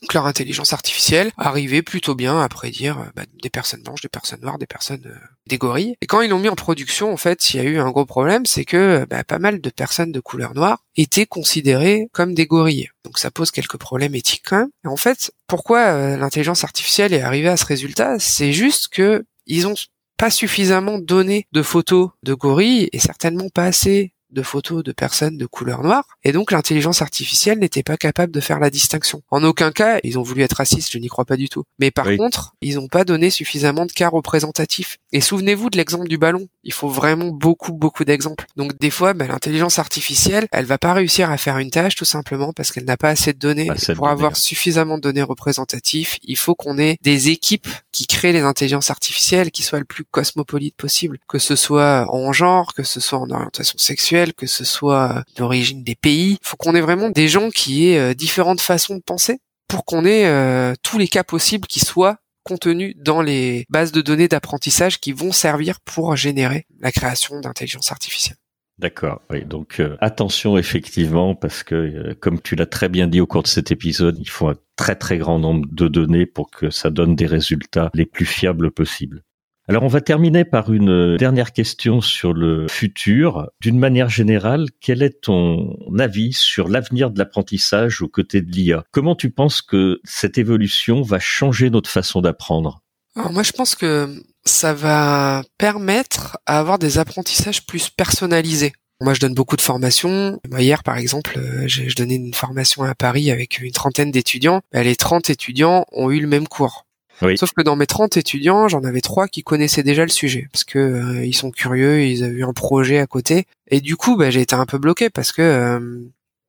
Donc 0.05 0.13
leur 0.13 0.27
intelligence 0.27 0.71
artificielle 0.71 1.31
arrivait 1.35 1.81
plutôt 1.81 2.13
bien 2.13 2.39
à 2.39 2.47
prédire 2.47 2.99
euh, 2.99 3.05
bah, 3.15 3.23
des 3.41 3.49
personnes 3.49 3.81
blanches, 3.81 4.01
des 4.01 4.07
personnes 4.07 4.41
noires, 4.41 4.59
des 4.59 4.67
personnes 4.67 5.01
euh, 5.07 5.17
des 5.47 5.57
gorilles. 5.57 5.95
Et 5.99 6.05
quand 6.05 6.21
ils 6.21 6.29
l'ont 6.29 6.37
mis 6.37 6.47
en 6.47 6.55
production, 6.55 7.11
en 7.11 7.17
fait, 7.17 7.51
il 7.51 7.57
y 7.57 7.59
a 7.59 7.63
eu 7.63 7.79
un 7.79 7.89
gros 7.89 8.05
problème, 8.05 8.45
c'est 8.45 8.65
que 8.65 9.07
bah, 9.09 9.23
pas 9.23 9.39
mal 9.39 9.61
de 9.61 9.69
personnes 9.71 10.11
de 10.11 10.19
couleur 10.19 10.53
noire 10.53 10.83
étaient 10.95 11.25
considérées 11.25 12.07
comme 12.13 12.35
des 12.35 12.45
gorilles. 12.45 12.91
Donc 13.03 13.17
ça 13.17 13.31
pose 13.31 13.49
quelques 13.49 13.77
problèmes 13.77 14.13
éthiques 14.13 14.43
quand 14.47 14.59
même. 14.59 14.69
Et 14.83 14.89
en 14.89 14.95
fait, 14.95 15.31
pourquoi 15.47 15.79
euh, 15.79 16.17
l'intelligence 16.17 16.63
artificielle 16.63 17.11
est 17.11 17.21
arrivée 17.21 17.49
à 17.49 17.57
ce 17.57 17.65
résultat? 17.65 18.19
C'est 18.19 18.53
juste 18.53 18.89
que 18.89 19.25
ils 19.47 19.65
ont 19.65 19.73
pas 20.17 20.29
suffisamment 20.29 20.99
donné 20.99 21.47
de 21.51 21.63
photos 21.63 22.11
de 22.21 22.35
gorilles 22.35 22.89
et 22.93 22.99
certainement 22.99 23.49
pas 23.49 23.65
assez 23.65 24.13
de 24.35 24.43
photos 24.43 24.83
de 24.83 24.91
personnes 24.91 25.37
de 25.37 25.45
couleur 25.47 25.81
noire, 25.81 26.05
et 26.23 26.31
donc 26.31 26.51
l'intelligence 26.51 27.01
artificielle 27.01 27.57
n'était 27.59 27.81
pas 27.83 27.97
capable 27.97 28.31
de 28.31 28.39
faire 28.39 28.59
la 28.59 28.69
distinction. 28.69 29.21
En 29.31 29.43
aucun 29.43 29.71
cas, 29.71 29.99
ils 30.03 30.19
ont 30.19 30.23
voulu 30.23 30.43
être 30.43 30.57
racistes, 30.57 30.91
je 30.91 30.99
n'y 30.99 31.07
crois 31.07 31.25
pas 31.25 31.37
du 31.37 31.49
tout. 31.49 31.63
Mais 31.79 31.89
par 31.91 32.05
Oui. 32.07 32.17
contre, 32.17 32.53
ils 32.61 32.75
n'ont 32.75 32.87
pas 32.87 33.03
donné 33.05 33.29
suffisamment 33.29 33.85
de 33.85 33.91
cas 33.91 34.09
représentatifs. 34.09 34.97
Et 35.11 35.21
souvenez-vous 35.21 35.69
de 35.69 35.77
l'exemple 35.77 36.07
du 36.07 36.17
ballon. 36.17 36.47
Il 36.63 36.73
faut 36.73 36.89
vraiment 36.89 37.29
beaucoup, 37.29 37.71
beaucoup 37.73 38.03
d'exemples. 38.05 38.45
Donc 38.55 38.77
des 38.79 38.89
fois, 38.89 39.13
bah, 39.13 39.27
l'intelligence 39.27 39.79
artificielle, 39.79 40.47
elle 40.51 40.65
va 40.65 40.77
pas 40.77 40.93
réussir 40.93 41.31
à 41.31 41.37
faire 41.37 41.57
une 41.57 41.71
tâche 41.71 41.95
tout 41.95 42.05
simplement 42.05 42.51
parce 42.53 42.71
qu'elle 42.71 42.85
n'a 42.85 42.97
pas 42.97 43.09
assez 43.09 43.33
de 43.33 43.39
données. 43.39 43.69
Pour 43.95 44.09
avoir 44.09 44.31
ouais. 44.33 44.37
suffisamment 44.37 44.97
de 44.97 45.01
données 45.03 45.23
représentatives, 45.23 46.17
il 46.23 46.37
faut 46.37 46.55
qu'on 46.55 46.77
ait 46.77 46.97
des 47.01 47.29
équipes 47.29 47.67
qui 47.91 48.07
créent 48.07 48.33
les 48.33 48.41
intelligences 48.41 48.89
artificielles 48.91 49.51
qui 49.51 49.63
soient 49.63 49.79
le 49.79 49.85
plus 49.85 50.03
cosmopolite 50.05 50.75
possible, 50.75 51.19
que 51.29 51.39
ce 51.39 51.55
soit 51.55 52.05
en 52.09 52.33
genre, 52.33 52.73
que 52.73 52.83
ce 52.83 52.99
soit 52.99 53.19
en 53.19 53.29
orientation 53.29 53.77
sexuelle, 53.77 54.24
que 54.33 54.47
ce 54.47 54.63
soit 54.63 55.23
d'origine 55.35 55.83
des 55.83 55.95
pays. 55.95 56.37
Il 56.41 56.47
faut 56.47 56.57
qu'on 56.57 56.75
ait 56.75 56.81
vraiment 56.81 57.09
des 57.09 57.27
gens 57.27 57.49
qui 57.49 57.89
aient 57.89 57.99
euh, 57.99 58.13
différentes 58.13 58.61
façons 58.61 58.95
de 58.95 59.01
penser 59.01 59.39
pour 59.67 59.85
qu'on 59.85 60.05
ait 60.05 60.25
euh, 60.25 60.73
tous 60.83 60.97
les 60.97 61.07
cas 61.07 61.23
possibles 61.23 61.67
qui 61.67 61.79
soient 61.79 62.17
contenus 62.43 62.95
dans 62.97 63.21
les 63.21 63.65
bases 63.69 63.91
de 63.91 64.01
données 64.01 64.27
d'apprentissage 64.27 64.99
qui 64.99 65.11
vont 65.11 65.31
servir 65.31 65.79
pour 65.81 66.15
générer 66.15 66.65
la 66.79 66.91
création 66.91 67.39
d'intelligence 67.39 67.91
artificielle. 67.91 68.37
D'accord. 68.77 69.21
Oui. 69.29 69.45
Donc 69.45 69.79
euh, 69.79 69.95
attention 70.01 70.57
effectivement 70.57 71.33
parce 71.33 71.63
que 71.63 71.75
euh, 71.75 72.13
comme 72.19 72.41
tu 72.41 72.55
l'as 72.55 72.65
très 72.65 72.89
bien 72.89 73.07
dit 73.07 73.21
au 73.21 73.25
cours 73.25 73.43
de 73.43 73.47
cet 73.47 73.71
épisode, 73.71 74.17
il 74.19 74.29
faut 74.29 74.49
un 74.49 74.55
très 74.75 74.95
très 74.95 75.17
grand 75.17 75.39
nombre 75.39 75.65
de 75.71 75.87
données 75.87 76.25
pour 76.25 76.51
que 76.51 76.69
ça 76.69 76.89
donne 76.89 77.15
des 77.15 77.25
résultats 77.25 77.89
les 77.93 78.05
plus 78.05 78.25
fiables 78.25 78.71
possibles. 78.71 79.23
Alors 79.67 79.81
on 79.81 79.87
va 79.87 79.99
terminer 79.99 80.45
par 80.45 80.71
une 80.71 81.15
euh, 81.15 81.17
dernière 81.17 81.51
question 81.51 81.99
sur 81.99 82.33
le 82.33 82.67
futur. 82.67 83.49
D'une 83.61 83.79
manière 83.79 84.09
générale, 84.09 84.67
quel 84.79 85.01
est 85.01 85.21
ton 85.21 85.75
avis 85.97 86.33
sur 86.33 86.67
l'avenir 86.67 87.09
de 87.09 87.17
l'apprentissage 87.17 88.03
aux 88.03 88.07
côtés 88.07 88.41
de 88.41 88.51
l'IA 88.51 88.83
Comment 88.91 89.15
tu 89.15 89.31
penses 89.31 89.63
que 89.63 89.99
cette 90.03 90.37
évolution 90.37 91.01
va 91.01 91.17
changer 91.17 91.71
notre 91.71 91.89
façon 91.89 92.21
d'apprendre? 92.21 92.83
Alors 93.15 93.31
moi 93.31 93.41
je 93.41 93.53
pense 93.53 93.73
que 93.73 94.21
ça 94.45 94.75
va 94.75 95.41
permettre 95.57 96.37
à 96.45 96.59
avoir 96.59 96.77
des 96.77 96.99
apprentissages 96.99 97.65
plus 97.65 97.89
personnalisés. 97.89 98.73
Moi, 99.01 99.13
je 99.13 99.19
donne 99.19 99.33
beaucoup 99.33 99.57
de 99.57 99.61
formations. 99.61 100.39
Hier, 100.57 100.81
par 100.81 100.97
exemple, 100.97 101.37
euh, 101.37 101.67
je 101.67 101.93
donnais 101.95 102.15
une 102.15 102.33
formation 102.33 102.83
à 102.83 102.95
Paris 102.95 103.29
avec 103.29 103.59
une 103.59 103.73
trentaine 103.73 104.09
d'étudiants. 104.09 104.61
Bah, 104.71 104.83
les 104.83 104.95
30 104.95 105.29
étudiants 105.29 105.85
ont 105.91 106.11
eu 106.11 106.21
le 106.21 106.27
même 106.27 106.47
cours. 106.47 106.84
Sauf 107.35 107.53
que 107.53 107.61
dans 107.61 107.75
mes 107.75 107.85
30 107.85 108.17
étudiants, 108.17 108.67
j'en 108.67 108.83
avais 108.83 109.01
trois 109.01 109.27
qui 109.27 109.43
connaissaient 109.43 109.83
déjà 109.83 110.03
le 110.03 110.09
sujet 110.09 110.47
parce 110.51 110.63
que 110.63 110.79
euh, 110.79 111.25
ils 111.25 111.35
sont 111.35 111.51
curieux, 111.51 112.03
ils 112.03 112.23
avaient 112.23 112.35
eu 112.35 112.43
un 112.43 112.53
projet 112.53 112.99
à 112.99 113.07
côté. 113.07 113.45
Et 113.67 113.81
du 113.81 113.95
coup, 113.95 114.17
bah, 114.17 114.29
j'ai 114.29 114.41
été 114.41 114.55
un 114.55 114.65
peu 114.65 114.77
bloqué 114.77 115.09
parce 115.09 115.31
que 115.31 115.41
euh, 115.41 115.99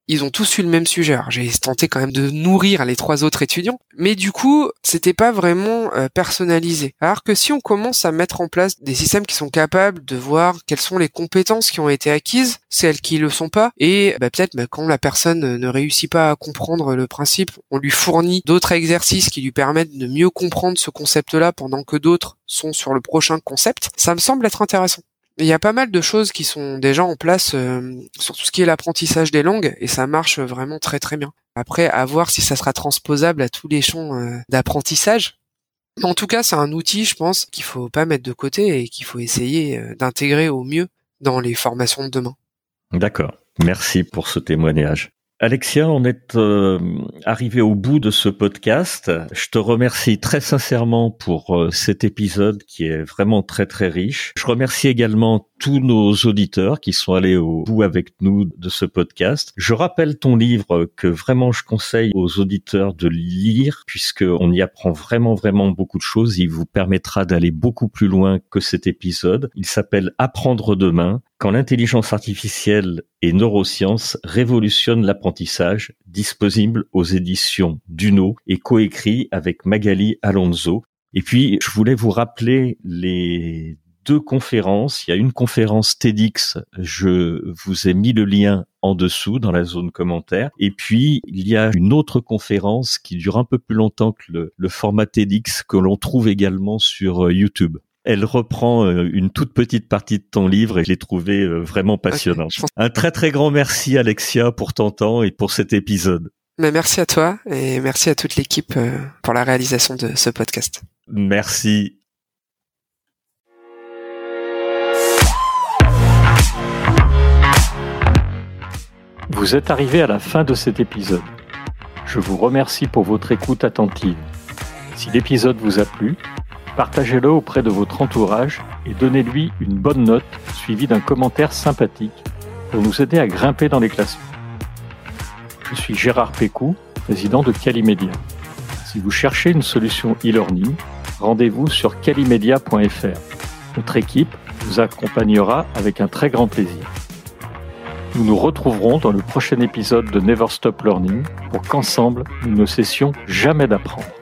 ils 0.09 0.25
ont 0.25 0.31
tous 0.31 0.59
eu 0.59 0.63
le 0.63 0.69
même 0.69 0.87
sujet. 0.87 1.19
J'ai 1.29 1.49
tenté 1.51 1.89
quand 1.89 2.01
même 2.01 2.13
de 2.13 2.31
nourrir 2.31 2.85
les 2.85 2.97
trois 2.97 3.25
autres 3.25 3.43
étudiants, 3.43 3.79
mais 3.97 4.15
du 4.15 4.33
coup, 4.33 4.71
c'était 4.83 5.15
pas 5.15 5.33
vraiment 5.33 5.93
euh, 5.95 6.09
personnalisé. 6.13 6.95
Alors 7.01 7.23
que 7.23 7.35
si 7.35 7.53
on 7.53 7.61
commence 7.61 8.05
à 8.05 8.13
mettre 8.13 8.41
en 8.41 8.49
place 8.49 8.81
des 8.81 8.95
systèmes 8.95 9.27
qui 9.27 9.35
sont 9.35 9.49
capables 9.49 10.05
de 10.05 10.17
voir 10.17 10.57
quelles 10.67 10.81
sont 10.81 10.99
les 10.99 11.09
compétences 11.09 11.71
qui 11.71 11.81
ont 11.81 11.89
été 11.89 12.11
acquises, 12.11 12.59
celles 12.69 13.01
qui 13.01 13.19
le 13.19 13.31
sont 13.31 13.49
pas, 13.49 13.73
et 13.79 14.15
bah, 14.21 14.31
peut-être 14.31 14.57
bah, 14.57 14.67
quand 14.69 14.87
la 14.87 14.99
personne 14.99 15.57
ne 15.57 15.69
réussit 15.69 16.11
pas 16.11 16.31
à 16.31 16.37
comprendre 16.37 16.95
le 16.95 17.07
principe, 17.07 17.51
on 17.71 17.79
lui 17.79 17.91
fournit 17.91 18.43
d'autres 18.47 18.73
exercices 18.73 19.31
qui 19.31 19.41
lui 19.41 19.53
permettent 19.53 19.97
de 19.97 20.07
mieux 20.07 20.31
comprendre 20.31 20.79
ce 20.79 20.91
concept-là 20.91 21.53
pendant 21.53 21.83
que 21.83 21.97
d'autres 21.97 22.39
sont 22.47 22.73
sur 22.73 22.95
le 22.95 23.01
prochain 23.01 23.39
concept. 23.41 23.91
Ça 23.97 24.15
me 24.15 24.21
semble 24.21 24.47
être 24.47 24.63
intéressant. 24.63 25.03
Il 25.39 25.45
y 25.47 25.53
a 25.53 25.59
pas 25.59 25.75
mal 25.75 25.91
de 25.91 26.01
choses 26.01 26.33
qui 26.33 26.45
sont 26.45 26.79
déjà 26.79 27.05
en 27.05 27.15
place 27.15 27.53
euh, 27.55 27.95
sur 28.19 28.35
tout 28.35 28.45
ce 28.45 28.51
qui 28.51 28.63
est 28.63 28.67
l'apprentissage 28.67 29.31
des 29.31 29.43
langues 29.43 29.77
et 29.79 29.87
ça 29.87 30.07
marche 30.07 30.39
vraiment 30.39 30.79
très 30.79 30.99
très 30.99 31.19
bien. 31.19 31.33
Après, 31.55 31.89
à 31.89 32.05
voir 32.07 32.31
si 32.31 32.41
ça 32.41 32.57
sera 32.57 32.73
transposable 32.73 33.43
à 33.43 33.51
tous 33.51 33.69
les 33.69 33.83
champs 33.83 34.15
euh, 34.15 34.39
d'apprentissage. 34.49 35.39
En 36.03 36.15
tout 36.15 36.27
cas, 36.27 36.43
c'est 36.43 36.57
un 36.57 36.73
outil, 36.73 37.05
je 37.05 37.15
pense, 37.15 37.45
qu'il 37.47 37.65
faut 37.65 37.89
pas 37.89 38.07
mettre 38.07 38.25
de 38.25 38.33
côté 38.33 38.81
et 38.81 38.89
qu'il 38.89 39.05
faut 39.05 39.19
essayer 39.19 39.79
euh, 39.79 39.95
d'intégrer 39.97 40.49
au 40.49 40.65
mieux 40.65 40.89
dans 41.21 41.41
les 41.41 41.55
formations 41.55 42.05
de 42.05 42.11
demain. 42.11 42.35
D'accord. 42.93 43.35
Merci 43.63 44.05
pour 44.05 44.29
ce 44.29 44.39
témoignage. 44.39 45.11
Alexia, 45.39 45.87
on 45.91 46.03
est 46.05 46.35
euh, 46.35 46.79
arrivé 47.27 47.61
au 47.61 47.75
bout 47.75 48.01
de 48.01 48.11
ce 48.11 48.31
podcast. 48.31 49.13
Je 49.33 49.49
te 49.51 49.59
remercie 49.59 50.19
très 50.19 50.41
sincèrement 50.41 51.11
pour 51.11 51.55
euh, 51.55 51.71
cet 51.71 52.05
épisode 52.05 52.63
qui 52.63 52.87
est 52.87 53.03
vraiment 53.03 53.43
très 53.43 53.67
très 53.67 53.89
riche. 53.89 54.33
Je 54.39 54.47
remercie 54.47 54.89
également 54.89 55.47
tous 55.59 55.79
nos 55.81 56.15
auditeurs 56.15 56.81
qui 56.81 56.95
sont 56.95 57.13
allés 57.13 57.37
au 57.37 57.65
bout 57.65 57.83
avec 57.83 58.15
nous 58.23 58.47
de 58.47 58.69
ce 58.71 58.87
podcast. 58.87 59.53
Je 59.59 59.75
rappelle 59.75 60.19
ton 60.19 60.37
livre 60.37 60.91
que 60.97 61.07
vraiment 61.07 61.53
je 61.53 61.65
conseille 61.65 62.13
aux 62.15 62.39
auditeurs 62.39 62.95
de 62.95 63.09
lire 63.09 63.83
puisque 63.87 64.25
on 64.27 64.51
y 64.53 64.63
apprend 64.63 64.93
vraiment 64.93 65.35
vraiment 65.35 65.71
beaucoup 65.71 65.99
de 65.99 66.03
choses. 66.03 66.39
Il 66.39 66.49
vous 66.49 66.65
permettra 66.65 67.27
d'aller 67.27 67.51
beaucoup 67.51 67.89
plus 67.89 68.09
loin 68.09 68.39
que 68.51 68.61
cet 68.61 68.87
épisode. 68.87 69.51
Il 69.55 69.67
s'appelle 69.67 70.13
Apprendre 70.17 70.77
demain 70.77 71.21
quand 71.39 71.51
l'intelligence 71.51 72.13
artificielle 72.13 73.03
et 73.21 73.33
neurosciences 73.33 74.19
révolutionnent 74.25 75.05
l'apprentissage, 75.05 75.93
disponible 76.07 76.85
aux 76.93 77.05
éditions 77.05 77.81
Duno 77.89 78.37
et 78.47 78.59
coécrit 78.59 79.29
avec 79.33 79.67
Magali 79.67 80.19
Alonso. 80.23 80.83
Et 81.13 81.23
puis, 81.23 81.59
je 81.63 81.71
voulais 81.71 81.95
vous 81.95 82.11
rappeler 82.11 82.79
les 82.85 83.79
deux 84.07 84.21
conférences. 84.21 85.07
Il 85.07 85.11
y 85.11 85.15
a 85.15 85.17
une 85.17 85.33
conférence 85.33 85.99
TEDx, 85.99 86.59
je 86.79 87.43
vous 87.65 87.89
ai 87.89 87.95
mis 87.95 88.13
le 88.13 88.25
lien 88.25 88.65
en 88.81 88.95
dessous 88.95 89.39
dans 89.39 89.51
la 89.51 89.65
zone 89.65 89.91
commentaire. 89.91 90.51
Et 90.59 90.71
puis, 90.71 91.21
il 91.27 91.47
y 91.47 91.57
a 91.57 91.71
une 91.75 91.93
autre 91.93 92.21
conférence 92.21 92.99
qui 92.99 93.17
dure 93.17 93.37
un 93.37 93.45
peu 93.45 93.59
plus 93.59 93.75
longtemps 93.75 94.13
que 94.13 94.25
le, 94.29 94.55
le 94.57 94.69
format 94.69 95.07
TEDx 95.07 95.65
que 95.65 95.77
l'on 95.77 95.97
trouve 95.97 96.29
également 96.29 96.79
sur 96.79 97.27
euh, 97.27 97.33
YouTube 97.33 97.79
elle 98.07 98.25
reprend 98.25 98.87
euh, 98.87 99.11
une 99.13 99.31
toute 99.31 99.53
petite 99.53 99.89
partie 99.89 100.19
de 100.19 100.25
ton 100.31 100.47
livre 100.47 100.79
et 100.79 100.85
je 100.85 100.91
l'ai 100.91 100.97
trouvé 100.97 101.41
euh, 101.41 101.59
vraiment 101.59 101.99
passionnant. 101.99 102.47
Un 102.77 102.89
très 102.89 103.11
très 103.11 103.31
grand 103.31 103.51
merci 103.51 103.99
Alexia 103.99 104.53
pour 104.53 104.73
ton 104.73 104.91
temps 104.91 105.23
et 105.23 105.33
pour 105.33 105.51
cet 105.51 105.73
épisode. 105.73 106.31
Mais 106.59 106.71
merci 106.71 107.01
à 107.01 107.07
toi 107.07 107.39
et 107.51 107.81
merci 107.81 108.09
à 108.09 108.15
toute 108.15 108.37
l'équipe 108.37 108.75
euh, 108.77 108.97
pour 109.23 109.35
la 109.35 109.45
réalisation 109.45 109.97
de 109.97 110.15
ce 110.15 110.31
podcast. 110.31 110.83
Merci. 111.09 111.99
Vous 119.31 119.57
êtes 119.57 119.71
arrivé 119.71 120.01
à 120.01 120.07
la 120.07 120.21
fin 120.21 120.45
de 120.45 120.55
cet 120.55 120.79
épisode. 120.79 121.21
Je 122.07 122.21
vous 122.21 122.37
remercie 122.37 122.87
pour 122.87 123.03
votre 123.03 123.33
écoute 123.33 123.65
attentive. 123.65 124.17
Si 124.95 125.11
l'épisode 125.11 125.57
vous 125.59 125.81
a 125.81 125.85
plu, 125.85 126.17
Partagez-le 126.77 127.31
auprès 127.31 127.63
de 127.63 127.71
votre 127.71 128.03
entourage 128.03 128.61
et 128.85 128.93
donnez-lui 128.93 129.51
une 129.61 129.79
bonne 129.79 130.05
note 130.05 130.25
suivie 130.53 130.87
d'un 130.87 131.01
commentaire 131.01 131.55
sympathique 131.55 132.13
pour 132.71 132.83
nous 132.83 133.01
aider 133.01 133.19
à 133.19 133.27
grimper 133.27 133.71
dans 133.71 133.81
les 133.81 133.89
classements. 133.89 134.21
Je 135.71 135.75
suis 135.75 135.95
Gérard 135.95 136.33
Pécou, 136.33 136.77
président 137.05 137.43
de 137.43 137.51
Calimedia. 137.51 138.13
Si 138.85 139.01
vous 139.01 139.11
cherchez 139.11 139.51
une 139.51 139.63
solution 139.63 140.17
e-learning, 140.23 140.75
rendez-vous 141.19 141.67
sur 141.67 141.99
calimedia.fr. 142.01 143.19
Notre 143.77 143.97
équipe 143.97 144.37
vous 144.61 144.79
accompagnera 144.79 145.65
avec 145.77 146.03
un 146.03 146.09
très 146.09 146.29
grand 146.29 146.47
plaisir. 146.47 146.85
Nous 148.17 148.25
nous 148.25 148.37
retrouverons 148.37 148.99
dans 148.99 149.13
le 149.13 149.19
prochain 149.19 149.61
épisode 149.61 150.11
de 150.11 150.21
Never 150.21 150.49
Stop 150.49 150.83
Learning 150.83 151.23
pour 151.51 151.63
qu'ensemble, 151.63 152.25
nous 152.45 152.55
ne 152.55 152.67
cessions 152.67 153.13
jamais 153.27 153.67
d'apprendre. 153.67 154.16